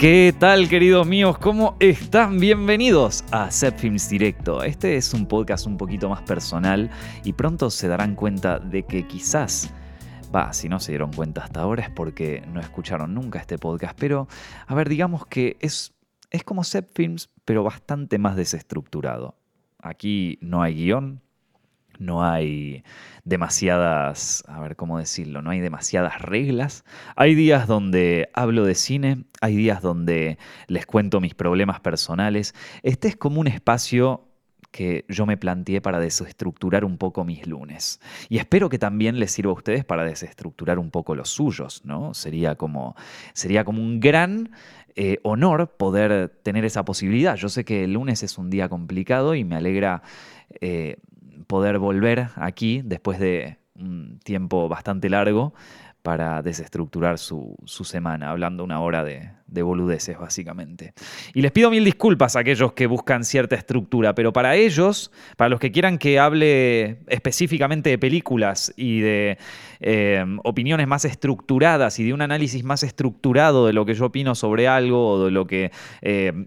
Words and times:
¿Qué 0.00 0.34
tal 0.38 0.66
queridos 0.70 1.06
míos? 1.06 1.36
¿Cómo 1.36 1.76
están? 1.78 2.40
Bienvenidos 2.40 3.22
a 3.32 3.50
Set 3.50 3.76
Films 3.76 4.08
Directo. 4.08 4.62
Este 4.62 4.96
es 4.96 5.12
un 5.12 5.26
podcast 5.26 5.66
un 5.66 5.76
poquito 5.76 6.08
más 6.08 6.22
personal 6.22 6.88
y 7.22 7.34
pronto 7.34 7.68
se 7.68 7.86
darán 7.86 8.14
cuenta 8.14 8.58
de 8.58 8.84
que 8.84 9.06
quizás, 9.06 9.70
va, 10.34 10.54
si 10.54 10.70
no 10.70 10.80
se 10.80 10.92
dieron 10.92 11.12
cuenta 11.12 11.44
hasta 11.44 11.60
ahora 11.60 11.82
es 11.82 11.90
porque 11.90 12.42
no 12.50 12.60
escucharon 12.60 13.12
nunca 13.12 13.40
este 13.40 13.58
podcast, 13.58 13.94
pero 14.00 14.26
a 14.66 14.74
ver, 14.74 14.88
digamos 14.88 15.26
que 15.26 15.58
es, 15.60 15.92
es 16.30 16.44
como 16.44 16.64
Set 16.64 16.90
Films, 16.94 17.28
pero 17.44 17.62
bastante 17.62 18.16
más 18.16 18.36
desestructurado. 18.36 19.36
Aquí 19.82 20.38
no 20.40 20.62
hay 20.62 20.76
guion, 20.76 21.20
no 22.00 22.24
hay 22.24 22.82
demasiadas, 23.24 24.42
a 24.48 24.58
ver 24.60 24.74
cómo 24.74 24.98
decirlo, 24.98 25.42
no 25.42 25.50
hay 25.50 25.60
demasiadas 25.60 26.20
reglas. 26.20 26.84
Hay 27.14 27.34
días 27.34 27.66
donde 27.66 28.28
hablo 28.32 28.64
de 28.64 28.74
cine, 28.74 29.24
hay 29.40 29.56
días 29.56 29.82
donde 29.82 30.38
les 30.66 30.86
cuento 30.86 31.20
mis 31.20 31.34
problemas 31.34 31.80
personales. 31.80 32.54
Este 32.82 33.08
es 33.08 33.16
como 33.16 33.40
un 33.40 33.46
espacio 33.46 34.26
que 34.70 35.04
yo 35.08 35.26
me 35.26 35.36
planteé 35.36 35.80
para 35.80 35.98
desestructurar 35.98 36.84
un 36.84 36.96
poco 36.96 37.24
mis 37.24 37.46
lunes. 37.46 38.00
Y 38.28 38.38
espero 38.38 38.68
que 38.68 38.78
también 38.78 39.18
les 39.18 39.32
sirva 39.32 39.50
a 39.50 39.54
ustedes 39.54 39.84
para 39.84 40.04
desestructurar 40.04 40.78
un 40.78 40.90
poco 40.90 41.14
los 41.14 41.28
suyos, 41.28 41.84
¿no? 41.84 42.14
Sería 42.14 42.54
como, 42.54 42.94
sería 43.32 43.64
como 43.64 43.82
un 43.82 44.00
gran 44.00 44.50
eh, 44.96 45.18
honor 45.22 45.76
poder 45.76 46.28
tener 46.42 46.64
esa 46.64 46.84
posibilidad. 46.84 47.36
Yo 47.36 47.48
sé 47.48 47.64
que 47.64 47.84
el 47.84 47.94
lunes 47.94 48.22
es 48.22 48.38
un 48.38 48.48
día 48.48 48.68
complicado 48.68 49.34
y 49.34 49.44
me 49.44 49.56
alegra 49.56 50.02
eh, 50.60 50.96
poder 51.50 51.80
volver 51.80 52.28
aquí 52.36 52.80
después 52.84 53.18
de 53.18 53.58
un 53.74 54.20
tiempo 54.22 54.68
bastante 54.68 55.10
largo 55.10 55.52
para 56.00 56.42
desestructurar 56.42 57.18
su, 57.18 57.56
semana, 57.66 58.30
hablando 58.30 58.62
una 58.62 58.80
hora 58.80 59.02
de, 59.02 59.32
de, 59.48 59.62
boludeces, 59.62 60.16
básicamente. 60.16 60.94
Y 61.34 61.42
les 61.42 61.50
pido 61.50 61.68
mil 61.68 61.84
disculpas 61.84 62.36
a 62.36 62.40
aquellos 62.40 62.72
que 62.72 62.86
buscan 62.86 63.24
cierta 63.24 63.56
estructura, 63.56 64.14
pero 64.14 64.32
para 64.32 64.54
ellos, 64.54 65.10
para 65.36 65.48
los 65.48 65.58
que 65.58 65.72
quieran 65.72 65.98
que 65.98 66.20
hable 66.20 67.00
específicamente 67.08 67.90
de 67.90 67.98
películas 67.98 68.72
y 68.76 69.00
de 69.00 69.36
eh, 69.80 70.24
opiniones 70.44 70.86
más 70.86 71.04
estructuradas 71.04 71.98
y 71.98 72.04
de 72.04 72.14
un 72.14 72.22
análisis 72.22 72.62
más 72.62 72.84
estructurado 72.84 73.66
de 73.66 73.72
lo 73.72 73.84
que 73.84 73.94
yo 73.94 74.06
opino 74.06 74.36
sobre 74.36 74.68
algo 74.68 75.08
o 75.08 75.24
de 75.24 75.30
lo 75.32 75.48
que... 75.48 75.72
Eh, 76.00 76.46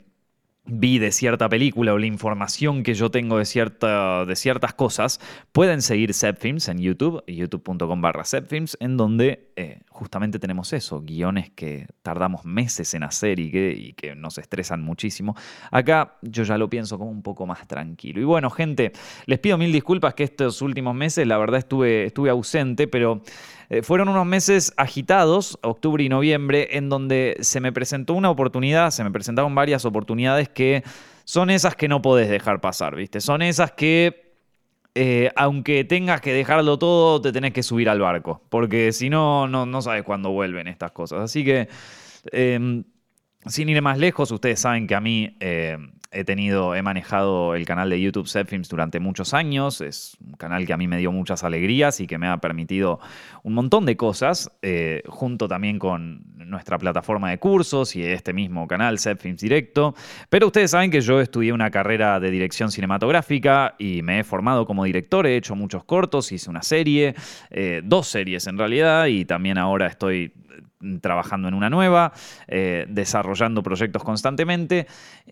vi 0.66 0.98
de 0.98 1.12
cierta 1.12 1.50
película 1.50 1.94
o 1.94 1.98
la 1.98 2.06
información 2.06 2.84
que 2.84 2.94
yo 2.94 3.12
tengo 3.12 3.38
de, 3.38 3.46
cierta, 3.46 4.26
de 4.26 4.36
ciertas 4.36 4.74
cosas, 4.74 5.20
pueden 5.52 5.82
seguir 5.82 6.14
Zepfilms 6.14 6.70
en 6.70 6.80
YouTube, 6.80 7.24
youtube.com 7.28 8.02
barra 8.02 8.24
Zepfilms, 8.24 8.78
en 8.80 8.96
donde 8.96 9.52
eh, 9.58 9.82
justamente 9.90 10.40
tenemos 10.40 10.72
eso, 10.72 11.02
guiones 11.02 11.52
que 11.52 11.88
tardamos 12.02 12.46
meses 12.46 12.94
en 12.94 13.04
hacer 13.04 13.40
y 13.40 13.52
que, 13.52 13.74
y 13.78 13.94
que 13.94 14.16
nos 14.16 14.38
estresan 14.38 14.82
muchísimo. 14.82 15.36
Acá 15.70 16.16
yo 16.22 16.44
ya 16.44 16.58
lo 16.58 16.70
pienso 16.70 16.98
como 16.98 17.12
un 17.12 17.24
poco 17.24 17.46
más 17.46 17.68
tranquilo. 17.68 18.22
Y 18.22 18.24
bueno, 18.24 18.50
gente, 18.50 18.94
les 19.26 19.40
pido 19.40 19.58
mil 19.58 19.72
disculpas 19.72 20.14
que 20.14 20.24
estos 20.24 20.62
últimos 20.62 20.96
meses, 20.96 21.28
la 21.28 21.38
verdad 21.38 21.60
estuve, 21.60 22.06
estuve 22.06 22.30
ausente, 22.30 22.88
pero... 22.88 23.22
Eh, 23.74 23.82
fueron 23.82 24.08
unos 24.08 24.28
meses 24.28 24.72
agitados, 24.78 25.58
octubre 25.64 26.04
y 26.04 26.08
noviembre, 26.08 26.78
en 26.78 26.90
donde 26.90 27.38
se 27.40 27.60
me 27.60 27.74
presentó 27.74 28.14
una 28.14 28.30
oportunidad, 28.30 28.92
se 28.92 29.04
me 29.04 29.10
presentaron 29.10 29.56
varias 29.56 29.84
oportunidades 29.84 30.48
que 30.48 30.84
son 31.24 31.50
esas 31.50 31.76
que 31.76 31.88
no 31.88 32.00
podés 32.00 32.30
dejar 32.30 32.62
pasar, 32.62 32.96
¿viste? 32.96 33.20
Son 33.20 33.42
esas 33.42 33.72
que, 33.72 34.36
eh, 34.94 35.32
aunque 35.36 35.86
tengas 35.86 36.22
que 36.22 36.34
dejarlo 36.34 36.78
todo, 36.78 37.20
te 37.20 37.32
tenés 37.32 37.52
que 37.52 37.64
subir 37.64 37.90
al 37.90 38.00
barco, 38.00 38.44
porque 38.50 38.92
si 38.92 39.10
no, 39.10 39.48
no, 39.48 39.82
sabes 39.82 40.04
cuándo 40.04 40.30
vuelven 40.30 40.68
estas 40.68 40.92
cosas. 40.92 41.22
Así 41.22 41.44
que, 41.44 41.68
em, 42.32 42.84
sin 43.48 43.70
ir 43.70 43.82
más 43.82 43.98
lejos, 43.98 44.30
ustedes 44.30 44.60
saben 44.60 44.86
que 44.86 44.94
a 44.94 45.02
mí 45.02 45.36
eh, 45.40 45.80
he 46.14 46.24
tenido, 46.24 46.76
he 46.76 46.82
manejado 46.82 47.56
el 47.56 47.66
canal 47.66 47.90
de 47.90 48.00
YouTube 48.00 48.28
Setfilms 48.28 48.70
durante 48.70 49.00
muchos 49.00 49.34
años. 49.34 49.82
Es 49.82 50.18
un 50.26 50.34
canal 50.34 50.66
que 50.66 50.74
a 50.74 50.78
mí 50.78 50.88
me 50.88 50.98
dio 50.98 51.12
muchas 51.12 51.44
alegrías 51.44 52.00
y 52.00 52.08
que 52.08 52.18
me 52.18 52.28
ha 52.28 52.38
permitido 52.38 53.00
un 53.44 53.54
montón 53.54 53.86
de 53.86 53.98
cosas, 53.98 54.52
eh, 54.62 55.02
junto 55.08 55.48
también 55.48 55.80
con 55.80 56.24
nuestra 56.36 56.78
plataforma 56.78 57.30
de 57.30 57.40
cursos 57.40 57.96
y 57.96 58.04
este 58.04 58.34
mismo 58.34 58.68
canal, 58.68 59.00
Setfilms 59.00 59.42
Directo. 59.42 59.96
Pero 60.30 60.48
ustedes 60.48 60.72
saben 60.72 60.92
que 60.92 61.02
yo 61.02 61.20
estudié 61.20 61.52
una 61.52 61.72
carrera 61.72 62.20
de 62.20 62.32
dirección 62.32 62.72
cinematográfica 62.72 63.76
y 63.78 64.02
me 64.02 64.20
he 64.20 64.24
formado 64.24 64.66
como 64.66 64.84
director. 64.84 65.26
He 65.26 65.36
hecho 65.36 65.56
muchos 65.56 65.84
cortos, 65.84 66.32
hice 66.32 66.50
una 66.50 66.62
serie, 66.62 67.16
eh, 67.50 67.82
dos 67.84 68.08
series 68.08 68.48
en 68.48 68.58
realidad, 68.58 69.08
y 69.08 69.26
también 69.26 69.58
ahora 69.58 69.88
estoy 69.88 70.34
trabajando 71.02 71.48
en 71.48 71.54
una 71.54 71.70
nueva, 71.70 72.14
eh, 72.48 72.86
desarrollando 72.88 73.64
proyectos 73.64 74.04
constantemente. 74.04 74.88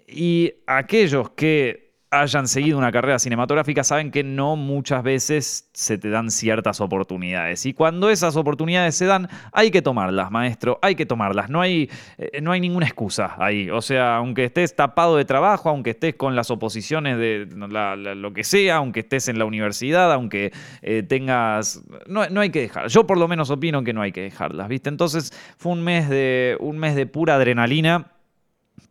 Y 0.07 0.53
aquellos 0.65 1.31
que 1.31 1.90
hayan 2.11 2.45
seguido 2.49 2.77
una 2.77 2.91
carrera 2.91 3.17
cinematográfica 3.19 3.85
saben 3.85 4.11
que 4.11 4.21
no 4.21 4.57
muchas 4.57 5.01
veces 5.01 5.69
se 5.71 5.97
te 5.97 6.09
dan 6.09 6.29
ciertas 6.29 6.81
oportunidades. 6.81 7.65
Y 7.65 7.73
cuando 7.73 8.09
esas 8.09 8.35
oportunidades 8.35 8.95
se 8.95 9.05
dan, 9.05 9.29
hay 9.53 9.71
que 9.71 9.81
tomarlas, 9.81 10.29
maestro, 10.29 10.77
hay 10.81 10.95
que 10.95 11.05
tomarlas. 11.05 11.49
No 11.49 11.61
hay, 11.61 11.89
eh, 12.17 12.41
no 12.41 12.51
hay 12.51 12.59
ninguna 12.59 12.85
excusa 12.85 13.35
ahí. 13.37 13.69
O 13.69 13.81
sea, 13.81 14.17
aunque 14.17 14.43
estés 14.43 14.75
tapado 14.75 15.15
de 15.15 15.23
trabajo, 15.23 15.69
aunque 15.69 15.91
estés 15.91 16.15
con 16.15 16.35
las 16.35 16.51
oposiciones 16.51 17.17
de 17.17 17.47
lo 17.49 18.33
que 18.33 18.43
sea, 18.43 18.75
aunque 18.75 18.99
estés 18.99 19.29
en 19.29 19.39
la 19.39 19.45
universidad, 19.45 20.11
aunque 20.11 20.51
eh, 20.81 21.03
tengas... 21.03 21.81
No, 22.07 22.27
no, 22.27 22.41
hay 22.41 22.49
que 22.49 22.59
dejar. 22.59 22.89
Yo 22.89 23.07
por 23.07 23.17
lo 23.17 23.29
menos 23.29 23.49
opino 23.49 23.85
que 23.85 23.93
no 23.93 24.01
hay 24.01 24.11
que 24.11 24.21
dejarlas, 24.21 24.67
¿viste? 24.67 24.89
Entonces 24.89 25.31
fue 25.57 25.71
un 25.71 25.81
mes 25.81 26.09
de, 26.09 26.57
un 26.59 26.77
mes 26.77 26.93
de 26.95 27.05
pura 27.05 27.35
adrenalina 27.35 28.11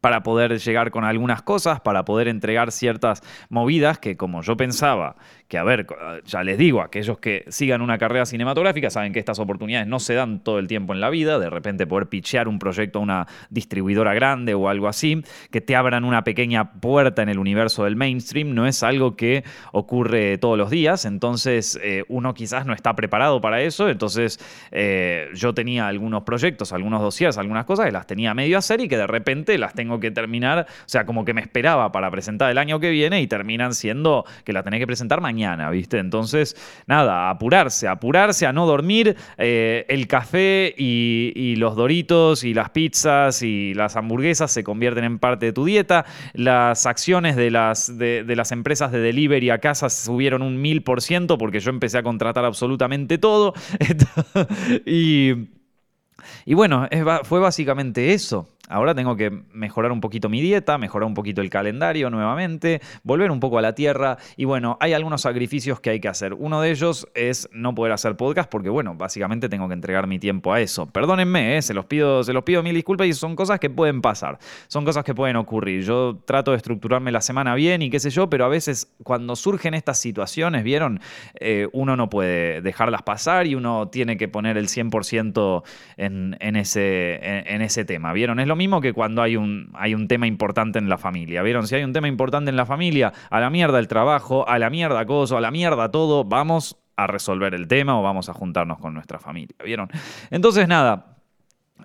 para 0.01 0.23
poder 0.23 0.59
llegar 0.59 0.91
con 0.91 1.05
algunas 1.05 1.43
cosas, 1.43 1.81
para 1.81 2.05
poder 2.05 2.29
entregar 2.29 2.73
ciertas 2.73 3.23
movidas 3.49 3.99
que 3.99 4.17
como 4.17 4.43
yo 4.43 4.57
pensaba 4.57 5.17
que, 5.51 5.59
a 5.59 5.65
ver, 5.65 5.85
ya 6.27 6.45
les 6.45 6.59
digo, 6.59 6.81
aquellos 6.81 7.19
que 7.19 7.45
sigan 7.49 7.83
una 7.83 7.99
carrera 7.99 8.25
cinematográfica 8.25 8.89
saben 8.89 9.13
que 9.13 9.19
estas 9.19 9.41
oportunidades 9.41 9.89
no 9.89 9.99
se 9.99 10.15
dan 10.15 10.39
todo 10.39 10.61
el 10.61 10.69
tiempo 10.69 10.95
en 10.95 11.01
la 11.01 11.11
vida, 11.11 11.41
de 11.41 11.51
repente 11.51 11.89
poder 11.89 12.07
pichear 12.07 12.47
un 12.47 12.61
proyecto 12.61 13.01
a 13.01 13.03
una 13.03 13.27
distribuidora 13.51 14.15
grande 14.15 14.55
o 14.55 14.69
algo 14.69 14.87
así, 14.87 15.25
que 15.51 15.61
te 15.61 15.75
abran 15.75 16.05
una 16.05 16.23
pequeña 16.23 16.75
puerta 16.75 17.23
en 17.23 17.31
el 17.31 17.41
universo 17.41 17.83
del 17.83 17.97
mainstream, 17.97 18.55
no 18.55 18.65
es 18.69 18.85
algo 18.85 19.17
que 19.17 19.43
ocurre 19.73 20.39
todos 20.39 20.57
los 20.57 20.71
días, 20.71 21.05
entonces 21.05 21.81
eh, 21.83 22.05
uno 22.07 22.33
quizás 22.33 22.65
no 22.65 22.73
está 22.73 22.95
preparado 22.95 23.41
para 23.41 23.61
eso, 23.61 23.89
entonces 23.89 24.39
eh, 24.71 25.31
yo 25.35 25.53
tenía 25.53 25.89
algunos 25.89 26.23
proyectos, 26.23 26.73
algunos 26.73 27.03
dossiers, 27.03 27.39
algunas 27.39 27.65
cosas 27.65 27.87
que 27.87 27.93
las 27.93 28.07
tenía 28.07 28.35
medio 28.35 28.57
hacer 28.57 28.81
y 28.83 28.87
que 28.87 28.97
de 28.97 29.09
repente 29.09 29.59
las 29.59 29.75
tengo 29.75 29.99
que 29.99 30.13
terminar, 30.13 30.69
o 30.69 30.89
sea, 30.89 31.07
como 31.07 31.25
que 31.25 31.35
me 31.35 31.41
esperaba 31.41 31.91
para 31.91 32.09
presentar 32.09 32.53
el 32.53 32.59
año 32.59 32.79
que 32.79 32.91
viene 32.91 33.21
y 33.21 33.27
terminan 33.27 33.75
siendo 33.75 34.25
que 34.45 34.53
la 34.53 34.63
tenés 34.63 34.79
que 34.79 34.87
presentar 34.87 35.21
mañana 35.21 35.40
¿viste? 35.71 35.99
Entonces, 35.99 36.57
nada, 36.87 37.31
apurarse, 37.31 37.89
apurarse 37.89 38.47
a 38.47 38.53
no 38.53 38.67
dormir. 38.67 39.17
Eh, 39.39 39.87
el 39.89 40.07
café 40.07 40.75
y, 40.77 41.57
los 41.57 41.77
doritos 41.77 42.45
y 42.45 42.55
las 42.55 42.71
pizzas 42.71 43.43
y 43.43 43.75
las 43.75 43.97
hamburguesas 43.97 44.51
se 44.51 44.65
convierten 44.65 45.05
en 45.05 45.19
parte 45.19 45.47
de 45.47 45.53
tu 45.53 45.65
dieta. 45.65 46.05
Las 46.33 46.87
acciones 46.87 47.37
de 47.37 47.51
las, 47.51 47.99
de, 47.99 48.25
las 48.37 48.53
empresas 48.53 48.93
de 48.93 49.01
delivery 49.01 49.51
a 49.51 49.59
casa 49.59 49.91
subieron 49.91 50.43
un 50.43 50.61
mil 50.61 50.83
por 50.83 51.03
ciento 51.03 51.39
porque 51.39 51.61
yo 51.61 51.71
empecé 51.71 51.99
a 51.99 52.03
contratar 52.03 52.45
absolutamente 52.45 53.19
todo. 53.19 53.55
y, 54.87 55.49
y 56.45 56.55
bueno, 56.55 56.89
fue 57.25 57.41
básicamente 57.41 58.13
eso. 58.13 58.47
Ahora 58.71 58.95
tengo 58.95 59.17
que 59.17 59.31
mejorar 59.53 59.91
un 59.91 60.01
poquito 60.01 60.29
mi 60.29 60.41
dieta, 60.41 60.79
mejorar 60.79 61.09
un 61.09 61.15
poquito 61.15 61.41
el 61.41 61.51
calendario 61.51 62.09
nuevamente, 62.09 62.81
volver 63.03 63.33
un 63.33 63.41
poco 63.41 63.59
a 63.59 63.63
la 63.63 63.75
tierra 63.75 64.17
y 64.37 64.45
bueno, 64.45 64.79
hay 64.81 64.93
algunos 64.93 65.23
sacrificios 65.23 65.81
que 65.81 65.91
hay 65.91 65.99
que 65.99 66.07
hacer. 66.07 66.35
Uno 66.35 66.61
de 66.61 66.71
ellos 66.71 67.09
es 67.15 67.49
no 67.53 67.75
poder 67.75 67.93
hacer 67.93 68.17
podcast 68.17 68.49
porque 68.49 68.69
bueno, 68.69 68.95
básicamente 68.95 69.49
tengo 69.49 69.67
que 69.67 69.75
entregar 69.75 70.07
mi 70.07 70.21
tiempo 70.21 70.53
a 70.53 70.61
eso. 70.61 70.87
Perdónenme, 70.87 71.57
¿eh? 71.57 71.63
se, 71.63 71.75
los 71.75 71.87
pido, 71.87 72.23
se 72.23 72.33
los 72.33 72.45
pido 72.45 72.63
mil 72.63 72.73
disculpas 72.77 73.09
y 73.09 73.13
son 73.13 73.35
cosas 73.35 73.59
que 73.59 73.71
pueden 73.71 74.03
pasar, 74.03 74.39
son 74.69 74.85
cosas 74.85 75.03
que 75.03 75.17
pueden 75.17 75.35
ocurrir. 75.35 75.83
Yo 75.83 76.21
trato 76.25 76.53
de 76.53 76.59
estructurarme 76.59 77.11
la 77.11 77.23
semana 77.23 77.57
bien 77.57 77.83
y 77.83 77.91
qué 77.91 77.99
sé 77.99 78.11
yo, 78.11 78.31
pero 78.31 78.45
a 78.45 78.49
veces 78.49 78.93
cuando 79.03 79.35
surgen 79.35 79.75
estas 79.75 79.99
situaciones, 79.99 80.63
¿vieron? 80.63 81.01
Eh, 81.41 81.67
uno 81.73 81.97
no 81.97 82.09
puede 82.09 82.63
dejarlas 82.63 83.03
pasar 83.03 83.49
y 83.49 83.57
uno 83.57 83.89
tiene 83.89 84.17
que 84.17 84.29
poner 84.29 84.57
el 84.57 84.69
100% 84.69 85.65
en, 85.97 86.10
en, 86.39 86.57
ese, 86.57 87.21
en 87.23 87.63
ese 87.63 87.85
tema, 87.85 88.13
¿vieron? 88.13 88.41
Es 88.41 88.47
lo 88.47 88.57
mismo 88.57 88.81
que 88.81 88.93
cuando 88.93 89.23
hay 89.23 89.37
un, 89.37 89.71
hay 89.75 89.95
un 89.95 90.09
tema 90.09 90.27
importante 90.27 90.79
en 90.79 90.89
la 90.89 90.99
familia. 90.99 91.43
¿Vieron? 91.43 91.67
Si 91.67 91.75
hay 91.75 91.85
un 91.85 91.93
tema 91.93 92.09
importante 92.09 92.51
en 92.51 92.57
la 92.57 92.67
familia, 92.67 93.13
a 93.31 93.41
la 93.41 93.51
mierda 93.51 93.79
el 93.79 93.89
trabajo, 93.89 94.49
a 94.49 94.59
la 94.59 94.71
mierda 94.71 95.01
acoso, 95.01 95.37
a 95.37 95.41
la 95.41 95.51
mierda 95.51 95.91
todo, 95.91 96.25
vamos 96.25 96.77
a 96.97 97.07
resolver 97.07 97.55
el 97.55 97.67
tema 97.69 97.99
o 97.99 98.03
vamos 98.03 98.29
a 98.29 98.35
juntarnos 98.35 98.79
con 98.79 98.95
nuestra 98.95 99.19
familia. 99.19 99.57
¿Vieron? 99.65 99.89
Entonces, 100.31 100.69
nada. 100.69 101.17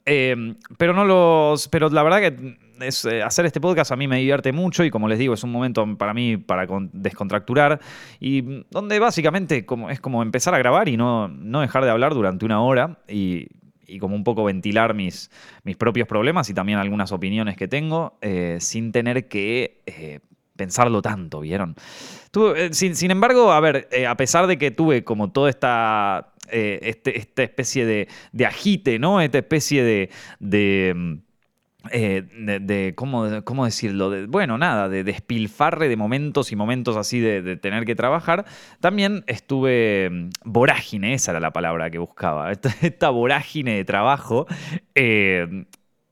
Em, 0.03 0.55
pero 0.77 0.93
no 0.93 1.05
los. 1.05 1.67
Pero 1.69 1.89
la 1.89 2.03
verdad 2.03 2.19
que 2.19 2.57
es, 2.81 3.05
eh, 3.05 3.23
hacer 3.23 3.45
este 3.45 3.61
podcast 3.61 3.91
a 3.91 3.95
mí 3.95 4.07
me 4.07 4.17
divierte 4.17 4.51
mucho 4.51 4.83
y 4.83 4.91
como 4.91 5.07
les 5.07 5.19
digo, 5.19 5.33
es 5.33 5.43
un 5.43 5.51
momento 5.51 5.85
para 5.97 6.13
mí 6.13 6.37
para 6.37 6.67
descontracturar 6.91 7.79
y 8.19 8.63
donde 8.69 8.99
básicamente 8.99 9.65
como, 9.65 9.89
es 9.89 10.01
como 10.01 10.21
empezar 10.21 10.53
a 10.53 10.57
grabar 10.57 10.89
y 10.89 10.97
no, 10.97 11.29
no 11.29 11.61
dejar 11.61 11.85
de 11.85 11.91
hablar 11.91 12.13
durante 12.13 12.45
una 12.45 12.61
hora 12.61 12.99
y 13.07 13.47
y 13.87 13.99
como 13.99 14.15
un 14.15 14.23
poco 14.23 14.43
ventilar 14.43 14.93
mis, 14.93 15.31
mis 15.63 15.77
propios 15.77 16.07
problemas 16.07 16.49
y 16.49 16.53
también 16.53 16.79
algunas 16.79 17.11
opiniones 17.11 17.57
que 17.57 17.67
tengo 17.67 18.17
eh, 18.21 18.57
sin 18.59 18.91
tener 18.91 19.27
que 19.27 19.81
eh, 19.85 20.19
pensarlo 20.55 21.01
tanto, 21.01 21.41
¿vieron? 21.41 21.75
Eh, 22.55 22.69
sin, 22.71 23.11
embargo, 23.11 23.51
a 23.51 23.59
ver, 23.59 23.87
a 24.07 24.17
pesar 24.17 24.47
de 24.47 24.57
que 24.57 24.71
tuve 24.71 25.03
como 25.03 25.31
toda 25.31 25.49
esta, 25.49 26.33
este, 26.49 27.17
esta 27.17 27.43
especie 27.43 27.85
de, 27.85 28.07
de, 28.31 28.45
agite, 28.45 28.99
¿no? 28.99 29.21
Esta 29.21 29.39
especie 29.39 29.83
de, 29.83 30.09
de 30.39 30.93
mm, 30.95 31.15
eh, 31.91 32.23
de, 32.61 32.93
¿cómo, 32.95 33.43
¿cómo, 33.43 33.65
decirlo? 33.65 34.09
De, 34.09 34.25
bueno, 34.25 34.57
nada, 34.57 34.89
de 34.89 35.03
despilfarre 35.03 35.87
de 35.87 35.97
momentos 35.97 36.51
y 36.51 36.55
momentos 36.55 36.97
así 36.97 37.19
de, 37.19 37.57
tener 37.57 37.85
que 37.85 37.95
trabajar. 37.95 38.45
También 38.79 39.23
estuve 39.27 40.09
mm, 40.09 40.29
vorágine, 40.43 41.13
esa 41.13 41.31
era 41.31 41.39
la 41.39 41.51
palabra 41.51 41.89
que 41.89 41.97
buscaba, 41.97 42.51
esta, 42.81 43.09
vorágine 43.09 43.75
de 43.75 43.85
trabajo. 43.85 44.47
Eh, 44.93 45.65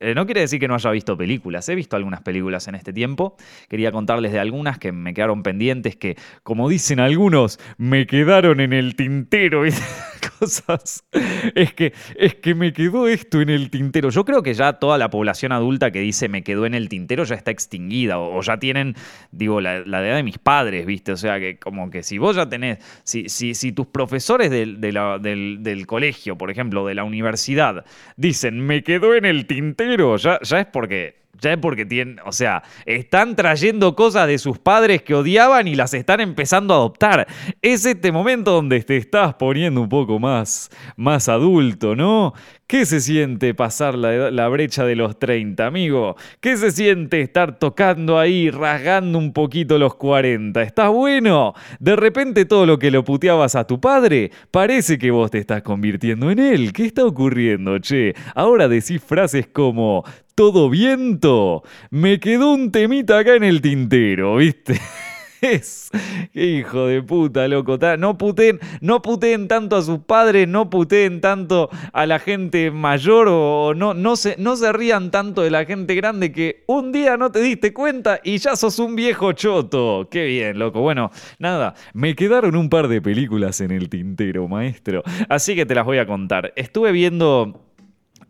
eh, 0.03 0.13
no 0.15 0.25
quiere 0.25 0.41
decir 0.41 0.59
que 0.59 0.67
no 0.67 0.75
haya 0.75 0.91
visto 0.91 1.17
películas, 1.17 1.69
he 1.69 1.75
visto 1.75 1.95
algunas 1.95 2.21
películas 2.21 2.67
en 2.67 2.75
este 2.75 2.91
tiempo. 2.91 3.37
Quería 3.69 3.93
contarles 3.93 4.33
de 4.33 4.39
algunas 4.39 4.77
que 4.77 4.91
me 4.91 5.13
quedaron 5.13 5.43
pendientes, 5.43 5.95
que 5.95 6.17
como 6.43 6.67
dicen 6.67 6.99
algunos, 6.99 7.57
me 7.77 8.05
quedaron 8.05 8.59
en 8.59 8.73
el 8.73 8.97
tintero. 8.97 9.63
Cosas. 10.39 11.03
Es 11.55 11.73
que, 11.73 11.93
es 12.15 12.35
que 12.35 12.55
me 12.55 12.73
quedó 12.73 13.07
esto 13.07 13.41
en 13.41 13.49
el 13.49 13.69
tintero. 13.69 14.09
Yo 14.09 14.23
creo 14.25 14.41
que 14.41 14.53
ya 14.53 14.73
toda 14.73 14.97
la 14.97 15.09
población 15.09 15.51
adulta 15.51 15.91
que 15.91 15.99
dice 15.99 16.29
me 16.29 16.43
quedó 16.43 16.65
en 16.65 16.73
el 16.73 16.89
tintero 16.89 17.25
ya 17.25 17.35
está 17.35 17.51
extinguida 17.51 18.17
o, 18.17 18.41
ya 18.41 18.57
tienen, 18.57 18.95
digo, 19.31 19.61
la, 19.61 19.77
edad 19.77 20.15
de 20.15 20.23
mis 20.23 20.37
padres, 20.37 20.85
¿viste? 20.85 21.11
O 21.11 21.17
sea, 21.17 21.39
que 21.39 21.59
como 21.59 21.89
que 21.89 22.01
si 22.01 22.17
vos 22.17 22.35
ya 22.35 22.47
tenés, 22.47 22.79
si, 23.03 23.27
si, 23.29 23.71
tus 23.73 23.87
profesores 23.87 24.49
del, 24.49 24.79
del 24.81 25.87
colegio, 25.87 26.37
por 26.37 26.49
ejemplo, 26.49 26.85
de 26.85 26.95
la 26.95 27.03
universidad, 27.03 27.85
dicen 28.15 28.59
me 28.59 28.83
quedó 28.83 29.13
en 29.15 29.25
el 29.25 29.45
tintero, 29.45 30.15
ya, 30.17 30.39
ya 30.41 30.59
es 30.61 30.65
porque 30.67 31.22
ya 31.39 31.53
es 31.53 31.59
porque 31.59 31.85
tienen, 31.85 32.19
o 32.25 32.31
sea, 32.31 32.63
están 32.85 33.35
trayendo 33.35 33.95
cosas 33.95 34.27
de 34.27 34.37
sus 34.37 34.59
padres 34.59 35.01
que 35.01 35.15
odiaban 35.15 35.67
y 35.67 35.75
las 35.75 35.93
están 35.93 36.21
empezando 36.21 36.73
a 36.73 36.77
adoptar. 36.77 37.27
Es 37.61 37.85
este 37.85 38.11
momento 38.11 38.51
donde 38.51 38.81
te 38.81 38.97
estás 38.97 39.33
poniendo 39.35 39.81
un 39.81 39.89
poco 39.89 40.19
más, 40.19 40.69
más 40.95 41.29
adulto, 41.29 41.95
¿no? 41.95 42.33
¿Qué 42.73 42.87
se 42.87 43.01
siente 43.01 43.53
pasar 43.53 43.95
la, 43.95 44.47
brecha 44.47 44.83
de 44.83 44.95
los 44.95 45.19
30, 45.19 45.63
amigo? 45.63 46.15
¿Qué 46.39 46.57
se 46.57 46.71
siente 46.71 47.21
estar 47.21 47.59
tocando 47.59 48.17
ahí, 48.17 48.49
rasgando 48.49 49.19
un 49.19 49.31
poquito 49.31 49.77
los 49.77 49.93
40? 49.95 50.59
¿Estás 50.63 50.89
bueno? 50.89 51.53
De 51.79 51.95
repente 51.95 52.45
todo 52.45 52.65
lo 52.65 52.79
que 52.79 52.89
lo 52.89 53.03
puteabas 53.03 53.55
a 53.55 53.67
tu 53.67 53.79
padre, 53.79 54.31
parece 54.49 54.97
que 54.97 55.11
vos 55.11 55.29
te 55.29 55.37
estás 55.37 55.61
convirtiendo 55.61 56.31
en 56.31 56.39
él. 56.39 56.73
¿Qué 56.73 56.85
está 56.85 57.05
ocurriendo, 57.05 57.77
che? 57.77 58.15
Ahora 58.33 58.67
decís 58.67 59.03
frases 59.03 59.45
como, 59.45 60.03
todo 60.35 60.69
viento. 60.69 61.63
Me 61.89 62.19
quedó 62.19 62.53
un 62.53 62.71
temita 62.71 63.19
acá 63.19 63.35
en 63.35 63.43
el 63.43 63.61
tintero, 63.61 64.37
¿viste? 64.37 64.79
es. 65.43 65.91
Qué 66.31 66.45
hijo 66.45 66.87
de 66.87 67.03
puta, 67.03 67.47
loco. 67.47 67.77
No 67.97 68.17
puteen, 68.17 68.59
no 68.81 69.01
puteen 69.01 69.47
tanto 69.47 69.75
a 69.75 69.81
sus 69.81 69.99
padres, 69.99 70.47
no 70.47 70.69
puteen 70.69 71.21
tanto 71.21 71.69
a 71.91 72.05
la 72.05 72.19
gente 72.19 72.71
mayor 72.71 73.27
o 73.29 73.73
no, 73.75 73.93
no, 73.93 74.15
se, 74.15 74.35
no 74.37 74.55
se 74.55 74.71
rían 74.73 75.11
tanto 75.11 75.41
de 75.41 75.51
la 75.51 75.65
gente 75.65 75.95
grande 75.95 76.31
que 76.31 76.63
un 76.67 76.91
día 76.91 77.17
no 77.17 77.31
te 77.31 77.39
diste 77.39 77.73
cuenta 77.73 78.19
y 78.23 78.37
ya 78.37 78.55
sos 78.55 78.79
un 78.79 78.95
viejo 78.95 79.33
choto. 79.33 80.07
Qué 80.09 80.25
bien, 80.25 80.57
loco. 80.57 80.81
Bueno, 80.81 81.11
nada, 81.39 81.75
me 81.93 82.15
quedaron 82.15 82.55
un 82.55 82.69
par 82.69 82.87
de 82.87 83.01
películas 83.01 83.61
en 83.61 83.71
el 83.71 83.89
tintero, 83.89 84.47
maestro. 84.47 85.03
Así 85.29 85.55
que 85.55 85.65
te 85.65 85.75
las 85.75 85.85
voy 85.85 85.97
a 85.97 86.07
contar. 86.07 86.53
Estuve 86.55 86.91
viendo 86.91 87.72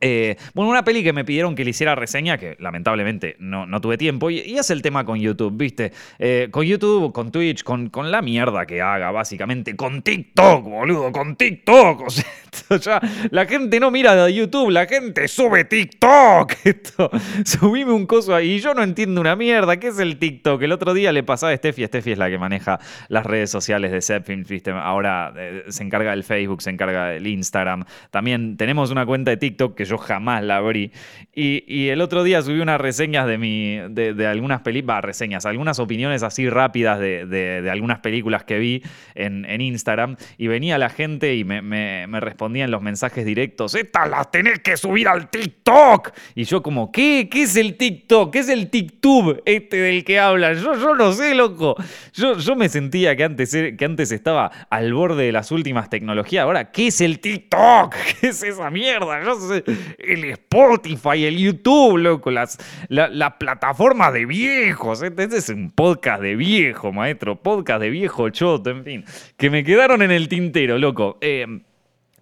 eh, 0.05 0.35
bueno, 0.53 0.69
una 0.69 0.83
peli 0.83 1.01
que 1.01 1.13
me 1.13 1.23
pidieron 1.23 1.55
que 1.55 1.63
le 1.63 1.69
hiciera 1.69 1.95
reseña, 1.95 2.37
que 2.37 2.57
lamentablemente 2.59 3.37
no, 3.39 3.65
no 3.65 3.79
tuve 3.79 3.97
tiempo, 3.97 4.29
y, 4.29 4.39
es 4.39 4.69
el 4.69 4.81
tema 4.81 5.05
con 5.05 5.17
YouTube, 5.17 5.55
¿viste? 5.55 5.93
Eh, 6.19 6.49
con 6.51 6.65
YouTube, 6.65 7.13
con 7.13 7.31
Twitch, 7.31 7.63
con, 7.63 7.89
con, 7.89 8.11
la 8.11 8.21
mierda 8.21 8.65
que 8.65 8.81
haga, 8.81 9.11
básicamente, 9.11 9.77
con 9.77 10.01
TikTok, 10.01 10.65
boludo, 10.65 11.09
con 11.13 11.37
TikTok. 11.37 12.01
O 12.01 12.09
sea, 12.09 12.25
ya, 12.81 13.01
la 13.31 13.45
gente 13.45 13.79
no 13.79 13.91
mira 13.91 14.13
de 14.13 14.33
YouTube, 14.33 14.71
la 14.71 14.85
gente 14.87 15.25
sube 15.29 15.63
TikTok. 15.63 16.51
Esto, 16.65 17.09
subime 17.45 17.93
un 17.93 18.05
coso 18.05 18.35
ahí, 18.35 18.55
y 18.55 18.59
yo 18.59 18.73
no 18.73 18.83
entiendo 18.83 19.21
una 19.21 19.37
mierda, 19.37 19.77
¿qué 19.77 19.87
es 19.87 19.99
el 19.99 20.19
TikTok? 20.19 20.61
El 20.63 20.73
otro 20.73 20.93
día 20.93 21.13
le 21.13 21.23
pasaba 21.23 21.53
a 21.53 21.55
Steffi, 21.55 21.85
Steffi 21.85 22.11
es 22.11 22.17
la 22.17 22.29
que 22.29 22.37
maneja 22.37 22.77
las 23.07 23.25
redes 23.25 23.49
sociales 23.49 23.93
de 23.93 24.01
Zepfilm, 24.01 24.43
¿viste? 24.43 24.71
Ahora 24.71 25.33
eh, 25.37 25.63
se 25.69 25.81
encarga 25.81 26.11
del 26.11 26.25
Facebook, 26.25 26.61
se 26.61 26.71
encarga 26.71 27.07
del 27.07 27.25
Instagram. 27.25 27.85
También 28.11 28.57
tenemos 28.57 28.91
una 28.91 29.05
cuenta 29.05 29.31
de 29.31 29.37
TikTok 29.37 29.75
que 29.75 29.85
yo 29.85 29.92
jamás 29.97 30.43
la 30.43 30.57
abrí. 30.57 30.91
Y, 31.35 31.89
el 31.89 32.01
otro 32.01 32.23
día 32.23 32.41
subí 32.41 32.59
unas 32.59 32.79
reseñas 32.79 33.25
de, 33.25 33.37
mi, 33.37 33.77
de, 33.89 34.27
algunas 34.27 34.61
películas, 34.61 35.03
reseñas, 35.03 35.45
algunas 35.45 35.79
opiniones 35.79 36.21
así 36.21 36.47
rápidas 36.49 36.99
de, 36.99 37.67
algunas 37.71 37.99
películas 37.99 38.43
que 38.43 38.59
vi 38.59 38.83
en, 39.15 39.61
Instagram. 39.61 40.17
Y 40.37 40.47
venía 40.47 40.77
la 40.77 40.89
gente 40.89 41.35
y 41.35 41.43
me, 41.43 41.61
me, 41.61 42.05
me 42.07 42.19
respondían 42.19 42.69
los 42.69 42.81
mensajes 42.81 43.25
directos: 43.25 43.75
¡Estas 43.75 44.09
las 44.09 44.29
tenés 44.29 44.59
que 44.59 44.77
subir 44.77 45.07
al 45.07 45.29
TikTok! 45.29 46.11
Y 46.35 46.43
yo, 46.43 46.61
como, 46.61 46.91
¿qué? 46.91 47.27
¿Qué 47.31 47.43
es 47.43 47.55
el 47.55 47.77
TikTok? 47.77 48.31
¿Qué 48.31 48.39
es 48.39 48.49
el 48.49 48.69
TikTok 48.69 49.39
este 49.45 49.77
del 49.77 50.03
que 50.03 50.19
hablan? 50.19 50.55
Yo, 50.55 50.75
yo 50.75 50.95
no 50.95 51.13
sé, 51.13 51.33
loco. 51.33 51.75
Yo, 52.13 52.37
yo 52.37 52.55
me 52.55 52.69
sentía 52.69 53.15
que 53.15 53.23
antes, 53.23 53.51
que 53.51 53.85
antes 53.85 54.11
estaba 54.11 54.51
al 54.69 54.93
borde 54.93 55.25
de 55.25 55.31
las 55.31 55.51
últimas 55.51 55.89
tecnologías. 55.89 56.43
Ahora, 56.43 56.71
¿qué 56.71 56.87
es 56.87 57.01
el 57.01 57.19
TikTok? 57.19 57.95
¿Qué 58.21 58.27
es 58.27 58.43
esa 58.43 58.69
mierda? 58.69 59.23
Yo 59.23 59.35
sé, 59.35 59.63
el 59.97 60.25
Spotify, 60.25 61.25
el 61.25 61.37
YouTube, 61.37 61.97
loco, 61.97 62.31
las, 62.31 62.57
la, 62.89 63.37
plataforma 63.37 64.11
de 64.11 64.25
viejos. 64.25 65.01
Este, 65.01 65.23
este, 65.23 65.37
es 65.37 65.49
un 65.49 65.71
podcast 65.71 66.21
de 66.21 66.35
viejo, 66.35 66.91
maestro, 66.91 67.41
podcast 67.41 67.81
de 67.81 67.89
viejo 67.89 68.29
choto, 68.29 68.69
en 68.69 68.83
fin, 68.83 69.05
que 69.37 69.49
me 69.49 69.63
quedaron 69.63 70.01
en 70.01 70.11
el 70.11 70.27
tintero, 70.27 70.77
loco. 70.77 71.17
Eh, 71.21 71.45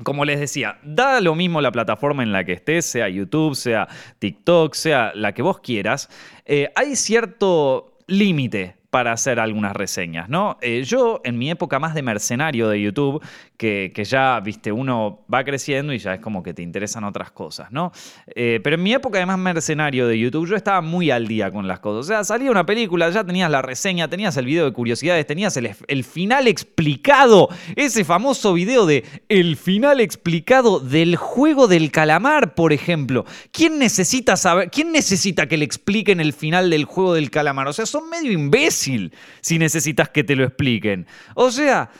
como 0.03 0.25
les 0.25 0.39
decía, 0.39 0.79
da 0.83 1.21
lo 1.21 1.35
mismo 1.35 1.61
la 1.61 1.71
plataforma 1.71 2.23
en 2.23 2.31
la 2.31 2.43
que 2.43 2.53
estés, 2.53 2.85
sea 2.85 3.09
YouTube, 3.09 3.55
sea 3.55 3.87
TikTok, 4.19 4.73
sea 4.73 5.11
la 5.15 5.33
que 5.33 5.41
vos 5.41 5.59
quieras, 5.59 6.09
eh, 6.45 6.71
hay 6.75 6.95
cierto 6.95 7.97
límite 8.07 8.75
para 8.89 9.13
hacer 9.13 9.39
algunas 9.39 9.73
reseñas, 9.73 10.27
¿no? 10.27 10.57
Eh, 10.61 10.83
yo, 10.83 11.21
en 11.23 11.37
mi 11.37 11.49
época 11.49 11.79
más 11.79 11.95
de 11.95 12.01
mercenario 12.01 12.67
de 12.67 12.81
YouTube, 12.81 13.23
que, 13.61 14.03
ya, 14.03 14.39
viste, 14.39 14.71
uno 14.71 15.19
va 15.31 15.43
creciendo 15.43 15.93
y 15.93 15.99
ya 15.99 16.15
es 16.15 16.19
como 16.19 16.41
que 16.41 16.51
te 16.51 16.63
interesan 16.63 17.03
otras 17.03 17.29
cosas, 17.29 17.71
¿no? 17.71 17.91
Eh, 18.33 18.59
pero 18.63 18.75
en 18.75 18.81
mi 18.81 18.91
época 18.91 19.19
de 19.19 19.27
más 19.27 19.37
mercenario 19.37 20.07
de 20.07 20.17
YouTube, 20.17 20.47
yo 20.47 20.55
estaba 20.55 20.81
muy 20.81 21.11
al 21.11 21.27
día 21.27 21.51
con 21.51 21.67
las 21.67 21.79
cosas. 21.79 21.99
O 21.99 22.07
sea, 22.07 22.23
salía 22.23 22.49
una 22.49 22.65
película, 22.65 23.07
ya 23.11 23.23
tenías 23.23 23.51
la 23.51 23.61
reseña, 23.61 24.07
tenías 24.07 24.35
el 24.37 24.47
video 24.47 24.65
de 24.65 24.73
curiosidades, 24.73 25.27
tenías 25.27 25.55
el, 25.57 25.75
el 25.87 26.03
final 26.03 26.47
explicado, 26.47 27.49
ese 27.75 28.03
famoso 28.03 28.53
video 28.53 28.87
de 28.87 29.05
el 29.29 29.55
final 29.57 29.99
explicado 29.99 30.79
del 30.79 31.15
juego 31.15 31.67
del 31.67 31.91
calamar, 31.91 32.55
por 32.55 32.73
ejemplo. 32.73 33.25
¿Quién 33.51 33.77
necesita 33.77 34.37
saber, 34.37 34.71
quién 34.71 34.91
necesita 34.91 35.47
que 35.47 35.57
le 35.57 35.65
expliquen 35.65 36.19
el 36.19 36.33
final 36.33 36.71
del 36.71 36.85
juego 36.85 37.13
del 37.13 37.29
calamar? 37.29 37.67
O 37.67 37.73
sea, 37.73 37.85
son 37.85 38.09
medio 38.09 38.31
imbéciles 38.31 39.11
si 39.41 39.59
necesitas 39.59 40.09
que 40.09 40.23
te 40.23 40.35
lo 40.35 40.45
expliquen. 40.45 41.05
O 41.35 41.51
sea, 41.51 41.91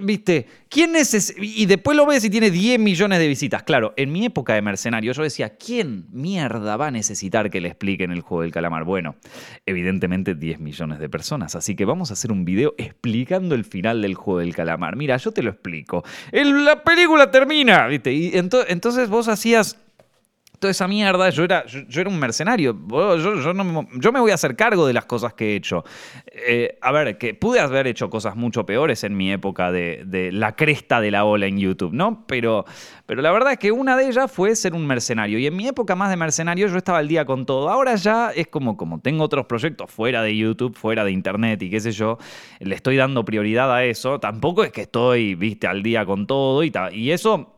viste, 0.00 0.46
¿quién 0.76 0.92
necesita? 0.92 1.40
Y 1.42 1.64
después 1.64 1.96
lo 1.96 2.04
ves 2.04 2.22
y 2.26 2.28
tiene 2.28 2.50
10 2.50 2.78
millones 2.78 3.18
de 3.18 3.26
visitas. 3.26 3.62
Claro, 3.62 3.94
en 3.96 4.12
mi 4.12 4.26
época 4.26 4.52
de 4.52 4.60
mercenario 4.60 5.14
yo 5.14 5.22
decía, 5.22 5.56
¿quién 5.56 6.04
mierda 6.12 6.76
va 6.76 6.88
a 6.88 6.90
necesitar 6.90 7.48
que 7.48 7.62
le 7.62 7.68
expliquen 7.68 8.10
el 8.10 8.20
juego 8.20 8.42
del 8.42 8.52
calamar? 8.52 8.84
Bueno, 8.84 9.16
evidentemente 9.64 10.34
10 10.34 10.60
millones 10.60 10.98
de 10.98 11.08
personas. 11.08 11.56
Así 11.56 11.74
que 11.76 11.86
vamos 11.86 12.10
a 12.10 12.12
hacer 12.12 12.30
un 12.30 12.44
video 12.44 12.74
explicando 12.76 13.54
el 13.54 13.64
final 13.64 14.02
del 14.02 14.16
juego 14.16 14.40
del 14.40 14.54
calamar. 14.54 14.96
Mira, 14.96 15.16
yo 15.16 15.32
te 15.32 15.42
lo 15.42 15.48
explico. 15.48 16.04
la 16.30 16.84
película 16.84 17.30
termina, 17.30 17.86
¿viste? 17.86 18.12
Y 18.12 18.32
entonces 18.34 19.08
vos 19.08 19.28
hacías 19.28 19.78
toda 20.58 20.70
esa 20.70 20.88
mierda, 20.88 21.30
yo 21.30 21.44
era, 21.44 21.64
yo, 21.66 22.00
era 22.00 22.10
un 22.10 22.18
mercenario. 22.18 22.76
Yo, 23.98 24.12
me 24.12 24.20
voy 24.20 24.30
a 24.30 24.34
hacer 24.34 24.56
cargo 24.56 24.86
de 24.86 24.92
las 24.92 25.04
cosas 25.04 25.34
que 25.34 25.52
he 25.52 25.56
hecho. 25.56 25.84
Eh, 26.26 26.78
a 26.80 26.92
ver, 26.92 27.18
que 27.18 27.34
pude 27.34 27.60
haber 27.60 27.86
hecho 27.86 28.10
cosas 28.10 28.36
mucho 28.36 28.64
peores 28.66 29.04
en 29.04 29.16
mi 29.16 29.32
época 29.32 29.70
de, 29.72 30.30
la 30.32 30.56
cresta 30.56 31.00
de 31.00 31.10
la 31.10 31.24
ola 31.24 31.46
en 31.46 31.58
YouTube, 31.58 31.92
¿no? 31.92 32.24
Pero, 32.26 32.64
pero 33.06 33.22
la 33.22 33.30
verdad 33.32 33.52
es 33.52 33.58
que 33.58 33.72
una 33.72 33.96
de 33.96 34.08
ellas 34.08 34.30
fue 34.30 34.54
ser 34.56 34.74
un 34.74 34.86
mercenario. 34.86 35.38
Y 35.38 35.46
en 35.46 35.56
mi 35.56 35.66
época 35.68 35.94
más 35.94 36.10
de 36.10 36.16
mercenario 36.16 36.68
yo 36.68 36.76
estaba 36.76 36.98
al 36.98 37.08
día 37.08 37.24
con 37.24 37.46
todo. 37.46 37.70
Ahora 37.70 37.94
ya 37.96 38.30
es 38.30 38.48
como, 38.48 38.76
como 38.76 39.00
tengo 39.00 39.24
otros 39.24 39.46
proyectos 39.46 39.90
fuera 39.90 40.22
de 40.22 40.36
YouTube, 40.36 40.76
fuera 40.76 41.04
de 41.04 41.10
Internet 41.10 41.62
y 41.62 41.70
qué 41.70 41.80
sé 41.80 41.92
yo, 41.92 42.18
le 42.60 42.74
estoy 42.74 42.96
dando 42.96 43.24
prioridad 43.24 43.72
a 43.72 43.84
eso. 43.84 44.18
Tampoco 44.20 44.64
es 44.64 44.72
que 44.72 44.82
estoy, 44.82 45.34
viste, 45.34 45.66
al 45.66 45.82
día 45.82 46.04
con 46.04 46.26
todo 46.26 46.64
y, 46.64 46.72
y 46.92 47.10
eso 47.10 47.55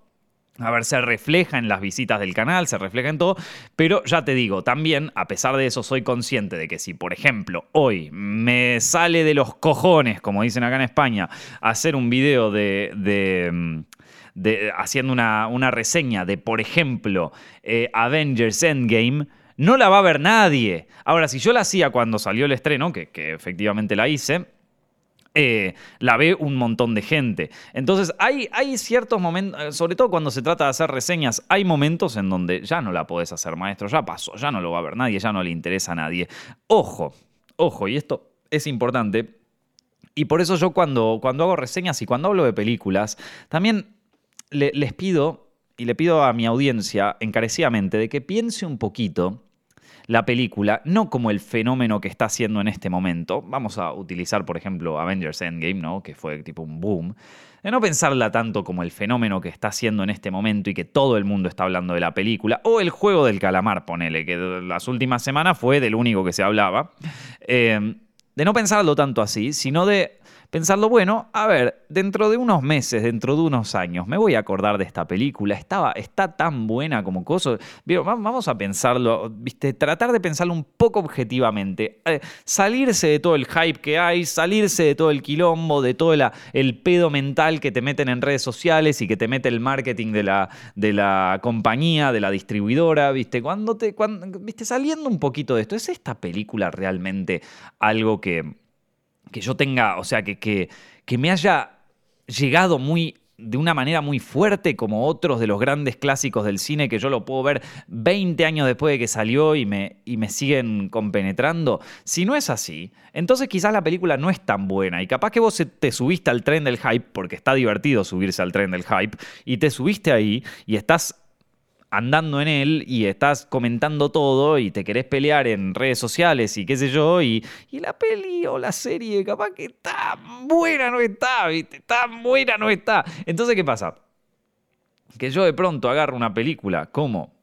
a 0.59 0.71
ver, 0.71 0.85
se 0.85 1.01
refleja 1.01 1.59
en 1.59 1.69
las 1.69 1.81
visitas 1.81 2.19
del 2.19 2.35
canal, 2.35 2.67
se 2.67 2.79
refleja 2.79 3.09
en 3.09 3.19
todo, 3.19 3.37
pero 3.77 4.03
ya 4.05 4.25
te 4.25 4.35
digo, 4.35 4.65
también, 4.65 5.13
a 5.15 5.29
pesar 5.29 5.57
de 5.57 5.67
eso, 5.67 5.83
soy 5.83 6.03
consciente 6.03 6.57
de 6.57 6.67
que 6.67 6.79
si, 6.79 6.95
por 6.95 7.13
ejemplo, 7.13 7.67
hoy 7.73 8.11
me 8.13 8.81
sale 8.81 9.25
de 9.25 9.35
los 9.35 9.55
cojones, 9.55 10.21
como 10.21 10.43
dicen 10.43 10.65
acá 10.65 10.77
en 10.77 10.83
España, 10.83 11.29
hacer 11.61 11.95
un 11.95 12.11
video 12.11 12.51
de, 12.51 12.93
de, 12.97 13.51
mm, 13.53 13.79
de, 14.35 14.73
haciendo 14.77 15.13
una, 15.13 15.47
una 15.47 15.71
reseña 15.71 16.25
de, 16.25 16.39
por 16.39 16.61
ejemplo, 16.61 17.33
eh, 17.63 17.91
Avengers 17.93 18.63
Endgame, 18.63 19.27
no 19.57 19.77
la 19.77 19.89
va 19.89 19.99
a 19.99 20.03
ver 20.03 20.21
nadie. 20.21 20.89
Ahora, 21.05 21.29
si 21.29 21.39
yo 21.39 21.53
la 21.53 21.61
hacía 21.61 21.91
cuando 21.91 22.19
salió 22.19 22.47
el 22.47 22.53
estreno, 22.53 22.93
que, 22.93 23.09
que 23.11 23.33
efectivamente 23.33 23.97
la 23.97 24.09
hice, 24.09 24.47
eh, 25.41 25.75
la 26.01 26.17
ve 26.17 26.35
un 26.35 26.57
montón 26.57 26.97
de 26.97 27.03
gente. 27.03 27.51
Entonces 27.73 28.13
hay, 28.19 28.49
hay 28.51 28.77
ciertos 28.77 29.21
momentos, 29.21 29.61
eh, 29.63 29.71
sobre 29.71 29.95
todo 29.95 30.11
cuando 30.11 30.33
se 30.33 30.43
trata 30.43 30.65
de 30.65 30.71
hacer 30.71 30.91
reseñas, 30.91 31.45
hay 31.49 31.65
momentos 31.65 32.17
en 32.17 32.29
donde 32.29 32.63
ya 32.63 32.81
no 32.81 32.91
la 32.91 33.07
podés 33.07 33.31
hacer, 33.31 33.55
maestro, 33.55 33.87
ya 33.87 34.05
pasó, 34.05 34.35
ya 34.35 34.51
no 34.51 34.61
lo 34.61 34.73
va 34.73 34.81
a 34.81 34.83
ver 34.83 34.97
nadie, 34.97 35.17
ya 35.21 35.33
no 35.33 35.45
le 35.45 35.51
interesa 35.51 35.93
a 35.93 35.95
nadie. 35.95 36.27
Ojo, 36.67 37.15
ojo, 37.55 37.87
y 37.87 37.97
esto 37.97 38.33
es 38.51 38.67
importante. 38.67 39.39
Y 40.17 40.25
por 40.25 40.41
eso 40.41 40.57
yo 40.57 40.73
cuando, 40.73 41.21
cuando 41.23 41.45
hago 41.45 41.55
reseñas 41.55 42.03
y 42.03 42.07
cuando 42.07 42.27
hablo 42.27 42.43
de 42.43 42.53
películas, 42.53 43.17
también 43.49 43.95
les 44.51 44.93
pido, 44.93 45.53
y 45.77 45.85
le 45.85 45.95
pido 45.95 46.25
a 46.25 46.33
mi 46.33 46.47
audiencia 46.47 47.17
encarecidamente, 47.21 47.97
de 47.97 48.09
que 48.09 48.21
piense 48.21 48.67
un 48.67 48.77
poquito 48.77 49.45
la 50.09 50.25
película, 50.25 50.81
no 50.87 51.11
como 51.11 51.31
el 51.31 51.39
fenómeno 51.39 52.01
que 52.01 52.09
está 52.09 52.25
haciendo 52.25 52.63
en 52.63 52.69
este 52.69 52.89
momento. 52.89 53.43
Vamos 53.43 53.77
a 53.77 53.93
utilizar, 53.93 54.47
por 54.47 54.57
ejemplo, 54.57 54.99
Avengers 54.99 55.43
Endgame, 55.43 55.75
¿no? 55.75 56.03
que 56.03 56.15
fue 56.15 56.43
tipo 56.43 56.63
un 56.63 56.81
boom. 56.81 57.15
De 57.63 57.71
no 57.71 57.79
pensarla 57.79 58.31
tanto 58.31 58.65
como 58.65 58.83
el 58.83 58.91
fenómeno 58.91 59.43
que 59.43 59.51
está 59.51 59.69
haciendo 59.69 60.03
en 60.03 60.09
este 60.09 60.31
momento 60.31 60.71
y 60.71 60.75
que 60.75 60.87
todo 60.87 61.19
el 61.19 61.27
mundo 61.27 61.51
está 61.51 61.65
hablando 61.65 61.93
de 61.93 62.01
la 62.01 62.15
película. 62.15 62.63
O 62.65 62.81
el 62.81 62.89
juego 62.89 63.27
del 63.27 63.39
calamar, 63.39 63.85
ponele, 63.85 64.25
que 64.25 64.37
las 64.37 64.89
últimas 64.89 65.23
semanas 65.23 65.59
fue 65.59 65.79
del 65.79 65.95
único 65.95 66.25
que 66.25 66.33
se 66.33 66.43
hablaba. 66.43 66.93
Eh, 67.47 67.95
de 68.35 68.45
no 68.45 68.55
pensarlo 68.55 68.95
tanto 68.95 69.21
así, 69.21 69.53
sino 69.53 69.85
de 69.85 70.21
pensarlo, 70.51 70.89
bueno, 70.89 71.29
a 71.33 71.47
ver, 71.47 71.85
dentro 71.89 72.31
de 72.31 72.37
unos 72.37 72.63
meses, 72.63 73.03
dentro 73.03 73.37
de 73.37 73.43
unos 73.43 73.75
años, 73.75 74.07
me 74.07 74.17
voy 74.17 74.35
a 74.35 74.39
acordar 74.39 74.79
de 74.79 74.85
esta 74.85 75.07
película, 75.07 75.55
estaba, 75.55 75.93
está 75.93 76.37
tan 76.37 76.67
buena 76.67 77.05
como 77.05 77.25
cosa. 77.25 77.59
Vamos 77.85 78.49
a 78.49 78.57
pensarlo, 78.57 79.31
¿viste? 79.31 79.75
tratar 79.75 80.13
de 80.13 80.21
pensarlo 80.21 80.55
un 80.55 80.65
poco 80.65 81.01
objetivamente, 81.01 82.01
eh, 82.05 82.21
salirse 82.45 83.09
de 83.09 83.19
todo 83.19 83.35
el 83.35 83.47
hype 83.47 83.81
que 83.81 83.99
hay, 83.99 84.25
salirse 84.25 84.85
de 84.85 84.95
todo 84.95 85.11
el 85.11 85.23
quilombo, 85.23 85.83
de 85.83 85.95
todo 85.95 86.15
el 86.15 86.79
pedo 86.81 87.11
mental 87.11 87.61
que 87.61 87.71
te 87.71 87.83
meten 87.83 88.09
en 88.09 88.23
redes 88.23 88.43
sociales 88.43 89.03
y 89.03 89.09
que 89.09 89.17
te 89.17 89.29
mete 89.29 89.49
el 89.49 89.61
marketing 89.61 90.13
de 90.13 90.23
la, 90.23 90.49
de 90.75 90.93
la 90.93 91.41
compañía, 91.43 92.13
de 92.13 92.21
la 92.21 92.31
distribuidora, 92.31 93.13
¿viste? 93.13 93.43
Cuando 93.43 93.77
te, 93.77 93.95
cuando, 93.95 94.39
¿viste? 94.41 94.65
Saliendo 94.65 95.09
un 95.09 95.19
poquito 95.19 95.55
de 95.55 95.63
esto, 95.63 95.77
¿es 95.77 95.89
esta 95.89 96.15
película 96.15 96.71
realmente 96.71 97.43
algo 97.79 98.21
que 98.21 98.55
que 99.31 99.41
yo 99.41 99.57
tenga, 99.57 99.99
o 99.99 100.05
sea, 100.05 100.23
que, 100.23 100.39
que, 100.39 100.69
que 101.05 101.19
me 101.19 101.31
haya 101.31 101.79
llegado 102.27 102.79
muy 102.79 103.15
de 103.39 103.57
una 103.57 103.73
manera 103.73 104.01
muy 104.01 104.19
fuerte 104.19 104.75
como 104.75 105.07
otros 105.07 105.39
de 105.39 105.47
los 105.47 105.61
grandes 105.61 105.97
clásicos 105.97 106.45
del 106.45 106.59
cine 106.59 106.89
que 106.89 106.99
yo 106.99 107.09
lo 107.09 107.25
puedo 107.25 107.45
ver 107.45 107.63
20 107.87 108.45
años 108.45 108.67
después 108.67 108.93
de 108.93 108.99
que 108.99 109.07
salió 109.07 109.55
y 109.55 109.65
me, 109.65 109.99
y 110.05 110.17
me 110.17 110.29
siguen 110.29 110.89
compenetrando. 110.89 111.81
Si 112.03 112.25
no 112.25 112.35
es 112.35 112.51
así, 112.51 112.93
entonces 113.13 113.49
quizás 113.49 113.73
la 113.73 113.85
película 113.85 114.17
no 114.17 114.29
es 114.29 114.41
tan 114.41 114.67
buena 114.67 115.03
y 115.03 115.07
capaz 115.07 115.31
que 115.31 115.39
vos 115.39 115.63
te 115.79 115.93
subiste 115.93 116.31
al 116.31 116.43
tren 116.43 116.65
del 116.65 116.79
hype, 116.79 117.07
porque 117.13 117.37
está 117.37 117.55
divertido 117.55 118.03
subirse 118.03 118.43
al 118.43 118.51
tren 118.51 118.73
del 118.73 118.85
hype, 118.85 119.17
y 119.45 119.59
te 119.59 119.71
subiste 119.71 120.11
ahí 120.11 120.43
y 120.67 120.75
estás 120.75 121.15
andando 121.91 122.41
en 122.41 122.49
él 122.49 122.85
y 122.87 123.07
estás 123.07 123.47
comentando 123.47 124.11
todo 124.11 124.59
y 124.59 124.71
te 124.71 124.85
querés 124.85 125.05
pelear 125.05 125.47
en 125.47 125.75
redes 125.75 125.99
sociales 125.99 126.57
y 126.57 126.67
qué 126.67 126.77
sé 126.77 126.91
yo, 126.91 127.23
y, 127.23 127.45
y 127.71 127.81
la 127.81 127.99
peli 127.99 128.47
o 128.47 128.59
la 128.59 128.73
serie 128.73 129.25
capaz 129.25 129.51
que 129.51 129.71
tan 129.71 130.47
buena 130.47 130.91
no 130.91 131.01
está, 131.01 131.49
¿viste? 131.49 131.81
Tan 131.81 132.23
buena 132.23 132.57
no 132.59 132.69
está. 132.71 133.05
Entonces, 133.27 133.55
¿qué 133.55 133.65
pasa? 133.65 133.95
Que 135.19 135.31
yo 135.31 135.45
de 135.45 135.53
pronto 135.53 135.89
agarro 135.89 136.17
una 136.17 136.33
película 136.33 136.87
como 136.87 137.38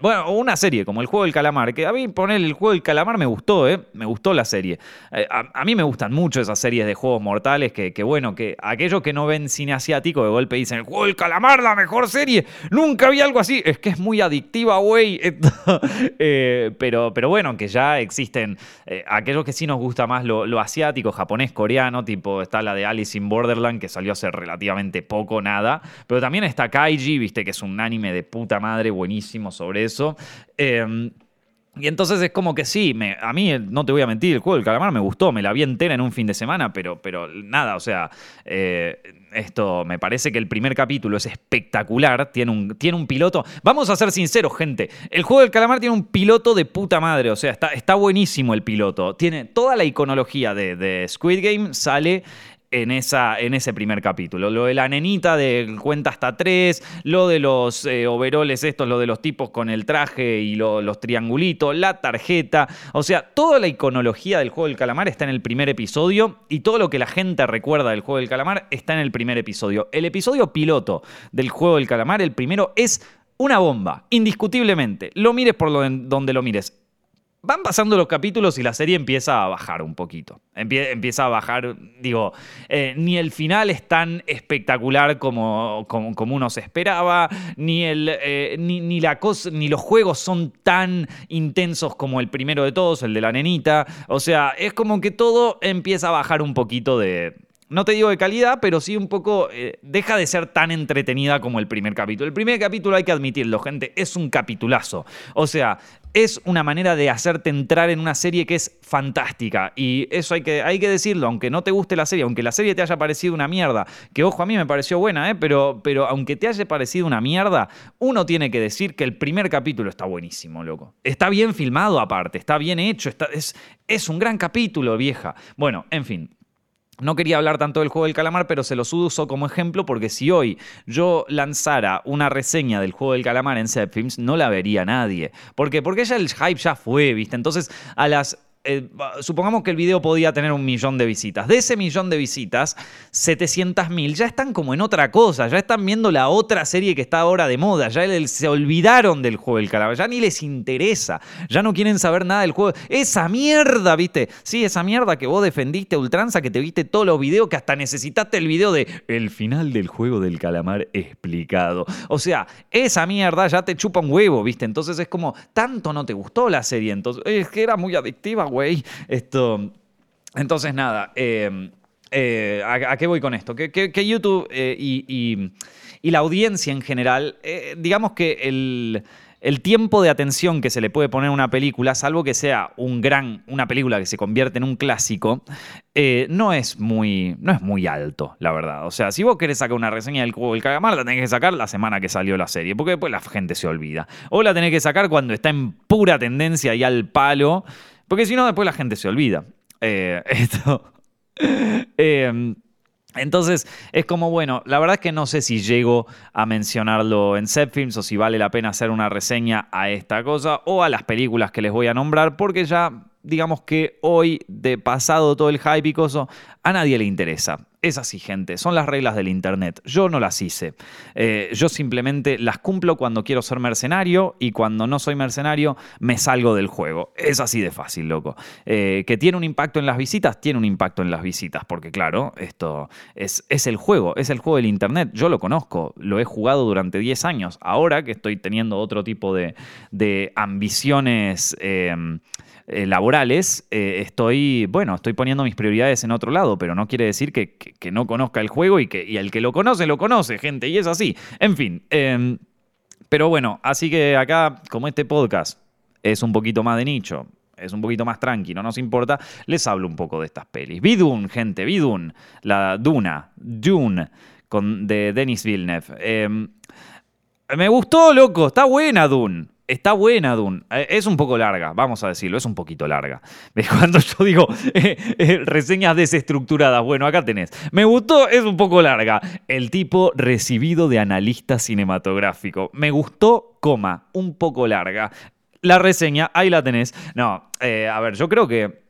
bueno, 0.00 0.30
una 0.32 0.56
serie 0.56 0.84
como 0.84 1.00
El 1.00 1.06
Juego 1.06 1.24
del 1.24 1.32
Calamar, 1.32 1.72
que 1.72 1.86
a 1.86 1.92
mí 1.92 2.06
poner 2.08 2.36
El 2.36 2.52
Juego 2.52 2.72
del 2.72 2.82
Calamar 2.82 3.16
me 3.16 3.24
gustó, 3.24 3.66
¿eh? 3.66 3.80
Me 3.94 4.04
gustó 4.04 4.34
la 4.34 4.44
serie. 4.44 4.78
Eh, 5.10 5.26
a, 5.30 5.64
mí 5.64 5.74
me 5.74 5.82
gustan 5.82 6.12
mucho 6.12 6.40
esas 6.40 6.58
series 6.58 6.86
de 6.86 6.94
juegos 6.94 7.22
mortales 7.22 7.72
que, 7.72 8.02
bueno, 8.02 8.34
que 8.34 8.56
aquellos 8.60 9.00
que 9.00 9.14
no 9.14 9.26
ven 9.26 9.48
cine 9.48 9.72
asiático 9.72 10.22
de 10.22 10.28
golpe 10.28 10.56
dicen, 10.56 10.78
El 10.78 10.84
Juego 10.84 11.06
del 11.06 11.16
Calamar, 11.16 11.62
la 11.62 11.74
mejor 11.74 12.08
serie, 12.08 12.44
nunca 12.70 13.08
vi 13.08 13.22
algo 13.22 13.40
así. 13.40 13.62
Es 13.64 13.78
que 13.78 13.88
es 13.88 13.98
muy 13.98 14.20
adictiva, 14.20 14.78
güey. 14.78 15.20
Eh, 16.22 16.72
pero, 16.78 17.12
pero 17.14 17.28
bueno, 17.28 17.56
que 17.56 17.68
ya 17.68 18.00
existen 18.00 18.58
eh, 18.86 19.04
aquellos 19.08 19.44
que 19.44 19.52
sí 19.52 19.66
nos 19.66 19.78
gusta 19.78 20.06
más 20.06 20.24
lo, 20.24 20.46
lo, 20.46 20.60
asiático, 20.60 21.12
japonés, 21.12 21.52
coreano, 21.52 22.04
tipo 22.04 22.42
está 22.42 22.62
la 22.62 22.74
de 22.74 22.84
Alice 22.84 23.16
in 23.16 23.28
Borderland, 23.28 23.80
que 23.80 23.88
salió 23.88 24.12
hace 24.12 24.30
relativamente 24.30 25.02
poco, 25.02 25.40
nada. 25.40 25.82
Pero 26.06 26.20
también 26.20 26.44
está 26.44 26.68
Kaiji, 26.68 27.18
viste, 27.18 27.44
que 27.44 27.50
es 27.50 27.62
un 27.62 27.80
anime 27.80 28.12
de 28.12 28.22
puta 28.22 28.60
madre 28.60 28.90
buenísimo 28.90 29.50
sobre 29.50 29.69
eso. 29.76 30.16
Em, 30.56 31.10
y 31.76 31.86
entonces 31.86 32.20
es 32.20 32.30
como 32.30 32.54
que 32.54 32.64
sí, 32.64 32.94
a 33.20 33.32
mí 33.32 33.52
no 33.58 33.86
te 33.86 33.92
voy 33.92 34.02
a 34.02 34.06
mentir, 34.06 34.34
el 34.34 34.40
juego 34.40 34.56
del 34.56 34.64
calamar 34.64 34.90
me 34.90 35.00
gustó, 35.00 35.30
me 35.30 35.40
la 35.40 35.52
vi 35.52 35.62
entera 35.62 35.94
en 35.94 36.00
un 36.00 36.10
fin 36.10 36.26
de 36.26 36.34
semana, 36.34 36.72
pero, 36.72 37.00
pero 37.00 37.28
nada, 37.28 37.76
o 37.76 37.80
sea, 37.80 38.10
eh, 38.44 39.00
esto 39.32 39.84
me 39.84 39.98
parece 39.98 40.32
que 40.32 40.38
el 40.38 40.48
primer 40.48 40.74
capítulo 40.74 41.16
es 41.16 41.26
espectacular, 41.26 42.32
tiene 42.32 42.50
un, 42.50 42.76
tiene 42.76 42.98
un 42.98 43.06
piloto, 43.06 43.44
vamos 43.62 43.88
a 43.88 43.96
ser 43.96 44.10
sinceros 44.10 44.56
gente, 44.56 44.90
el 45.10 45.22
juego 45.22 45.42
del 45.42 45.52
calamar 45.52 45.78
tiene 45.78 45.94
un 45.94 46.04
piloto 46.04 46.54
de 46.54 46.64
puta 46.64 46.98
madre, 46.98 47.30
o 47.30 47.36
sea, 47.36 47.52
está, 47.52 47.68
está 47.68 47.94
buenísimo 47.94 48.52
el 48.52 48.62
piloto, 48.62 49.14
tiene 49.14 49.44
toda 49.44 49.76
la 49.76 49.84
iconología 49.84 50.54
de, 50.54 50.74
de 50.74 51.06
Squid 51.08 51.42
Game, 51.42 51.72
sale 51.72 52.24
en, 52.70 52.90
esa, 52.90 53.38
en 53.38 53.54
ese 53.54 53.74
primer 53.74 54.00
capítulo. 54.00 54.50
Lo 54.50 54.66
de 54.66 54.74
la 54.74 54.88
nenita 54.88 55.36
de 55.36 55.76
cuenta 55.80 56.10
hasta 56.10 56.36
tres, 56.36 56.82
lo 57.04 57.28
de 57.28 57.38
los 57.38 57.84
eh, 57.84 58.06
overoles 58.06 58.64
estos, 58.64 58.88
lo 58.88 58.98
de 58.98 59.06
los 59.06 59.20
tipos 59.20 59.50
con 59.50 59.70
el 59.70 59.84
traje 59.84 60.40
y 60.40 60.54
los 60.54 61.00
triangulitos, 61.00 61.76
la 61.76 62.00
tarjeta. 62.00 62.68
O 62.92 63.02
sea, 63.02 63.22
toda 63.22 63.58
la 63.58 63.66
iconología 63.66 64.38
del 64.38 64.50
juego 64.50 64.68
del 64.68 64.76
calamar 64.76 65.08
está 65.08 65.24
en 65.24 65.30
el 65.30 65.42
primer 65.42 65.68
episodio 65.68 66.38
y 66.48 66.60
todo 66.60 66.78
lo 66.78 66.90
que 66.90 66.98
la 66.98 67.06
gente 67.06 67.46
recuerda 67.46 67.90
del 67.90 68.00
juego 68.00 68.18
del 68.18 68.28
calamar 68.28 68.66
está 68.70 68.94
en 68.94 69.00
el 69.00 69.10
primer 69.10 69.38
episodio. 69.38 69.88
El 69.92 70.04
episodio 70.04 70.52
piloto 70.52 71.02
del 71.32 71.48
juego 71.48 71.76
del 71.76 71.86
calamar, 71.86 72.22
el 72.22 72.32
primero, 72.32 72.72
es 72.76 73.02
una 73.36 73.58
bomba, 73.58 74.06
indiscutiblemente. 74.10 75.10
Lo 75.14 75.32
mires 75.32 75.54
por 75.54 75.72
donde 75.72 76.32
lo 76.32 76.42
mires. 76.42 76.80
Van 77.42 77.62
pasando 77.62 77.96
los 77.96 78.06
capítulos 78.06 78.58
y 78.58 78.62
la 78.62 78.74
serie 78.74 78.96
empieza 78.96 79.42
a 79.42 79.48
bajar 79.48 79.80
un 79.80 79.94
poquito. 79.94 80.42
empieza 80.54 81.24
a 81.24 81.28
bajar, 81.28 81.74
digo, 81.98 82.34
eh, 82.68 82.92
ni 82.98 83.16
el 83.16 83.30
final 83.30 83.70
es 83.70 83.88
tan 83.88 84.22
espectacular 84.26 85.18
como, 85.18 85.86
como, 85.88 86.34
uno 86.34 86.50
se 86.50 86.60
esperaba, 86.60 87.30
ni, 87.56 87.84
el, 87.84 88.10
eh, 88.22 88.56
ni, 88.58 89.00
la 89.00 89.18
cosa, 89.18 89.48
ni 89.50 89.68
los 89.68 89.80
juegos 89.80 90.18
son 90.18 90.52
tan 90.62 91.08
intensos 91.28 91.96
como 91.96 92.20
el 92.20 92.28
primero 92.28 92.62
de 92.62 92.72
todos, 92.72 93.02
el 93.02 93.14
de 93.14 93.22
la 93.22 93.32
nenita. 93.32 93.86
O 94.08 94.20
sea, 94.20 94.50
es 94.50 94.74
como 94.74 95.00
que 95.00 95.10
todo 95.10 95.58
empieza 95.62 96.08
a 96.08 96.12
bajar 96.12 96.42
un 96.42 96.52
poquito 96.52 96.98
de, 96.98 97.36
no 97.70 97.84
te 97.84 97.92
digo 97.92 98.08
de 98.08 98.18
calidad, 98.18 98.58
pero 98.60 98.80
sí 98.80 98.96
un 98.96 99.06
poco, 99.06 99.48
eh, 99.52 99.78
deja 99.80 100.16
de 100.16 100.26
ser 100.26 100.46
tan 100.46 100.72
entretenida 100.72 101.40
como 101.40 101.60
el 101.60 101.68
primer 101.68 101.94
capítulo. 101.94 102.26
El 102.26 102.34
primer 102.34 102.58
capítulo 102.58 102.96
hay 102.96 103.04
que 103.04 103.12
admitirlo, 103.12 103.60
gente, 103.60 103.92
es 103.96 104.16
un 104.16 104.28
capitulazo. 104.28 105.06
O 105.34 105.46
sea, 105.46 105.78
es 106.12 106.40
una 106.44 106.64
manera 106.64 106.96
de 106.96 107.10
hacerte 107.10 107.48
entrar 107.48 107.88
en 107.88 108.00
una 108.00 108.16
serie 108.16 108.44
que 108.44 108.56
es 108.56 108.76
fantástica. 108.82 109.72
Y 109.76 110.08
eso 110.10 110.34
hay 110.34 110.42
que, 110.42 110.62
hay 110.62 110.80
que 110.80 110.88
decirlo, 110.88 111.28
aunque 111.28 111.48
no 111.48 111.62
te 111.62 111.70
guste 111.70 111.94
la 111.94 112.06
serie, 112.06 112.24
aunque 112.24 112.42
la 112.42 112.50
serie 112.50 112.74
te 112.74 112.82
haya 112.82 112.98
parecido 112.98 113.34
una 113.34 113.46
mierda, 113.46 113.86
que 114.12 114.24
ojo, 114.24 114.42
a 114.42 114.46
mí 114.46 114.56
me 114.56 114.66
pareció 114.66 114.98
buena, 114.98 115.30
¿eh? 115.30 115.36
pero, 115.36 115.80
pero 115.84 116.08
aunque 116.08 116.34
te 116.34 116.48
haya 116.48 116.66
parecido 116.66 117.06
una 117.06 117.20
mierda, 117.20 117.68
uno 118.00 118.26
tiene 118.26 118.50
que 118.50 118.58
decir 118.58 118.96
que 118.96 119.04
el 119.04 119.16
primer 119.16 119.48
capítulo 119.48 119.88
está 119.88 120.06
buenísimo, 120.06 120.64
loco. 120.64 120.94
Está 121.04 121.28
bien 121.28 121.54
filmado 121.54 122.00
aparte, 122.00 122.38
está 122.38 122.58
bien 122.58 122.80
hecho, 122.80 123.10
es, 123.32 123.54
es 123.86 124.08
un 124.08 124.18
gran 124.18 124.38
capítulo, 124.38 124.96
vieja. 124.96 125.36
Bueno, 125.56 125.86
en 125.90 126.04
fin. 126.04 126.39
No 127.00 127.16
quería 127.16 127.36
hablar 127.36 127.58
tanto 127.58 127.80
del 127.80 127.88
juego 127.88 128.06
del 128.06 128.14
calamar, 128.14 128.46
pero 128.46 128.62
se 128.62 128.76
los 128.76 128.92
uso 128.92 129.26
como 129.26 129.46
ejemplo 129.46 129.86
porque 129.86 130.08
si 130.08 130.30
hoy 130.30 130.58
yo 130.86 131.24
lanzara 131.28 132.02
una 132.04 132.28
reseña 132.28 132.80
del 132.80 132.92
juego 132.92 133.14
del 133.14 133.24
calamar 133.24 133.58
en 133.58 133.68
Zepfilms, 133.68 134.18
no 134.18 134.36
la 134.36 134.48
vería 134.48 134.84
nadie. 134.84 135.32
¿Por 135.54 135.70
qué? 135.70 135.82
Porque 135.82 136.04
ya 136.04 136.16
el 136.16 136.28
hype 136.28 136.56
ya 136.60 136.74
fue, 136.74 137.14
¿viste? 137.14 137.36
Entonces, 137.36 137.70
a 137.96 138.08
las 138.08 138.38
eh, 138.62 138.90
supongamos 139.20 139.62
que 139.62 139.70
el 139.70 139.76
video 139.76 140.02
podía 140.02 140.34
tener 140.34 140.52
un 140.52 140.66
millón 140.66 140.98
de 140.98 141.06
visitas. 141.06 141.48
De 141.48 141.56
ese 141.56 141.78
millón 141.78 142.10
de 142.10 142.18
visitas, 142.18 142.76
700 143.10 143.88
mil 143.88 144.14
ya 144.14 144.26
están 144.26 144.52
como 144.52 144.74
en 144.74 144.82
otra 144.82 145.10
cosa, 145.10 145.48
ya 145.48 145.56
están 145.56 145.86
viendo 145.86 146.10
la 146.10 146.28
otra 146.28 146.66
serie 146.66 146.94
que 146.94 147.00
está 147.00 147.20
ahora 147.20 147.48
de 147.48 147.56
moda, 147.56 147.88
ya 147.88 148.02
se 148.28 148.48
olvidaron 148.48 149.22
del 149.22 149.36
juego 149.36 149.56
del 149.56 149.70
calamar, 149.70 149.96
ya 149.96 150.06
ni 150.08 150.20
les 150.20 150.42
interesa, 150.42 151.22
ya 151.48 151.62
no 151.62 151.72
quieren 151.72 151.98
saber 151.98 152.26
nada 152.26 152.42
del 152.42 152.52
juego. 152.52 152.76
Esa 152.90 153.30
mierda, 153.30 153.96
¿viste? 153.96 154.28
Sí, 154.42 154.62
esa 154.62 154.82
mierda 154.82 155.16
que 155.16 155.26
vos 155.26 155.42
defendiste 155.42 155.96
ultranza, 155.96 156.42
que 156.42 156.50
te 156.50 156.60
viste 156.60 156.84
todos 156.84 157.06
los 157.06 157.18
videos, 157.18 157.48
que 157.48 157.56
hasta 157.56 157.76
necesitaste 157.76 158.36
el 158.36 158.46
video 158.46 158.72
de 158.72 158.86
el 159.08 159.30
final 159.30 159.72
del 159.72 159.88
juego 159.88 160.20
del 160.20 160.38
calamar 160.38 160.86
explicado. 160.92 161.86
O 162.10 162.18
sea, 162.18 162.46
esa 162.70 163.06
mierda 163.06 163.46
ya 163.46 163.62
te 163.62 163.74
chupa 163.74 164.00
un 164.00 164.10
huevo, 164.10 164.42
¿viste? 164.42 164.66
Entonces 164.66 164.98
es 164.98 165.08
como, 165.08 165.34
tanto 165.54 165.94
no 165.94 166.04
te 166.04 166.12
gustó 166.12 166.50
la 166.50 166.62
serie, 166.62 166.92
entonces 166.92 167.22
es 167.24 167.48
que 167.48 167.62
era 167.62 167.78
muy 167.78 167.96
adictiva, 167.96 168.49
güey. 168.50 168.84
Esto. 169.08 169.72
Entonces, 170.34 170.74
nada. 170.74 171.12
Em, 171.14 171.70
eh, 172.10 172.62
¿a, 172.66 172.96
qué 172.96 173.06
voy 173.06 173.20
con 173.20 173.34
esto? 173.34 173.54
Que, 173.54 174.06
YouTube 174.06 174.48
eh, 174.50 174.76
y, 174.78 175.52
la 176.02 176.18
audiencia 176.18 176.72
en 176.72 176.82
general, 176.82 177.36
eh, 177.42 177.76
digamos 177.78 178.12
que 178.12 178.38
el, 178.42 179.04
tiempo 179.62 180.02
de 180.02 180.10
atención 180.10 180.60
que 180.60 180.70
se 180.70 180.80
le 180.80 180.90
puede 180.90 181.08
poner 181.08 181.28
a 181.28 181.32
una 181.32 181.50
película, 181.50 181.94
salvo 181.94 182.24
que 182.24 182.34
sea 182.34 182.72
un 182.76 183.00
gran, 183.00 183.44
una 183.46 183.68
película 183.68 183.98
que 183.98 184.06
se 184.06 184.16
convierte 184.16 184.58
en 184.58 184.64
un 184.64 184.76
clásico, 184.76 185.44
eh, 185.94 186.26
no, 186.30 186.52
es 186.52 186.78
muy, 186.78 187.36
no 187.38 187.52
es 187.52 187.62
muy 187.62 187.86
alto, 187.86 188.36
la 188.38 188.52
verdad. 188.52 188.86
O 188.86 188.90
sea, 188.90 189.12
si 189.12 189.22
vos 189.22 189.36
querés 189.36 189.58
sacar 189.58 189.76
una 189.76 189.90
reseña 189.90 190.22
del 190.22 190.32
juego 190.32 190.54
del 190.54 190.62
cagamar, 190.62 190.96
la 190.96 191.04
tenés 191.04 191.20
que 191.20 191.28
sacar 191.28 191.54
la 191.54 191.68
semana 191.68 192.00
que 192.00 192.08
salió 192.08 192.36
la 192.36 192.48
serie, 192.48 192.74
porque 192.74 192.92
después 192.92 193.10
la 193.12 193.20
gente 193.20 193.54
se 193.54 193.68
olvida. 193.68 194.08
O 194.30 194.42
la 194.42 194.52
tenés 194.52 194.72
que 194.72 194.80
sacar 194.80 195.08
cuando 195.08 195.32
está 195.32 195.50
en 195.50 195.72
pura 195.72 196.18
tendencia 196.18 196.74
y 196.74 196.82
al 196.82 197.06
palo, 197.08 197.64
porque 198.10 198.26
si 198.26 198.34
no, 198.34 198.44
después 198.44 198.66
la 198.66 198.72
gente 198.72 198.96
se 198.96 199.06
olvida. 199.06 199.44
Eh, 199.80 200.20
esto. 200.26 200.92
Eh, 201.96 202.54
entonces 203.14 203.68
es 203.92 204.04
como, 204.04 204.30
bueno, 204.30 204.64
la 204.66 204.80
verdad 204.80 204.94
es 204.94 205.00
que 205.00 205.12
no 205.12 205.26
sé 205.26 205.42
si 205.42 205.60
llego 205.60 206.08
a 206.32 206.44
mencionarlo 206.44 207.36
en 207.36 207.46
Films 207.46 207.96
o 207.96 208.02
si 208.02 208.16
vale 208.16 208.36
la 208.36 208.50
pena 208.50 208.70
hacer 208.70 208.90
una 208.90 209.08
reseña 209.08 209.68
a 209.70 209.90
esta 209.90 210.24
cosa 210.24 210.60
o 210.64 210.82
a 210.82 210.88
las 210.88 211.04
películas 211.04 211.52
que 211.52 211.62
les 211.62 211.70
voy 211.70 211.86
a 211.86 211.94
nombrar, 211.94 212.36
porque 212.36 212.64
ya 212.64 213.04
digamos 213.22 213.62
que 213.62 214.00
hoy, 214.02 214.40
de 214.48 214.76
pasado 214.76 215.36
todo 215.36 215.48
el 215.48 215.60
hype 215.60 215.88
y 215.88 215.92
coso, 215.92 216.28
a 216.64 216.72
nadie 216.72 216.98
le 216.98 217.04
interesa. 217.04 217.68
Es 217.82 217.96
así, 217.96 218.18
gente. 218.18 218.58
Son 218.58 218.74
las 218.74 218.84
reglas 218.84 219.16
del 219.16 219.26
Internet. 219.26 219.80
Yo 219.86 220.10
no 220.10 220.20
las 220.20 220.42
hice. 220.42 220.74
Eh, 221.14 221.48
yo 221.54 221.70
simplemente 221.70 222.38
las 222.38 222.58
cumplo 222.58 222.96
cuando 222.96 223.24
quiero 223.24 223.40
ser 223.40 223.58
mercenario 223.58 224.36
y 224.38 224.52
cuando 224.52 224.86
no 224.86 224.98
soy 224.98 225.14
mercenario 225.14 225.78
me 225.98 226.18
salgo 226.18 226.54
del 226.54 226.66
juego. 226.66 227.14
Es 227.16 227.40
así 227.40 227.62
de 227.62 227.70
fácil, 227.70 228.06
loco. 228.06 228.36
Eh, 228.66 229.04
que 229.06 229.16
tiene 229.16 229.38
un 229.38 229.44
impacto 229.44 229.78
en 229.78 229.86
las 229.86 229.96
visitas, 229.96 230.42
tiene 230.42 230.58
un 230.58 230.66
impacto 230.66 231.00
en 231.00 231.10
las 231.10 231.22
visitas. 231.22 231.64
Porque 231.64 231.90
claro, 231.90 232.34
esto 232.36 232.90
es, 233.14 233.46
es 233.48 233.66
el 233.66 233.76
juego, 233.76 234.14
es 234.16 234.28
el 234.28 234.40
juego 234.40 234.56
del 234.56 234.66
Internet. 234.66 235.12
Yo 235.14 235.30
lo 235.30 235.38
conozco, 235.38 235.94
lo 235.96 236.20
he 236.20 236.24
jugado 236.24 236.66
durante 236.66 236.98
10 236.98 237.24
años. 237.24 237.58
Ahora 237.62 238.04
que 238.04 238.10
estoy 238.10 238.36
teniendo 238.36 238.76
otro 238.76 239.04
tipo 239.04 239.34
de, 239.34 239.54
de 239.90 240.32
ambiciones... 240.36 241.56
Eh, 241.60 241.96
eh, 242.72 242.86
laborales, 242.86 243.66
eh, 243.72 244.00
estoy, 244.00 244.66
bueno, 244.66 244.94
estoy 244.94 245.12
poniendo 245.12 245.42
mis 245.42 245.56
prioridades 245.56 246.04
en 246.04 246.12
otro 246.12 246.30
lado, 246.30 246.56
pero 246.56 246.76
no 246.76 246.86
quiere 246.86 247.04
decir 247.04 247.32
que, 247.32 247.74
no 247.90 248.06
conozca 248.06 248.40
el 248.40 248.46
juego 248.46 248.78
y 248.78 248.86
que 248.86 249.18
el 249.18 249.32
que 249.32 249.40
lo 249.40 249.50
conoce, 249.50 249.88
lo 249.88 249.98
conoce, 249.98 250.38
gente, 250.38 250.68
y 250.68 250.78
es 250.78 250.86
así. 250.86 251.16
En 251.40 251.56
fin, 251.56 251.82
em, 251.90 252.38
pero 253.08 253.28
bueno, 253.28 253.58
así 253.64 253.90
que 253.90 254.16
acá, 254.16 254.62
como 254.70 254.86
este 254.86 255.04
podcast 255.04 255.58
es 256.04 256.22
un 256.22 256.32
poquito 256.32 256.62
más 256.62 256.76
de 256.76 256.84
nicho, 256.84 257.26
es 257.56 257.72
un 257.72 257.80
poquito 257.80 258.04
más 258.04 258.20
tranqui, 258.20 258.54
no 258.54 258.62
nos 258.62 258.78
importa, 258.78 259.18
les 259.46 259.66
hablo 259.66 259.88
un 259.88 259.96
poco 259.96 260.20
de 260.20 260.26
estas 260.26 260.46
pelis. 260.46 260.80
Vidun, 260.80 261.28
gente, 261.28 261.64
Vidun, 261.64 262.14
la 262.42 262.78
Duna, 262.78 263.30
Dune, 263.34 264.10
con, 264.48 264.86
de 264.86 265.12
Denis 265.12 265.42
Villeneuve. 265.42 265.96
Em, 265.98 266.48
me 267.56 267.68
gustó, 267.68 268.14
loco, 268.14 268.46
está 268.46 268.64
buena 268.64 269.08
Dune. 269.08 269.46
Está 269.70 269.92
buena 269.92 270.34
Dune. 270.34 270.62
Eh, 270.68 270.88
es 270.90 271.06
un 271.06 271.16
poco 271.16 271.38
larga, 271.38 271.72
vamos 271.72 272.02
a 272.02 272.08
decirlo, 272.08 272.38
es 272.38 272.44
un 272.44 272.56
poquito 272.56 272.88
larga. 272.88 273.22
Cuando 273.78 274.00
yo 274.00 274.24
digo 274.24 274.48
eh, 274.74 274.96
eh, 275.16 275.42
reseñas 275.44 275.94
desestructuradas, 275.94 276.82
bueno, 276.82 277.06
acá 277.06 277.24
tenés. 277.24 277.52
Me 277.70 277.84
gustó, 277.84 278.28
es 278.28 278.42
un 278.42 278.56
poco 278.56 278.82
larga. 278.82 279.20
El 279.46 279.70
tipo 279.70 280.12
recibido 280.16 280.88
de 280.88 280.98
analista 280.98 281.60
cinematográfico. 281.60 282.70
Me 282.72 282.90
gustó, 282.90 283.58
coma, 283.60 284.08
un 284.12 284.34
poco 284.34 284.66
larga. 284.66 285.12
La 285.62 285.78
reseña, 285.78 286.32
ahí 286.34 286.50
la 286.50 286.64
tenés. 286.64 286.92
No, 287.14 287.50
a 287.60 288.00
ver, 288.00 288.14
yo 288.14 288.28
creo 288.28 288.48
que 288.48 288.82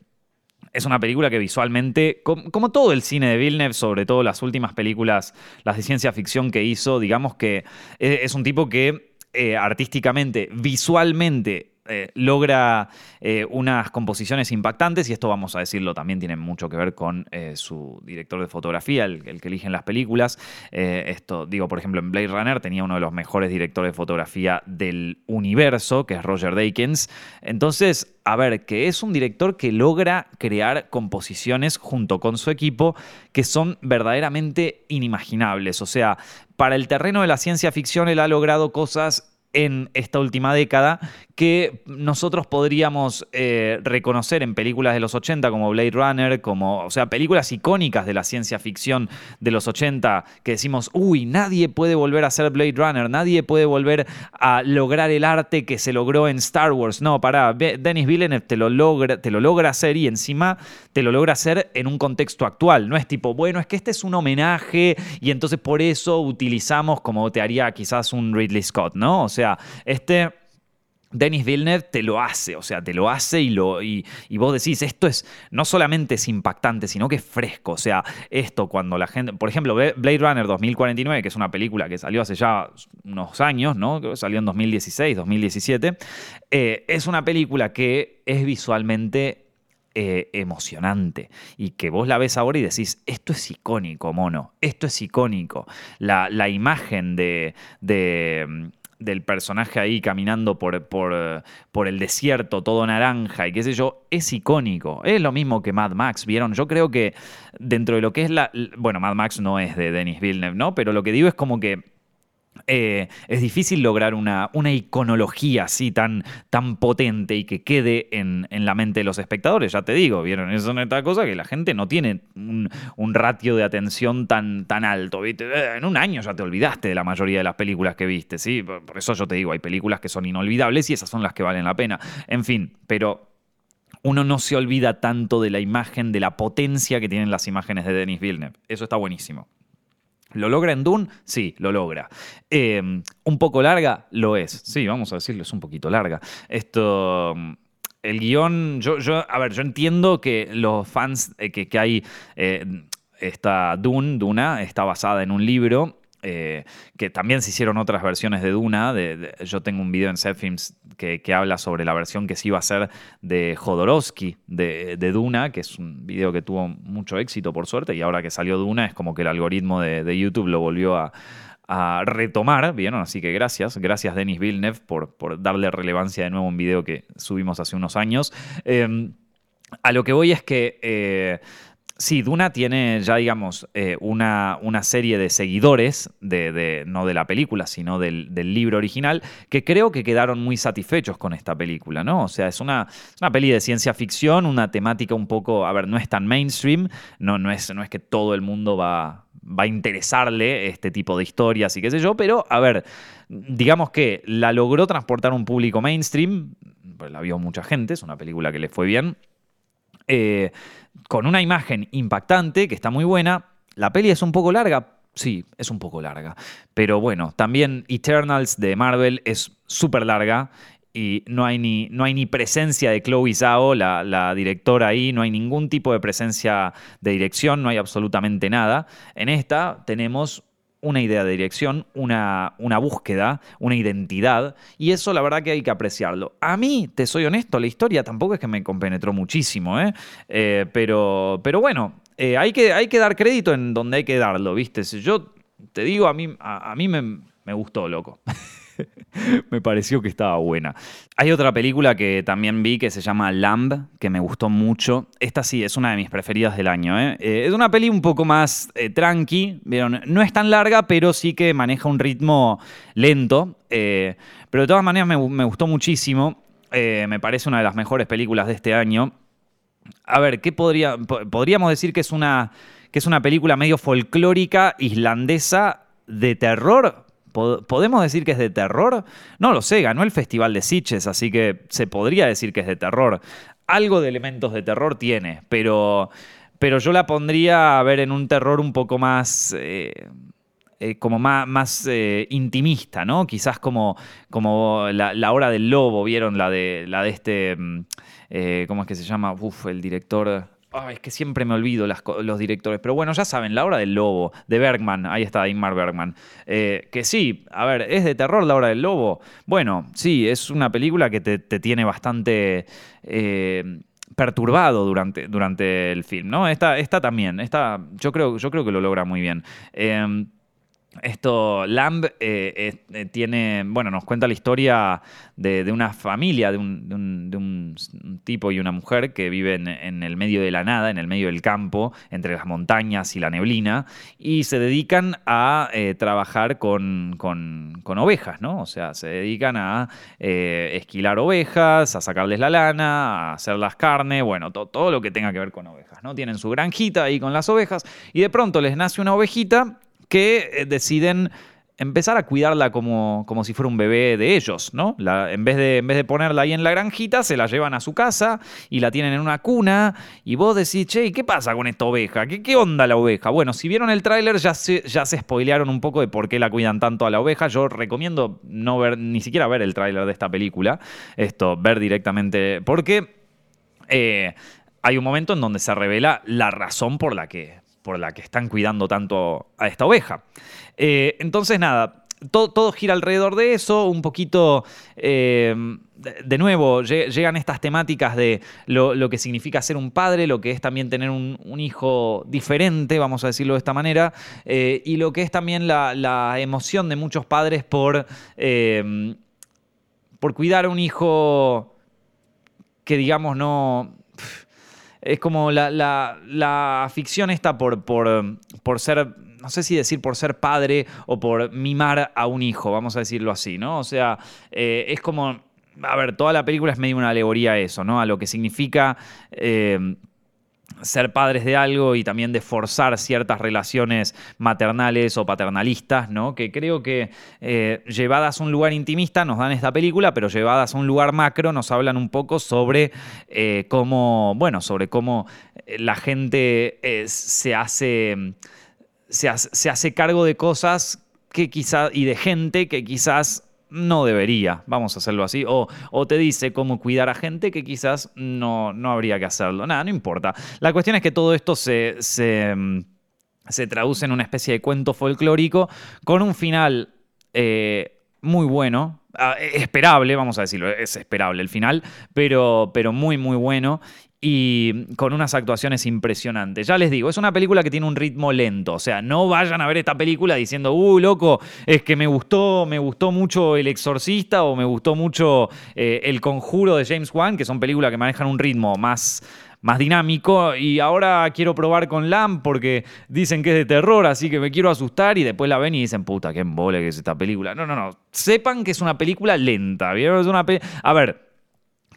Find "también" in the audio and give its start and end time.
15.92-16.18, 157.08-157.40, 217.36-217.84, 252.24-252.62, 317.00-317.38, 390.60-390.88, 395.32-395.66, 422.04-422.32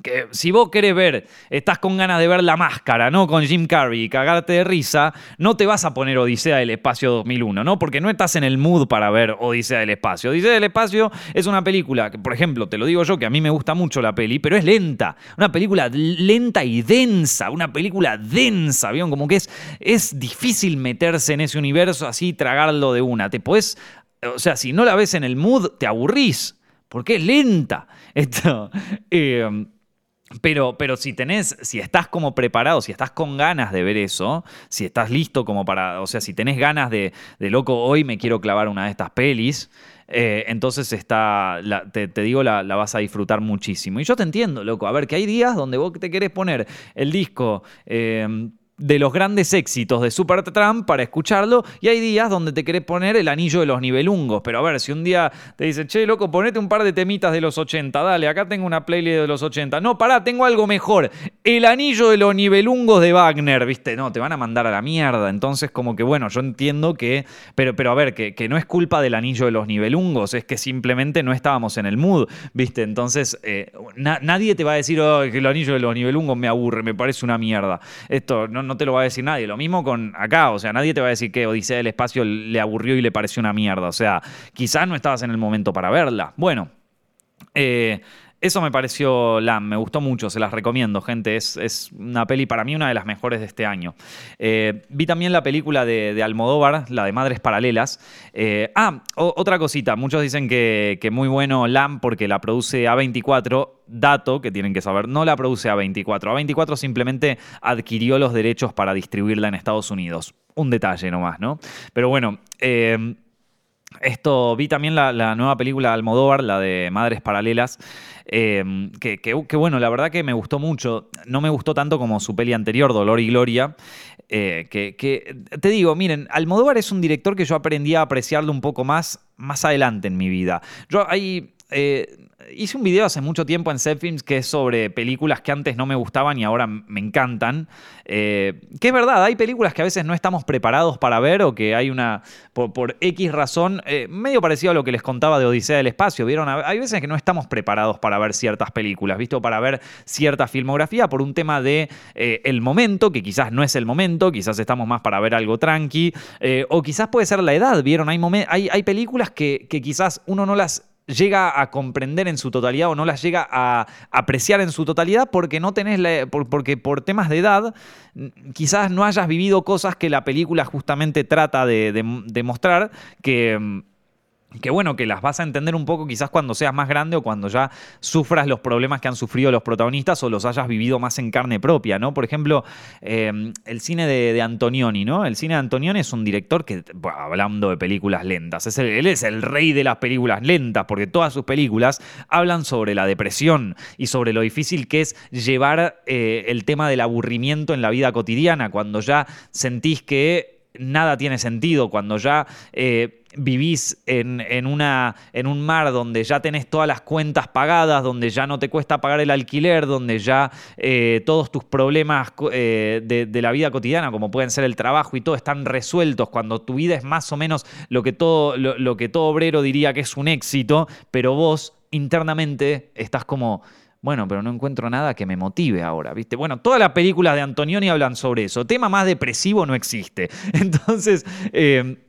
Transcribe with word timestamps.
que 0.03 0.27
si 0.31 0.51
vos 0.51 0.69
querés 0.69 0.93
ver, 0.93 1.27
estás 1.49 1.79
con 1.79 1.97
ganas 1.97 2.19
de 2.19 2.27
ver 2.27 2.43
la 2.43 2.57
máscara, 2.57 3.09
¿no? 3.09 3.25
Con 3.25 3.43
Jim 3.43 3.65
Carrey 3.65 4.03
y 4.03 4.09
cagarte 4.09 4.53
de 4.53 4.63
risa, 4.63 5.13
no 5.37 5.57
te 5.57 5.65
vas 5.65 5.85
a 5.85 5.93
poner 5.93 6.17
Odisea 6.17 6.57
del 6.57 6.69
Espacio 6.69 7.11
2001, 7.11 7.63
¿no? 7.63 7.79
Porque 7.79 8.01
no 8.01 8.09
estás 8.09 8.35
en 8.35 8.43
el 8.43 8.57
mood 8.57 8.87
para 8.87 9.09
ver 9.09 9.35
Odisea 9.39 9.79
del 9.79 9.89
Espacio. 9.89 10.29
Odisea 10.29 10.51
del 10.51 10.65
Espacio 10.65 11.11
es 11.33 11.47
una 11.47 11.63
película 11.63 12.11
que, 12.11 12.19
por 12.19 12.33
ejemplo, 12.33 12.67
te 12.69 12.77
lo 12.77 12.85
digo 12.85 13.03
yo, 13.03 13.17
que 13.17 13.25
a 13.25 13.29
mí 13.29 13.41
me 13.41 13.49
gusta 13.49 13.73
mucho 13.73 14.01
la 14.01 14.13
peli, 14.13 14.39
pero 14.39 14.57
es 14.57 14.65
lenta. 14.65 15.15
Una 15.37 15.51
película 15.51 15.89
lenta 15.89 16.63
y 16.63 16.81
densa, 16.81 17.49
una 17.49 17.71
película 17.71 18.17
densa, 18.17 18.91
¿vieron? 18.91 19.09
Como 19.09 19.27
que 19.27 19.37
es, 19.37 19.49
es 19.79 20.19
difícil 20.19 20.77
meterse 20.77 21.33
en 21.33 21.41
ese 21.41 21.57
universo 21.57 22.07
así 22.07 22.27
y 22.29 22.33
tragarlo 22.33 22.93
de 22.93 23.01
una. 23.01 23.29
Te 23.29 23.39
puedes, 23.39 23.77
o 24.35 24.39
sea, 24.39 24.57
si 24.57 24.73
no 24.73 24.83
la 24.83 24.95
ves 24.95 25.13
en 25.13 25.23
el 25.23 25.37
mood, 25.37 25.71
te 25.79 25.87
aburrís, 25.87 26.59
porque 26.89 27.15
es 27.15 27.23
lenta. 27.23 27.87
Esto... 28.13 28.69
Eh, 29.09 29.65
pero, 30.41 30.77
pero 30.77 30.97
si 30.97 31.13
tenés, 31.13 31.57
si 31.61 31.79
estás 31.79 32.07
como 32.07 32.35
preparado, 32.35 32.81
si 32.81 32.91
estás 32.91 33.11
con 33.11 33.37
ganas 33.37 33.71
de 33.71 33.83
ver 33.83 33.97
eso, 33.97 34.43
si 34.69 34.85
estás 34.85 35.09
listo 35.09 35.45
como 35.45 35.65
para, 35.65 36.01
o 36.01 36.07
sea, 36.07 36.21
si 36.21 36.33
tenés 36.33 36.57
ganas 36.57 36.89
de, 36.89 37.13
de 37.39 37.49
loco, 37.49 37.83
hoy 37.83 38.03
me 38.03 38.17
quiero 38.17 38.41
clavar 38.41 38.67
una 38.67 38.85
de 38.85 38.91
estas 38.91 39.09
pelis, 39.11 39.69
eh, 40.07 40.45
entonces 40.47 40.91
está, 40.93 41.59
te, 41.91 42.07
digo, 42.21 42.43
la, 42.43 42.63
vas 42.63 42.95
a 42.95 42.99
disfrutar 42.99 43.41
muchísimo. 43.41 43.99
Y 43.99 44.03
yo 44.03 44.15
te 44.15 44.23
entiendo, 44.23 44.63
loco. 44.63 44.87
A 44.87 44.91
ver, 44.91 45.07
que 45.07 45.15
hay 45.15 45.25
días 45.25 45.55
donde 45.55 45.77
vos 45.77 45.93
te 45.93 46.11
querés 46.11 46.29
poner 46.29 46.67
el 46.95 47.11
disco. 47.11 47.63
Eh, 47.85 48.49
de 48.77 48.97
los 48.97 49.13
grandes 49.13 49.53
éxitos 49.53 50.01
de 50.01 50.09
Supertramp 50.09 50.87
para 50.87 51.03
escucharlo 51.03 51.63
y 51.79 51.89
hay 51.89 51.99
días 51.99 52.29
donde 52.29 52.51
te 52.51 52.63
querés 52.63 52.81
poner 52.81 53.15
el 53.15 53.27
anillo 53.27 53.59
de 53.59 53.67
los 53.67 53.79
nivelungos. 53.79 54.41
Pero 54.43 54.59
a 54.59 54.61
ver, 54.61 54.79
si 54.79 54.91
un 54.91 55.03
día 55.03 55.31
te 55.55 55.65
dice, 55.65 55.85
che, 55.85 56.05
loco, 56.07 56.31
ponete 56.31 56.57
un 56.57 56.67
par 56.67 56.83
de 56.83 56.91
temitas 56.91 57.31
de 57.31 57.41
los 57.41 57.57
80, 57.57 58.01
dale, 58.01 58.27
acá 58.27 58.47
tengo 58.47 58.65
una 58.65 58.85
playlist 58.85 59.21
de 59.21 59.27
los 59.27 59.43
80. 59.43 59.79
No, 59.79 59.97
pará, 59.97 60.23
tengo 60.23 60.45
algo 60.45 60.65
mejor. 60.65 61.11
El 61.43 61.65
anillo 61.65 62.09
de 62.09 62.17
los 62.17 62.33
nivelungos 62.33 63.01
de 63.01 63.13
Wagner, 63.13 63.65
¿viste? 63.65 63.95
No, 63.95 64.11
te 64.11 64.19
van 64.19 64.31
a 64.31 64.37
mandar 64.37 64.65
a 64.65 64.71
la 64.71 64.81
mierda. 64.81 65.29
Entonces, 65.29 65.69
como 65.69 65.95
que 65.95 66.03
bueno, 66.03 66.29
yo 66.29 66.39
entiendo 66.39 66.95
que. 66.95 67.25
Pero, 67.53 67.75
pero 67.75 67.91
a 67.91 67.95
ver, 67.95 68.15
que, 68.15 68.33
que 68.33 68.49
no 68.49 68.57
es 68.57 68.65
culpa 68.65 69.01
del 69.01 69.13
anillo 69.13 69.45
de 69.45 69.51
los 69.51 69.67
nivelungos, 69.67 70.33
es 70.33 70.45
que 70.45 70.57
simplemente 70.57 71.21
no 71.21 71.31
estábamos 71.31 71.77
en 71.77 71.85
el 71.85 71.97
mood, 71.97 72.27
¿viste? 72.53 72.81
Entonces, 72.81 73.39
eh, 73.43 73.71
nadie 73.95 74.55
te 74.55 74.63
va 74.63 74.73
a 74.73 74.75
decir, 74.75 74.99
oh, 74.99 75.21
que 75.31 75.37
el 75.37 75.45
anillo 75.45 75.73
de 75.73 75.79
los 75.79 75.93
nivelungos 75.93 76.35
me 76.35 76.47
aburre, 76.47 76.81
me 76.81 76.95
parece 76.95 77.23
una 77.23 77.37
mierda. 77.37 77.79
Esto 78.09 78.47
no 78.47 78.62
no 78.63 78.77
te 78.77 78.85
lo 78.85 78.93
va 78.93 79.01
a 79.01 79.03
decir 79.03 79.23
nadie. 79.23 79.47
Lo 79.47 79.57
mismo 79.57 79.83
con 79.83 80.13
acá, 80.17 80.51
o 80.51 80.59
sea, 80.59 80.73
nadie 80.73 80.93
te 80.93 81.01
va 81.01 81.07
a 81.07 81.09
decir 81.11 81.31
que 81.31 81.47
Odisea 81.47 81.77
del 81.77 81.87
Espacio 81.87 82.23
le 82.23 82.59
aburrió 82.59 82.95
y 82.95 83.01
le 83.01 83.11
pareció 83.11 83.39
una 83.39 83.53
mierda. 83.53 83.87
O 83.87 83.91
sea, 83.91 84.21
quizás 84.53 84.87
no 84.87 84.95
estabas 84.95 85.21
en 85.23 85.31
el 85.31 85.37
momento 85.37 85.73
para 85.73 85.89
verla. 85.89 86.33
Bueno, 86.37 86.69
eh, 87.53 88.01
eso 88.43 88.61
me 88.61 88.71
pareció 88.71 89.39
LAM, 89.39 89.69
me 89.69 89.77
gustó 89.77 90.01
mucho, 90.01 90.29
se 90.29 90.37
las 90.37 90.51
recomiendo, 90.51 90.99
gente. 91.01 91.37
Es, 91.37 91.89
una 91.97 92.27
peli 92.27 92.45
para 92.45 92.65
mí 92.65 92.75
una 92.75 92.89
de 92.89 92.93
las 92.93 93.05
mejores 93.05 93.39
de 93.39 93.45
este 93.45 93.65
año. 93.65 93.95
Eh, 94.37 94.81
vi 94.89 95.05
también 95.05 95.31
la 95.31 95.43
película 95.43 95.85
de, 95.85 96.21
Almodóvar, 96.21 96.91
la 96.91 97.05
de 97.05 97.13
Madres 97.13 97.39
Paralelas. 97.39 98.01
Eh, 98.33 98.69
ah, 98.75 99.01
otra 99.15 99.57
cosita, 99.59 99.95
muchos 99.95 100.21
dicen 100.21 100.49
que, 100.49 101.09
muy 101.09 101.29
bueno 101.29 101.67
LAM 101.67 102.01
porque 102.01 102.27
la 102.27 102.41
produce 102.41 102.83
A24. 102.83 103.69
Dato 103.85 104.41
que 104.41 104.51
tienen 104.51 104.73
que 104.73 104.81
saber, 104.81 105.07
no 105.07 105.23
la 105.23 105.37
produce 105.37 105.69
A24. 105.69 106.05
A24 106.05 106.75
simplemente 106.75 107.37
adquirió 107.61 108.19
los 108.19 108.33
derechos 108.33 108.73
para 108.73 108.93
distribuirla 108.93 109.47
en 109.47 109.55
Estados 109.55 109.89
Unidos. 109.89 110.35
Un 110.55 110.69
detalle 110.69 111.11
nomás, 111.11 111.39
¿no? 111.39 111.59
Pero 111.93 112.09
bueno, 112.09 112.39
eh, 112.59 113.15
esto, 114.01 114.55
vi 114.55 114.67
también 114.67 114.95
la, 114.95 115.35
nueva 115.35 115.57
película 115.57 115.89
de 115.89 115.93
Almodóvar, 115.95 116.43
la 116.43 116.59
de 116.59 116.89
Madres 116.91 117.21
Paralelas, 117.21 117.77
em, 118.25 118.91
que, 118.91 119.55
bueno, 119.55 119.79
la 119.79 119.89
verdad 119.89 120.11
que 120.11 120.23
me 120.23 120.33
gustó 120.33 120.59
mucho. 120.59 121.09
No 121.25 121.41
me 121.41 121.49
gustó 121.49 121.73
tanto 121.73 121.99
como 121.99 122.19
su 122.19 122.35
peli 122.35 122.53
anterior, 122.53 122.93
Dolor 122.93 123.19
y 123.19 123.27
Gloria. 123.27 123.75
Eh, 124.29 124.67
que, 124.69 125.45
te 125.59 125.69
digo, 125.69 125.95
miren, 125.95 126.27
Almodóvar 126.31 126.77
es 126.77 126.91
un 126.91 127.01
director 127.01 127.35
que 127.35 127.45
yo 127.45 127.55
aprendí 127.55 127.95
a 127.95 128.01
apreciarlo 128.01 128.51
un 128.51 128.61
poco 128.61 128.83
más 128.83 129.19
más 129.35 129.65
adelante 129.65 130.07
en 130.07 130.17
mi 130.17 130.29
vida. 130.29 130.61
Yo 130.89 131.09
hay 131.09 131.53
eh, 131.71 132.22
hice 132.51 132.77
un 132.77 132.83
video 132.83 133.05
hace 133.05 133.21
mucho 133.21 133.45
tiempo 133.45 133.71
en 133.71 133.79
Zepfilms 133.79 134.23
que 134.23 134.37
es 134.37 134.47
sobre 134.47 134.89
películas 134.89 135.41
que 135.41 135.51
antes 135.51 135.75
no 135.75 135.85
me 135.85 135.95
gustaban 135.95 136.37
y 136.37 136.43
ahora 136.43 136.67
me 136.67 136.99
encantan. 136.99 137.67
Eh, 138.05 138.61
que 138.79 138.89
es 138.89 138.93
verdad, 138.93 139.23
hay 139.23 139.35
películas 139.35 139.73
que 139.73 139.81
a 139.81 139.85
veces 139.85 140.05
no 140.05 140.13
estamos 140.13 140.43
preparados 140.43 140.97
para 140.97 141.19
ver 141.19 141.41
o 141.43 141.55
que 141.55 141.75
hay 141.75 141.89
una, 141.89 142.23
por, 142.53 142.97
X 142.99 143.31
razón, 143.31 143.81
eh, 143.85 144.07
medio 144.09 144.41
parecido 144.41 144.71
a 144.71 144.73
lo 144.73 144.83
que 144.83 144.91
les 144.91 145.01
contaba 145.01 145.39
de 145.39 145.45
Odisea 145.45 145.77
del 145.77 145.87
Espacio. 145.87 146.25
¿Vieron? 146.25 146.49
Hay 146.49 146.79
veces 146.79 147.01
que 147.01 147.07
no 147.07 147.15
estamos 147.15 147.47
preparados 147.47 147.99
para 147.99 148.17
ver 148.17 148.33
ciertas 148.33 148.71
películas, 148.71 149.17
¿visto? 149.17 149.41
Para 149.41 149.59
ver 149.59 149.81
cierta 150.05 150.47
filmografía 150.47 151.07
por 151.07 151.21
un 151.21 151.33
tema 151.33 151.61
de 151.61 151.89
el 152.15 152.61
momento, 152.61 153.11
que 153.11 153.23
quizás 153.23 153.51
no 153.51 153.63
es 153.63 153.75
el 153.75 153.85
momento, 153.85 154.31
quizás 154.31 154.59
estamos 154.59 154.87
más 154.87 155.01
para 155.01 155.19
ver 155.19 155.35
algo 155.35 155.57
tranqui, 155.57 156.13
o 156.69 156.81
quizás 156.81 157.07
puede 157.09 157.25
ser 157.25 157.41
la 157.43 157.53
edad, 157.53 157.83
¿vieron? 157.83 158.09
Hay, 158.09 158.83
películas 158.83 159.31
que 159.31 159.67
quizás 159.69 160.21
uno 160.25 160.45
no 160.45 160.55
las 160.55 160.92
llega 161.07 161.59
a 161.59 161.69
comprender 161.69 162.27
en 162.27 162.37
su 162.37 162.51
totalidad 162.51 162.89
o 162.89 162.95
no 162.95 163.05
las 163.05 163.21
llega 163.21 163.47
a 163.49 163.87
apreciar 164.11 164.61
en 164.61 164.71
su 164.71 164.85
totalidad 164.85 165.29
porque 165.31 165.59
no 165.59 165.73
tenés 165.73 166.27
porque 166.27 166.77
por 166.77 167.01
temas 167.01 167.29
de 167.29 167.39
edad 167.39 167.73
quizás 168.53 168.89
no 168.89 169.03
hayas 169.03 169.27
vivido 169.27 169.63
cosas 169.63 169.95
que 169.95 170.09
la 170.09 170.23
película 170.23 170.65
justamente 170.65 171.23
trata 171.23 171.65
de, 171.65 171.91
de 172.25 172.43
mostrar 172.43 172.91
que 173.21 173.83
que 174.61 174.69
bueno, 174.69 174.95
que 174.95 175.05
las 175.05 175.21
vas 175.21 175.39
a 175.39 175.43
entender 175.43 175.75
un 175.75 175.85
poco 175.85 176.07
quizás 176.07 176.29
cuando 176.29 176.53
seas 176.53 176.73
más 176.73 176.87
grande 176.87 177.17
o 177.17 177.21
cuando 177.21 177.47
ya 177.47 177.71
sufras 177.99 178.47
los 178.47 178.59
problemas 178.59 179.01
que 179.01 179.07
han 179.07 179.15
sufrido 179.15 179.51
los 179.51 179.63
protagonistas 179.63 180.21
o 180.23 180.29
los 180.29 180.45
hayas 180.45 180.67
vivido 180.67 180.99
más 180.99 181.17
en 181.19 181.31
carne 181.31 181.59
propia, 181.59 181.99
¿no? 181.99 182.13
Por 182.13 182.25
ejemplo, 182.25 182.63
em, 183.01 183.53
el 183.65 183.81
cine 183.81 184.07
de, 184.07 184.41
Antonioni, 184.41 185.05
¿no? 185.05 185.25
El 185.25 185.35
cine 185.35 185.53
de 185.53 185.59
Antonioni 185.59 185.99
es 185.99 186.11
un 186.11 186.23
director 186.23 186.65
que, 186.65 186.83
hablando 187.17 187.69
de 187.69 187.77
películas 187.77 188.25
lentas, 188.25 188.67
es 188.67 188.77
él 188.77 189.07
es 189.07 189.23
el 189.23 189.41
rey 189.41 189.73
de 189.73 189.83
las 189.83 189.97
películas 189.97 190.41
lentas, 190.41 190.85
porque 190.85 191.07
todas 191.07 191.33
sus 191.33 191.45
películas 191.45 192.01
hablan 192.27 192.65
sobre 192.65 192.93
la 192.93 193.05
depresión 193.05 193.75
y 193.97 194.07
sobre 194.07 194.33
lo 194.33 194.41
difícil 194.41 194.87
que 194.87 195.01
es 195.01 195.15
llevar 195.31 196.03
eh, 196.05 196.45
el 196.47 196.65
tema 196.65 196.89
del 196.89 197.01
aburrimiento 197.01 197.73
en 197.73 197.81
la 197.81 197.89
vida 197.89 198.11
cotidiana, 198.11 198.69
cuando 198.69 198.99
ya 198.99 199.27
sentís 199.51 200.01
que 200.01 200.59
nada 200.77 201.17
tiene 201.17 201.37
sentido, 201.37 201.89
cuando 201.89 202.17
ya... 202.17 202.47
Eh, 202.73 203.19
vivís 203.37 203.97
en, 204.05 204.65
una, 204.65 205.15
en 205.33 205.47
un 205.47 205.61
mar 205.65 205.91
donde 205.91 206.23
ya 206.23 206.41
tenés 206.41 206.67
todas 206.67 206.87
las 206.87 207.01
cuentas 207.01 207.47
pagadas, 207.47 208.03
donde 208.03 208.29
ya 208.29 208.47
no 208.47 208.59
te 208.59 208.69
cuesta 208.69 209.01
pagar 209.01 209.19
el 209.19 209.31
alquiler, 209.31 209.85
donde 209.85 210.19
ya 210.19 210.51
eh, 210.77 211.21
todos 211.25 211.51
tus 211.51 211.63
problemas 211.63 212.33
eh, 212.51 213.01
de, 213.03 213.41
la 213.41 213.51
vida 213.51 213.71
cotidiana, 213.71 214.11
como 214.11 214.31
pueden 214.31 214.49
ser 214.49 214.63
el 214.63 214.75
trabajo 214.75 215.17
y 215.17 215.21
todo, 215.21 215.35
están 215.35 215.65
resueltos, 215.65 216.29
cuando 216.29 216.61
tu 216.61 216.75
vida 216.75 216.95
es 216.95 217.03
más 217.03 217.31
o 217.31 217.37
menos 217.37 217.65
lo 217.89 218.03
que 218.03 218.13
todo, 218.13 218.55
lo, 218.57 218.97
que 218.97 219.09
todo 219.09 219.25
obrero 219.25 219.61
diría 219.61 219.93
que 219.93 220.01
es 220.01 220.15
un 220.17 220.27
éxito, 220.27 220.87
pero 221.11 221.33
vos 221.33 221.73
internamente 221.91 222.91
estás 222.95 223.25
como 223.25 223.61
bueno, 224.01 224.27
pero 224.27 224.41
no 224.41 224.49
encuentro 224.49 224.89
nada 224.89 225.13
que 225.13 225.25
me 225.25 225.37
motive 225.37 225.81
ahora, 225.81 226.13
¿viste? 226.13 226.35
Bueno, 226.35 226.57
todas 226.57 226.77
las 226.77 226.89
películas 226.89 227.35
de 227.35 227.41
Antonioni 227.41 227.87
hablan 227.87 228.17
sobre 228.17 228.43
eso. 228.43 228.67
Tema 228.67 228.89
más 228.89 229.05
depresivo 229.05 229.65
no 229.65 229.75
existe. 229.75 230.29
Entonces, 230.53 231.25
eh, 231.53 232.03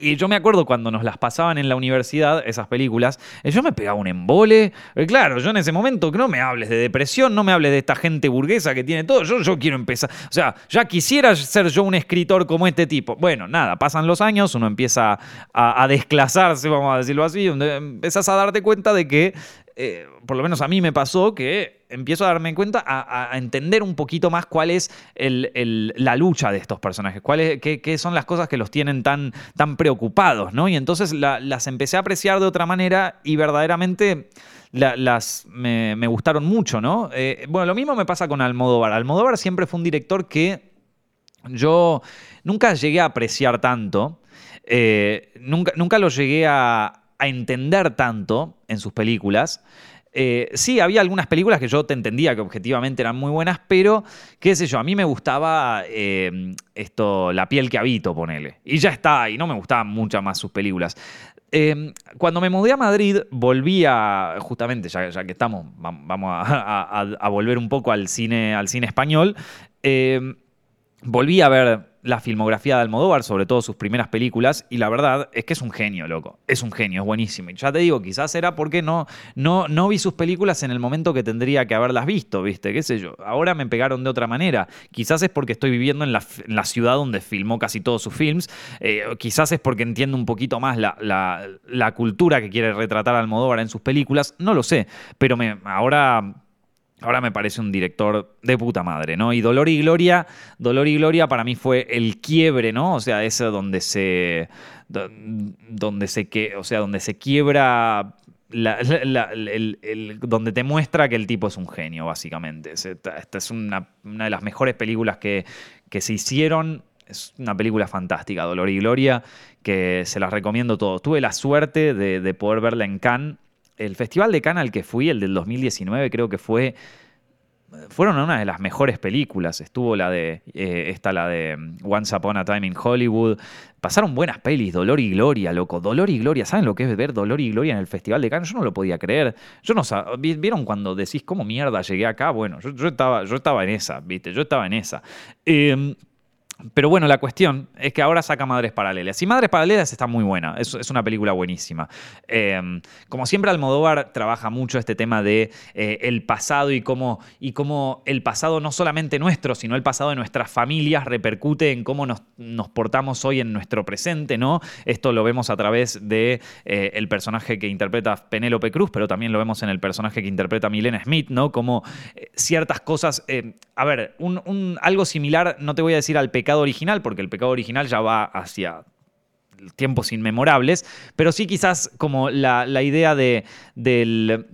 y 0.00 0.16
yo 0.16 0.28
me 0.28 0.36
acuerdo 0.36 0.64
cuando 0.64 0.90
nos 0.90 1.04
las 1.04 1.18
pasaban 1.18 1.58
en 1.58 1.68
la 1.68 1.76
universidad, 1.76 2.42
esas 2.46 2.66
películas, 2.68 3.18
eh, 3.42 3.50
yo 3.50 3.62
me 3.62 3.72
pegaba 3.72 3.98
un 3.98 4.06
embole. 4.06 4.72
Eh, 4.94 5.06
claro, 5.06 5.38
yo 5.38 5.50
en 5.50 5.56
ese 5.56 5.72
momento, 5.72 6.10
no 6.10 6.28
me 6.28 6.40
hables 6.40 6.68
de 6.68 6.76
depresión, 6.76 7.34
no 7.34 7.44
me 7.44 7.52
hables 7.52 7.70
de 7.70 7.78
esta 7.78 7.94
gente 7.94 8.28
burguesa 8.28 8.74
que 8.74 8.84
tiene 8.84 9.04
todo. 9.04 9.22
Yo, 9.24 9.40
yo 9.40 9.58
quiero 9.58 9.76
empezar. 9.76 10.10
O 10.10 10.32
sea, 10.32 10.54
ya 10.68 10.84
quisiera 10.84 11.34
ser 11.36 11.68
yo 11.68 11.82
un 11.82 11.94
escritor 11.94 12.46
como 12.46 12.66
este 12.66 12.86
tipo. 12.86 13.16
Bueno, 13.16 13.48
nada, 13.48 13.76
pasan 13.76 14.06
los 14.06 14.20
años, 14.20 14.54
uno 14.54 14.66
empieza 14.66 15.18
a, 15.52 15.86
desclasarse, 15.88 16.68
vamos 16.68 16.94
a 16.94 16.98
decirlo 16.98 17.24
así, 17.24 17.46
empiezas 17.46 18.28
a 18.28 18.34
darte 18.34 18.62
cuenta 18.62 18.92
de 18.92 19.08
que 19.08 19.34
eh, 19.76 20.06
por 20.26 20.36
lo 20.36 20.42
menos 20.42 20.60
a 20.60 20.68
mí 20.68 20.80
me 20.80 20.92
pasó 20.92 21.34
que 21.34 21.81
empiezo 21.92 22.24
a 22.24 22.28
darme 22.28 22.54
cuenta, 22.54 22.82
a, 22.86 23.36
entender 23.36 23.82
un 23.82 23.94
poquito 23.94 24.30
más 24.30 24.46
cuál 24.46 24.70
es 24.70 24.90
la 25.14 26.16
lucha 26.16 26.50
de 26.50 26.58
estos 26.58 26.80
personajes, 26.80 27.22
cuál 27.22 27.60
qué, 27.60 27.98
son 27.98 28.14
las 28.14 28.24
cosas 28.24 28.48
que 28.48 28.56
los 28.56 28.70
tienen 28.70 29.02
tan, 29.02 29.32
tan 29.56 29.76
preocupados, 29.76 30.52
¿no? 30.52 30.68
Y 30.68 30.76
entonces 30.76 31.12
las 31.12 31.66
empecé 31.66 31.96
a 31.96 32.00
apreciar 32.00 32.40
de 32.40 32.46
otra 32.46 32.66
manera 32.66 33.20
y 33.24 33.36
verdaderamente 33.36 34.30
las 34.72 35.46
me, 35.48 36.06
gustaron 36.06 36.44
mucho, 36.44 36.80
¿no? 36.80 37.10
Eh, 37.12 37.44
bueno, 37.48 37.66
lo 37.66 37.74
mismo 37.74 37.94
me 37.94 38.06
pasa 38.06 38.26
con 38.28 38.40
Almodóvar. 38.40 38.92
Almodóvar 38.92 39.38
siempre 39.38 39.66
fue 39.66 39.78
un 39.78 39.84
director 39.84 40.28
que 40.28 40.72
yo 41.48 42.02
nunca 42.44 42.74
llegué 42.74 43.00
a 43.00 43.06
apreciar 43.06 43.60
tanto, 43.60 44.20
eh, 44.64 45.32
nunca, 45.40 45.72
nunca 45.76 45.98
lo 45.98 46.08
llegué 46.08 46.46
a, 46.46 47.02
a 47.18 47.28
entender 47.28 47.94
tanto 47.94 48.58
en 48.66 48.78
sus 48.78 48.92
películas. 48.92 49.62
Eh, 50.14 50.50
sí, 50.54 50.78
había 50.78 51.00
algunas 51.00 51.26
películas 51.26 51.58
que 51.58 51.68
yo 51.68 51.84
te 51.84 51.94
entendía 51.94 52.34
que 52.34 52.42
objetivamente 52.42 53.02
eran 53.02 53.16
muy 53.16 53.30
buenas, 53.30 53.60
pero 53.66 54.04
qué 54.38 54.54
sé 54.54 54.66
yo, 54.66 54.78
a 54.78 54.84
mí 54.84 54.94
me 54.94 55.04
gustaba 55.04 55.84
eh, 55.88 56.54
esto, 56.74 57.32
La 57.32 57.48
piel 57.48 57.70
que 57.70 57.78
habito, 57.78 58.14
ponele. 58.14 58.58
Y 58.64 58.78
ya 58.78 58.90
está, 58.90 59.30
y 59.30 59.38
no 59.38 59.46
me 59.46 59.54
gustaban 59.54 59.88
muchas 59.88 60.22
más 60.22 60.38
sus 60.38 60.50
películas. 60.50 60.96
Eh, 61.50 61.92
cuando 62.18 62.40
me 62.40 62.50
mudé 62.50 62.72
a 62.72 62.76
Madrid, 62.76 63.18
volví 63.30 63.84
a, 63.86 64.36
justamente, 64.40 64.88
ya, 64.88 65.10
que 65.24 65.32
estamos, 65.32 65.66
vamos 65.76 66.30
a, 66.30 67.28
volver 67.30 67.58
un 67.58 67.68
poco 67.68 67.92
al 67.92 68.08
cine, 68.08 68.54
al 68.54 68.68
cine 68.68 68.86
español, 68.86 69.36
volví 71.02 71.40
a 71.40 71.48
ver 71.48 71.92
la 72.02 72.18
filmografía 72.18 72.76
de 72.76 72.82
Almodóvar, 72.82 73.22
sobre 73.22 73.46
todo 73.46 73.62
sus 73.62 73.76
primeras 73.76 74.08
películas, 74.08 74.66
y 74.68 74.78
la 74.78 74.88
verdad 74.88 75.28
es 75.32 75.44
que 75.44 75.52
es 75.52 75.62
un 75.62 75.70
genio, 75.70 76.08
loco. 76.08 76.40
Es 76.48 76.62
un 76.62 76.72
genio, 76.72 77.02
es 77.02 77.06
buenísimo. 77.06 77.50
Y 77.50 77.54
ya 77.54 77.70
te 77.70 77.78
digo, 77.78 78.02
quizás 78.02 78.34
era 78.34 78.56
porque 78.56 78.82
no, 78.82 79.06
no, 79.36 79.68
no 79.68 79.88
vi 79.88 79.98
sus 79.98 80.14
películas 80.14 80.64
en 80.64 80.72
el 80.72 80.80
momento 80.80 81.14
que 81.14 81.22
tendría 81.22 81.66
que 81.66 81.74
haberlas 81.76 82.06
visto, 82.06 82.42
¿viste? 82.42 82.72
¿Qué 82.72 82.82
sé 82.82 82.98
yo? 82.98 83.14
Ahora 83.24 83.54
me 83.54 83.66
pegaron 83.66 84.02
de 84.02 84.10
otra 84.10 84.26
manera. 84.26 84.66
Quizás 84.90 85.22
es 85.22 85.28
porque 85.28 85.52
estoy 85.52 85.70
viviendo 85.70 86.04
en 86.04 86.12
la, 86.12 86.64
ciudad 86.64 86.94
donde 86.94 87.20
filmó 87.20 87.58
casi 87.58 87.80
todos 87.80 88.02
sus 88.02 88.14
films. 88.14 88.48
Eh, 88.80 89.04
quizás 89.18 89.52
es 89.52 89.60
porque 89.60 89.84
entiendo 89.84 90.16
un 90.16 90.26
poquito 90.26 90.58
más 90.58 90.76
la, 90.78 91.94
cultura 91.94 92.40
que 92.40 92.50
quiere 92.50 92.72
retratar 92.72 93.14
Almodóvar 93.14 93.60
en 93.60 93.68
sus 93.68 93.80
películas. 93.80 94.34
No 94.38 94.54
lo 94.54 94.64
sé. 94.64 94.88
Pero 95.18 95.36
ahora 95.64 96.41
Ahora 97.02 97.20
me 97.20 97.32
parece 97.32 97.60
un 97.60 97.72
director 97.72 98.36
de 98.42 98.56
puta 98.56 98.82
madre, 98.82 99.16
¿no? 99.16 99.32
Y 99.32 99.40
Dolor 99.40 99.68
y 99.68 99.80
Gloria, 99.80 100.26
Dolor 100.58 100.88
y 100.88 100.96
Gloria 100.96 101.26
para 101.26 101.44
mí 101.44 101.56
fue 101.56 101.86
el 101.90 102.20
quiebre, 102.20 102.72
¿no? 102.72 102.94
O 102.94 103.00
sea, 103.00 103.24
ese 103.24 103.44
donde 103.44 103.80
se. 103.80 104.48
donde 104.88 106.06
se 106.06 106.28
que. 106.28 106.56
O 106.56 106.64
sea, 106.64 106.80
donde 106.80 107.00
se 107.00 107.18
quiebra. 107.18 108.14
donde 108.50 110.52
te 110.52 110.62
muestra 110.62 111.08
que 111.08 111.16
el 111.16 111.26
tipo 111.26 111.48
es 111.48 111.56
un 111.56 111.68
genio, 111.68 112.06
básicamente. 112.06 112.72
Esta, 112.72 113.24
es 113.32 113.50
una, 113.50 113.88
de 114.02 114.30
las 114.30 114.42
mejores 114.42 114.74
películas 114.74 115.18
que, 115.18 115.44
que 115.88 116.00
se 116.00 116.12
hicieron. 116.12 116.84
Es 117.06 117.34
una 117.38 117.56
película 117.56 117.88
fantástica, 117.88 118.44
Dolor 118.44 118.70
y 118.70 118.78
Gloria, 118.78 119.22
que 119.62 120.04
se 120.06 120.20
las 120.20 120.32
recomiendo 120.32 120.78
todos. 120.78 121.02
Tuve 121.02 121.20
la 121.20 121.32
suerte 121.32 121.94
de, 121.94 122.20
de 122.20 122.34
poder 122.34 122.60
verla 122.60 122.84
en 122.84 123.00
Cannes 123.00 123.36
el 123.76 123.96
festival 123.96 124.32
de 124.32 124.40
Cannes 124.40 124.62
al 124.62 124.70
que 124.70 124.82
fui, 124.82 125.08
el 125.08 125.20
del 125.20 125.34
2019, 125.34 126.10
creo 126.10 126.28
que 126.28 126.38
fue 126.38 126.74
fueron 127.88 128.18
una 128.18 128.38
de 128.38 128.44
las 128.44 128.60
mejores 128.60 128.98
películas. 128.98 129.60
Estuvo 129.60 129.96
la 129.96 130.10
de. 130.10 130.42
Eh, 130.52 130.94
la 131.12 131.28
de 131.28 131.56
mm, 131.56 131.78
Once 131.84 132.14
Upon 132.14 132.36
a 132.36 132.44
Time 132.44 132.66
in 132.66 132.74
Hollywood. 132.76 133.38
Pasaron 133.80 134.14
buenas 134.14 134.38
pelis, 134.38 134.72
Dolor 134.72 135.00
y 135.00 135.10
Gloria, 135.10 135.52
loco. 135.52 135.80
Dolor 135.80 136.10
y 136.10 136.18
Gloria. 136.18 136.44
¿Saben 136.44 136.64
lo 136.64 136.74
que 136.74 136.84
es 136.84 136.96
ver 136.96 137.12
Dolor 137.12 137.40
y 137.40 137.50
Gloria 137.50 137.72
en 137.72 137.78
el 137.78 137.86
Festival 137.86 138.22
de 138.22 138.30
Cannes? 138.30 138.50
Yo 138.50 138.58
no 138.58 138.64
lo 138.64 138.72
podía 138.72 138.98
creer. 138.98 139.34
Yo 139.62 139.74
no 139.74 139.82
¿Vieron 140.18 140.64
cuando 140.64 140.94
decís 140.94 141.22
cómo 141.24 141.44
mierda 141.44 141.82
llegué 141.82 142.06
acá? 142.06 142.30
Bueno, 142.30 142.60
yo, 142.60 142.88
estaba, 142.88 143.24
yo 143.24 143.36
estaba 143.36 143.64
en 143.64 143.70
esa, 143.70 144.00
¿viste? 144.00 144.32
Yo 144.32 144.42
estaba 144.42 144.66
en 144.66 144.74
esa. 144.74 145.02
Eh, 145.44 145.96
pero 146.74 146.88
bueno, 146.88 147.06
la 147.06 147.18
cuestión 147.18 147.68
es 147.76 147.92
que 147.92 148.02
ahora 148.02 148.22
saca 148.22 148.46
Madres 148.46 148.72
Paralelas. 148.72 149.20
Y 149.22 149.26
Madres 149.26 149.50
Paralelas 149.50 149.92
está 149.92 150.06
muy 150.06 150.24
buena, 150.24 150.54
es, 150.58 150.74
es 150.74 150.90
una 150.90 151.02
película 151.02 151.32
buenísima. 151.32 151.88
Em, 152.28 152.80
como 153.08 153.26
siempre, 153.26 153.50
Almodóvar 153.50 154.12
trabaja 154.12 154.50
mucho 154.50 154.78
este 154.78 154.94
tema 154.94 155.22
de 155.22 155.50
eh, 155.74 155.98
el 156.02 156.22
pasado 156.24 156.70
y 156.70 156.82
cómo, 156.82 157.20
y 157.40 157.52
cómo 157.52 158.02
el 158.06 158.22
pasado 158.22 158.60
no 158.60 158.72
solamente 158.72 159.18
nuestro, 159.18 159.54
sino 159.54 159.76
el 159.76 159.82
pasado 159.82 160.10
de 160.10 160.16
nuestras 160.16 160.50
familias 160.50 161.04
repercute 161.04 161.72
en 161.72 161.84
cómo 161.84 162.06
nos, 162.06 162.22
portamos 162.70 163.24
hoy 163.24 163.40
en 163.40 163.52
nuestro 163.52 163.84
presente, 163.84 164.38
¿no? 164.38 164.60
Esto 164.84 165.12
lo 165.12 165.24
vemos 165.24 165.50
a 165.50 165.56
través 165.56 166.08
de 166.08 166.40
eh, 166.64 167.06
personaje 167.12 167.58
que 167.58 167.66
interpreta 167.66 168.16
Penélope 168.30 168.70
Cruz, 168.70 168.90
pero 168.90 169.06
también 169.06 169.32
lo 169.32 169.38
vemos 169.38 169.62
en 169.62 169.68
el 169.68 169.80
personaje 169.80 170.22
que 170.22 170.28
interpreta 170.28 170.70
Milena 170.70 171.02
Smith, 171.04 171.28
¿no? 171.28 171.52
Como 171.52 171.82
eh, 172.14 172.30
ciertas 172.34 172.80
cosas. 172.80 173.24
a 173.76 173.84
ver, 173.84 174.14
un, 174.18 174.78
algo 174.80 175.04
similar, 175.04 175.56
no 175.58 175.74
te 175.74 175.82
voy 175.82 175.92
a 175.92 175.96
decir 175.96 176.16
al 176.16 176.30
pecado 176.30 176.51
original, 176.60 177.02
porque 177.02 177.22
el 177.22 177.28
pecado 177.28 177.50
original 177.50 177.86
ya 177.86 178.00
va 178.00 178.24
hacia 178.24 178.84
tiempos 179.76 180.12
inmemorables, 180.12 180.84
pero 181.16 181.32
sí 181.32 181.46
quizás 181.46 181.90
como 181.98 182.30
la, 182.30 182.66
idea 182.82 183.14
de, 183.14 183.44
del... 183.74 184.46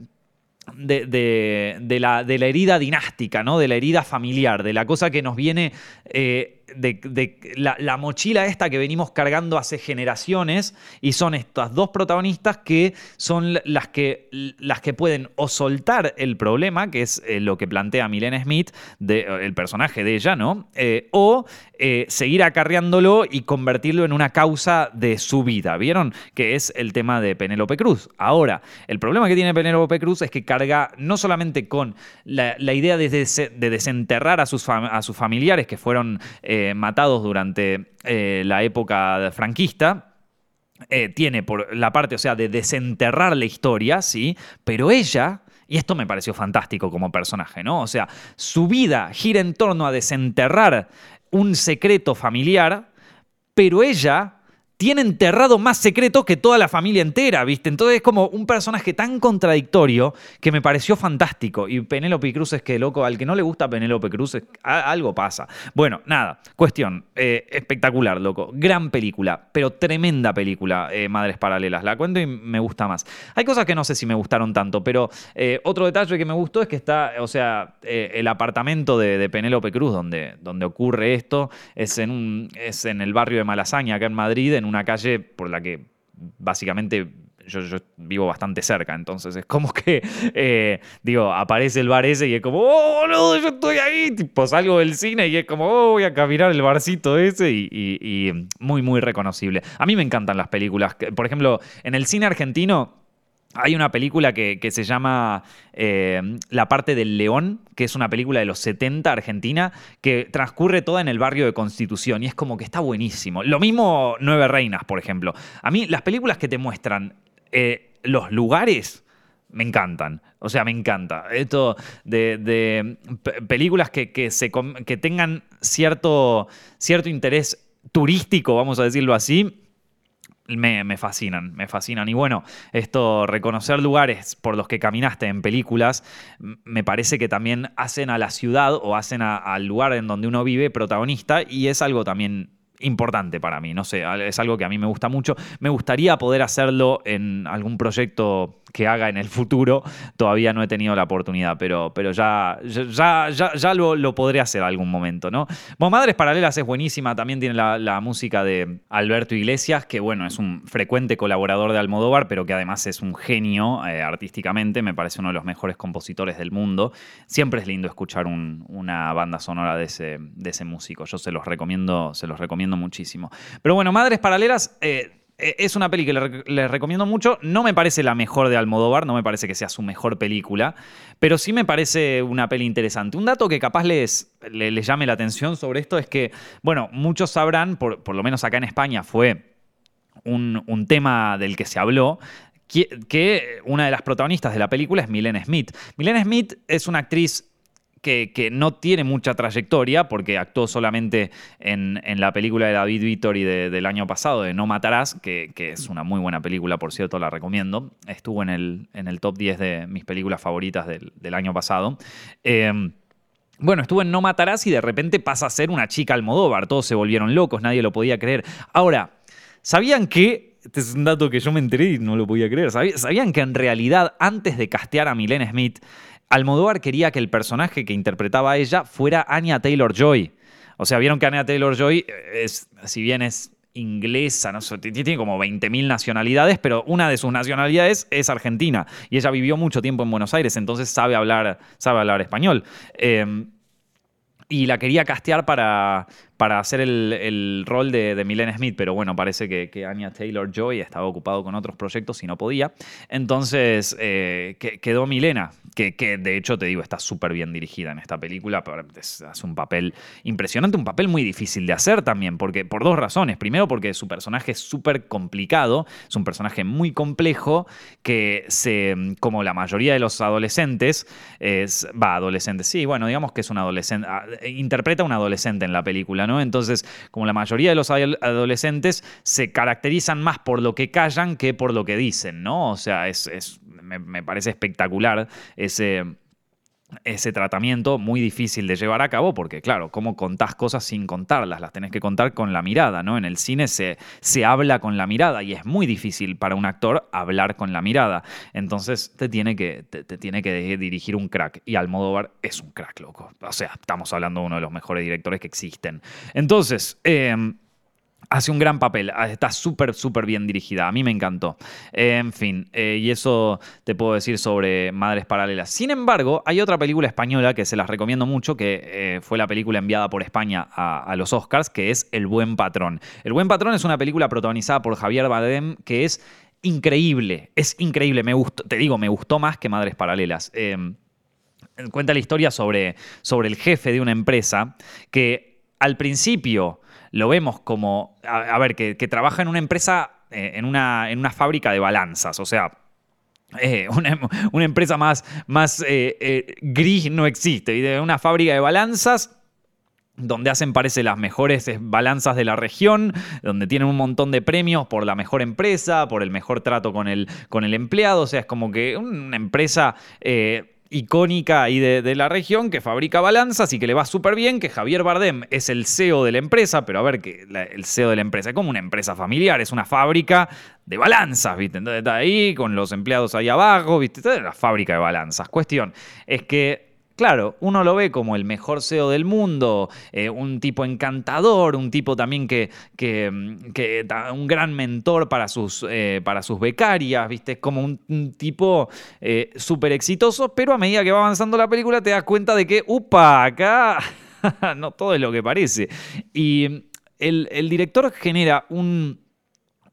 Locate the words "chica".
215.88-216.14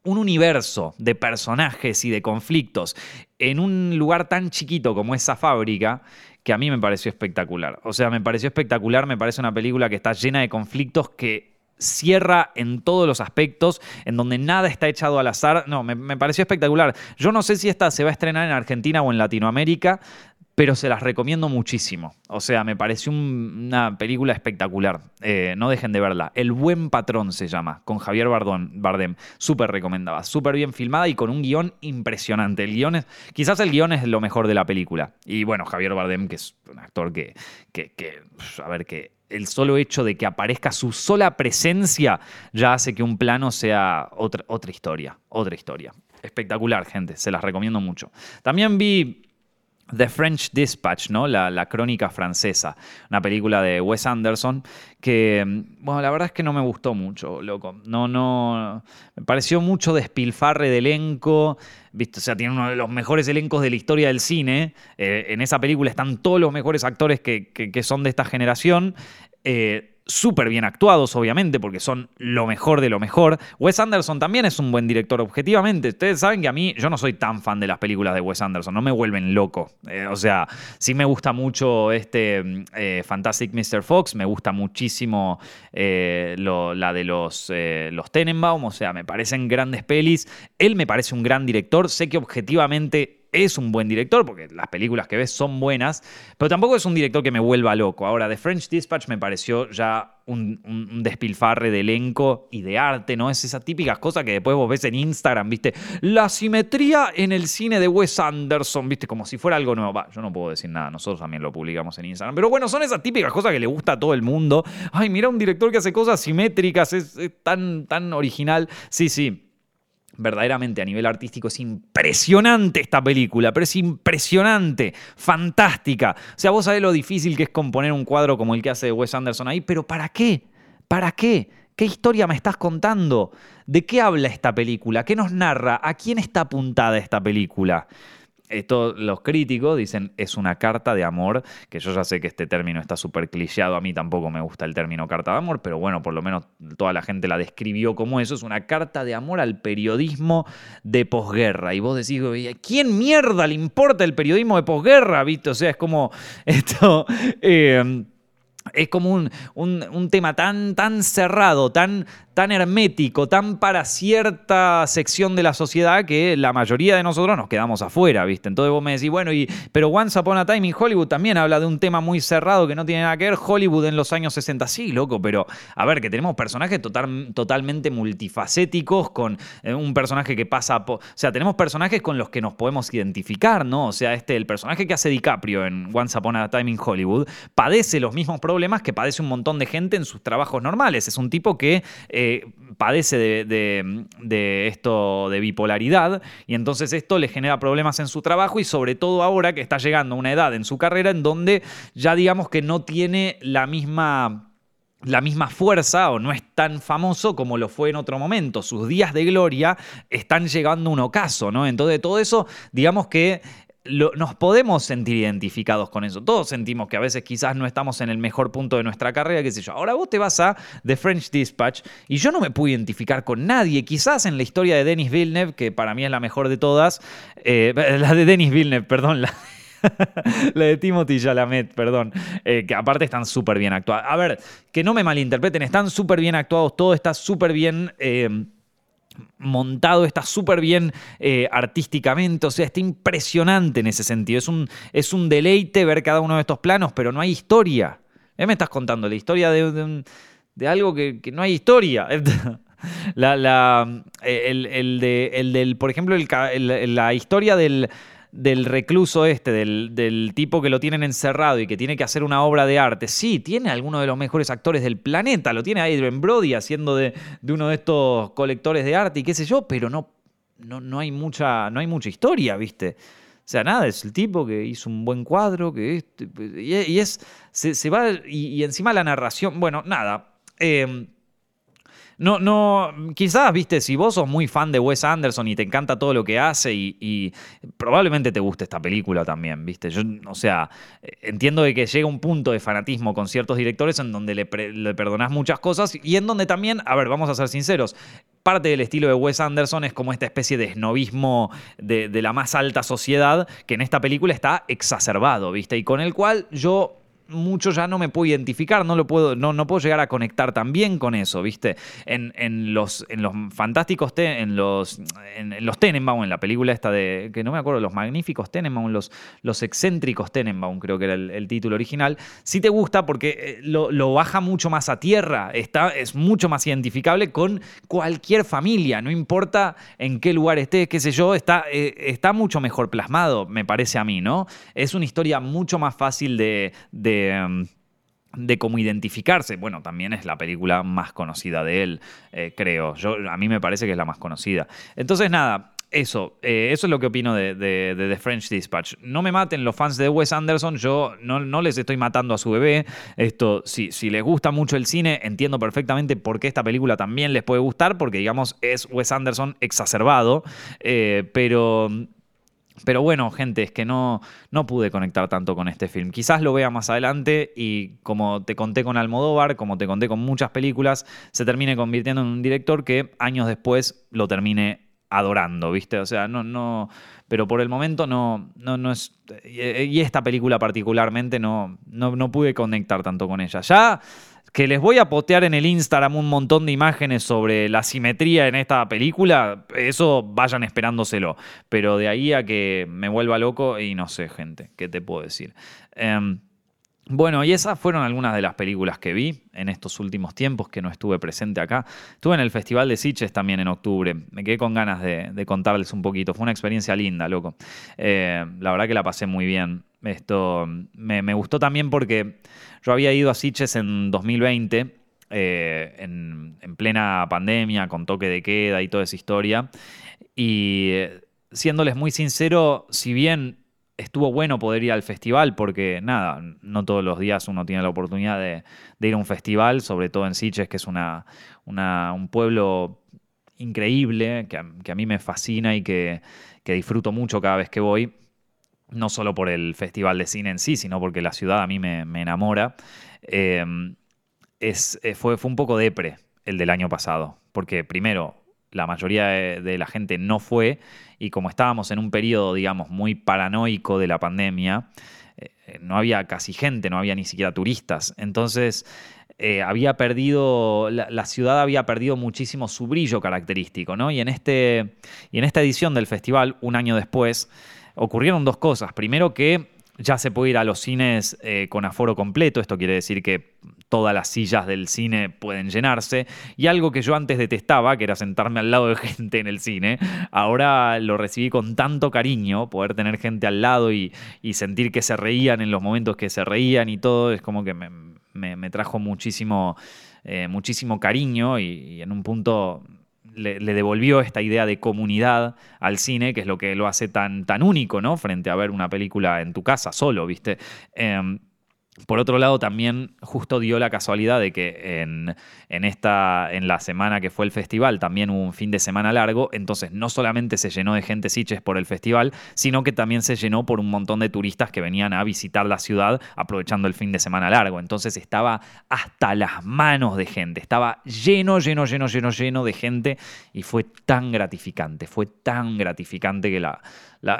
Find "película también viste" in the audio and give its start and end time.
288.80-289.90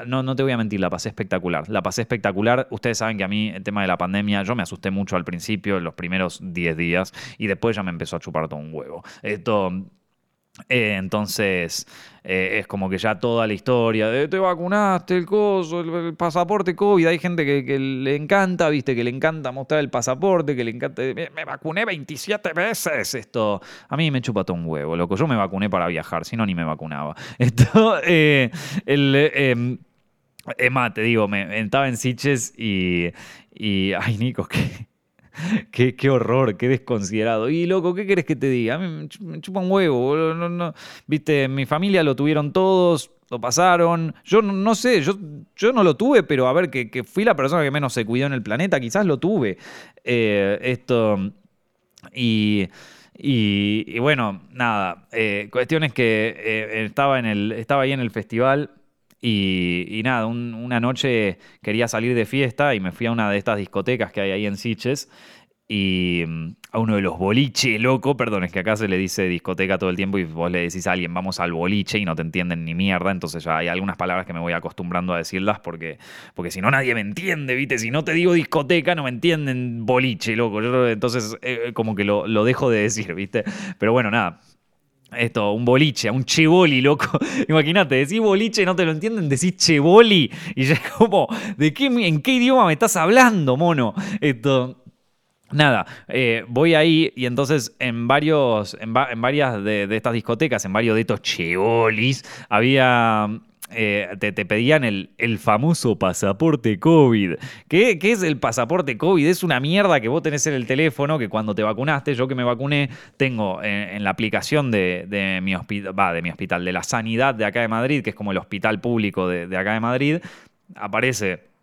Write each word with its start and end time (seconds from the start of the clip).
no, 0.06 0.22
no 0.22 0.36
te 0.36 0.42
voy 0.42 0.52
a 0.52 0.56
mentir, 0.56 0.80
la 0.80 0.90
pasé 0.90 1.08
espectacular. 1.08 1.68
La 1.68 1.82
pasé 1.82 2.02
espectacular. 2.02 2.68
Ustedes 2.70 2.98
saben 2.98 3.18
que 3.18 3.24
a 3.24 3.28
mí 3.28 3.48
el 3.48 3.62
tema 3.62 3.82
de 3.82 3.88
la 3.88 3.98
pandemia, 3.98 4.42
yo 4.42 4.54
me 4.54 4.62
asusté 4.62 4.90
mucho 4.90 5.16
al 5.16 5.24
principio, 5.24 5.78
en 5.78 5.84
los 5.84 5.94
primeros 5.94 6.40
10 6.42 6.76
días, 6.76 7.12
y 7.38 7.46
después 7.46 7.76
ya 7.76 7.82
me 7.82 7.90
empezó 7.90 8.16
a 8.16 8.20
chupar 8.20 8.48
todo 8.48 8.60
un 8.60 8.72
huevo. 8.72 9.02
Esto. 9.22 9.72
Eh, 10.68 10.96
entonces, 10.96 11.86
eh, 12.24 12.58
es 12.58 12.66
como 12.66 12.88
que 12.88 12.98
ya 12.98 13.18
toda 13.18 13.46
la 13.46 13.52
historia 13.52 14.08
de 14.08 14.26
te 14.26 14.38
vacunaste, 14.38 15.16
el 15.16 15.26
coso, 15.26 15.80
el, 15.80 16.14
pasaporte 16.14 16.74
COVID. 16.74 17.06
Hay 17.06 17.18
gente 17.18 17.44
que, 17.44 17.78
le 17.78 18.16
encanta, 18.16 18.68
viste, 18.68 18.94
que 18.94 19.04
le 19.04 19.10
encanta 19.10 19.52
mostrar 19.52 19.80
el 19.80 19.90
pasaporte, 19.90 20.56
que 20.56 20.64
le 20.64 20.70
encanta. 20.72 21.02
Me, 21.02 21.44
vacuné 21.44 21.84
27 21.84 22.52
veces. 22.52 23.14
Esto 23.14 23.60
a 23.88 23.96
mí 23.96 24.10
me 24.10 24.20
chupa 24.20 24.44
todo 24.44 24.56
un 24.56 24.66
huevo, 24.66 24.96
loco. 24.96 25.16
Yo 25.16 25.26
me 25.26 25.36
vacuné 25.36 25.70
para 25.70 25.86
viajar, 25.88 26.24
si 26.24 26.36
no, 26.36 26.46
ni 26.46 26.54
me 26.54 26.64
vacunaba. 26.64 27.14
Esto, 27.38 27.98
eh, 28.02 28.50
el. 28.86 29.30
Em, 29.34 29.78
más, 30.70 30.94
te 30.94 31.02
digo, 31.02 31.28
me, 31.28 31.60
estaba 31.60 31.88
en 31.88 31.96
Siches 31.96 32.54
y, 32.56 33.12
y. 33.52 33.92
Ay, 33.92 34.16
Nico, 34.18 34.48
qué, 35.70 36.10
horror, 36.10 36.56
qué 36.56 36.68
desconsiderado. 36.68 37.48
Y 37.48 37.66
loco, 37.66 37.94
¿qué 37.94 38.06
querés 38.06 38.24
que 38.24 38.36
te 38.36 38.48
diga? 38.48 38.74
A 38.74 38.78
mí 38.78 39.08
me 39.20 39.40
chupa 39.40 39.60
un 39.60 39.70
huevo. 39.70 40.16
No, 40.34 40.74
Viste, 41.06 41.48
mi 41.48 41.66
familia 41.66 42.02
lo 42.02 42.16
tuvieron 42.16 42.52
todos, 42.52 43.10
lo 43.30 43.40
pasaron. 43.40 44.14
Yo 44.24 44.42
no, 44.42 44.74
sé, 44.74 45.02
yo, 45.02 45.16
yo 45.56 45.72
no 45.72 45.82
lo 45.82 45.96
tuve, 45.96 46.22
pero 46.22 46.48
a 46.48 46.52
ver, 46.52 46.70
que, 46.70 47.04
fui 47.04 47.24
la 47.24 47.36
persona 47.36 47.62
que 47.62 47.70
menos 47.70 47.92
se 47.92 48.04
cuidó 48.04 48.26
en 48.26 48.32
el 48.32 48.42
planeta, 48.42 48.80
quizás 48.80 49.06
lo 49.06 49.18
tuve. 49.18 49.58
Eh, 50.04 50.58
esto. 50.62 51.32
Y. 52.14 52.68
Y, 53.18 53.98
bueno, 53.98 54.42
nada, 54.52 55.08
eh, 55.10 55.48
cuestión 55.50 55.84
es 55.84 55.94
que 55.94 56.36
eh, 56.36 56.84
estaba, 56.84 57.18
en 57.18 57.24
el, 57.24 57.52
estaba 57.52 57.84
ahí 57.84 57.92
en 57.92 58.00
el 58.00 58.10
festival 58.10 58.75
y, 59.20 60.00
nada, 60.04 60.26
una 60.26 60.80
noche 60.80 61.38
quería 61.62 61.88
salir 61.88 62.14
de 62.14 62.26
fiesta 62.26 62.74
y 62.74 62.80
me 62.80 62.92
fui 62.92 63.06
a 63.06 63.12
una 63.12 63.30
de 63.30 63.38
estas 63.38 63.58
discotecas 63.58 64.12
que 64.12 64.20
hay 64.20 64.30
ahí 64.30 64.46
en 64.46 64.56
Siches 64.56 65.08
y 65.68 66.22
mm, 66.26 66.56
a 66.72 66.78
uno 66.78 66.94
de 66.94 67.02
los 67.02 67.18
boliche, 67.18 67.78
loco, 67.78 68.16
perdón, 68.16 68.44
es 68.44 68.52
que 68.52 68.60
acá 68.60 68.76
se 68.76 68.86
le 68.86 68.96
dice 68.96 69.24
discoteca 69.24 69.78
todo 69.78 69.90
el 69.90 69.96
tiempo 69.96 70.18
y 70.18 70.24
vos 70.24 70.50
le 70.50 70.60
decís 70.60 70.86
a 70.86 70.92
alguien 70.92 71.12
vamos 71.12 71.40
al 71.40 71.52
boliche 71.52 71.98
y 71.98 72.04
no 72.04 72.14
te 72.14 72.22
entienden 72.22 72.64
ni 72.64 72.74
mierda, 72.74 73.10
entonces 73.10 73.42
ya 73.42 73.58
hay 73.58 73.68
algunas 73.68 73.96
palabras 73.96 74.26
que 74.26 74.32
me 74.32 74.38
voy 74.38 74.52
acostumbrando 74.52 75.12
a 75.12 75.18
decirlas 75.18 75.58
porque, 75.58 75.98
porque 76.34 76.52
si 76.52 76.60
no 76.60 76.70
nadie 76.70 76.94
me 76.94 77.00
entiende, 77.00 77.56
¿viste? 77.56 77.78
Si 77.78 77.90
no 77.90 78.04
te 78.04 78.12
digo 78.12 78.32
discoteca 78.32 78.94
no 78.94 79.02
me 79.02 79.10
entienden 79.10 79.86
boliche, 79.86 80.36
loco, 80.36 80.62
Yo, 80.62 80.88
entonces 80.88 81.36
eh, 81.42 81.72
como 81.74 81.96
que 81.96 82.04
lo, 82.04 82.28
lo 82.28 82.44
dejo 82.44 82.70
de 82.70 82.82
decir, 82.82 83.14
¿viste? 83.14 83.42
Pero 83.78 83.92
bueno, 83.92 84.10
nada, 84.10 84.40
esto, 85.18 85.52
un 85.52 85.64
boliche, 85.64 86.10
un 86.10 86.24
cheboli, 86.24 86.80
loco. 86.80 87.18
Imagínate, 87.48 87.96
decís 87.96 88.20
boliche, 88.20 88.64
no 88.64 88.76
te 88.76 88.84
lo 88.84 88.92
entienden, 88.92 89.28
decís 89.28 89.56
cheboli. 89.56 90.30
Y 90.54 90.64
ya 90.64 90.74
es 90.74 90.90
como, 90.92 91.28
¿de 91.56 91.72
qué, 91.72 91.86
¿en 91.86 92.20
qué 92.22 92.32
idioma 92.32 92.66
me 92.66 92.72
estás 92.72 92.96
hablando, 92.96 93.56
mono? 93.56 93.94
Esto. 94.20 94.82
Nada, 95.52 95.86
eh, 96.08 96.44
voy 96.48 96.74
ahí 96.74 97.12
y 97.14 97.26
entonces 97.26 97.76
en 97.78 98.08
varios, 98.08 98.76
en, 98.80 98.92
varias 98.92 99.62
de, 99.62 99.86
estas 99.94 100.12
discotecas, 100.12 100.64
en 100.64 100.72
varios 100.72 100.96
de 100.96 101.02
estos 101.02 101.22
chebolis, 101.22 102.24
había, 102.48 103.28
eh, 103.70 104.16
te, 104.18 104.32
pedían 104.32 104.84
el, 104.84 105.10
el, 105.18 105.38
famoso 105.38 105.98
pasaporte 105.98 106.78
COVID. 106.78 107.34
¿Qué, 107.68 107.98
¿Qué, 107.98 108.12
es 108.12 108.22
el 108.22 108.38
pasaporte 108.38 108.96
COVID? 108.96 109.26
Es 109.26 109.42
una 109.42 109.58
mierda 109.58 110.00
que 110.00 110.08
vos 110.08 110.22
tenés 110.22 110.46
en 110.46 110.54
el 110.54 110.66
teléfono 110.66 111.18
que 111.18 111.28
cuando 111.28 111.54
te 111.54 111.62
vacunaste, 111.62 112.14
yo 112.14 112.28
que 112.28 112.34
me 112.34 112.44
vacuné, 112.44 112.90
tengo 113.16 113.62
en, 113.62 114.04
la 114.04 114.10
aplicación 114.10 114.70
de, 114.70 115.40
mi 115.42 115.54
hospital, 115.54 116.14
de 116.14 116.22
mi 116.22 116.30
hospital, 116.30 116.64
de 116.64 116.72
la 116.72 116.82
sanidad 116.82 117.34
de 117.34 117.44
acá 117.44 117.60
de 117.60 117.68
Madrid, 117.68 118.02
que 118.02 118.10
es 118.10 118.16
como 118.16 118.32
el 118.32 118.38
hospital 118.38 118.80
público 118.80 119.28
de, 119.28 119.46
de 119.46 119.56
acá 119.56 119.72
de 119.72 119.80
Madrid, 119.80 120.18
aparece 120.74 121.55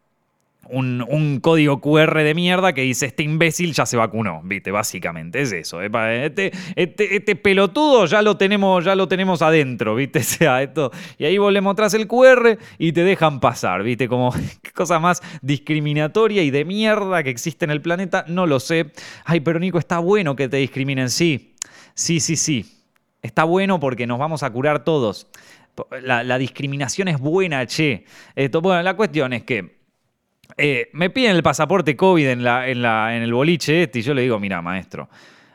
un, 0.70 1.40
código 1.42 1.82
QR 1.82 2.24
de 2.24 2.34
mierda 2.34 2.74
que 2.74 2.82
dice 2.82 3.08
este 3.08 3.24
imbécil 3.24 3.74
ya 3.74 3.86
se 3.86 3.98
vacunó, 3.98 4.42
viste, 4.44 4.72
básicamente, 4.72 5.42
es 5.42 5.52
eso. 5.52 5.82
Este, 5.82 6.52
este, 6.76 7.16
este, 7.16 7.36
pelotudo 7.36 8.06
ya 8.06 8.22
lo 8.22 8.38
tenemos, 8.38 8.84
ya 8.86 8.96
lo 8.96 9.08
tenemos 9.08 9.42
adentro, 9.42 9.96
viste, 9.96 10.24
sea, 10.24 10.62
esto. 10.62 10.92
Y 11.18 11.26
ahí 11.26 11.38
vos 11.38 11.52
le 11.52 11.62
mostrás 11.62 11.94
el 11.94 12.08
QR 12.08 12.58
y 12.78 12.92
te 12.92 13.04
dejan 13.04 13.40
pasar, 13.40 13.84
viste, 13.84 14.08
como 14.08 14.34
cosa 14.74 15.00
más 15.00 15.22
discriminatoria 15.42 16.44
y 16.44 16.52
de 16.52 16.66
mierda 16.66 17.24
que 17.24 17.30
existe 17.30 17.66
en 17.66 17.72
el 17.72 17.82
planeta, 17.82 18.26
no 18.28 18.48
lo 18.48 18.60
sé. 18.60 18.92
Ay, 19.26 19.42
pero 19.42 19.60
Nico, 19.60 19.80
está 19.80 20.00
bueno 20.00 20.36
que 20.36 20.48
te 20.48 20.58
discriminen, 20.58 21.10
sí, 21.10 21.56
sí, 21.94 22.20
sí, 22.20 22.36
sí. 22.36 22.80
Está 23.22 23.46
bueno 23.46 23.80
porque 23.80 24.06
nos 24.06 24.20
vamos 24.20 24.44
a 24.44 24.50
curar 24.50 24.84
todos. 24.84 25.28
La, 26.02 26.38
discriminación 26.38 27.08
es 27.08 27.18
buena, 27.20 27.66
che. 27.66 28.06
Esto, 28.36 28.62
bueno, 28.62 28.84
la 28.84 28.96
cuestión 28.96 29.34
es 29.34 29.44
que 29.44 29.83
eh, 30.58 30.90
me 30.94 31.10
piden 31.10 31.36
el 31.36 31.44
pasaporte 31.44 31.96
COVID 31.96 32.28
en, 32.28 32.46
el 32.46 33.34
boliche 33.34 33.84
este 33.84 34.00
y 34.00 34.02
yo 34.02 34.14
le 34.14 34.22
digo, 34.22 34.40
mira, 34.40 34.62
maestro, 34.62 35.10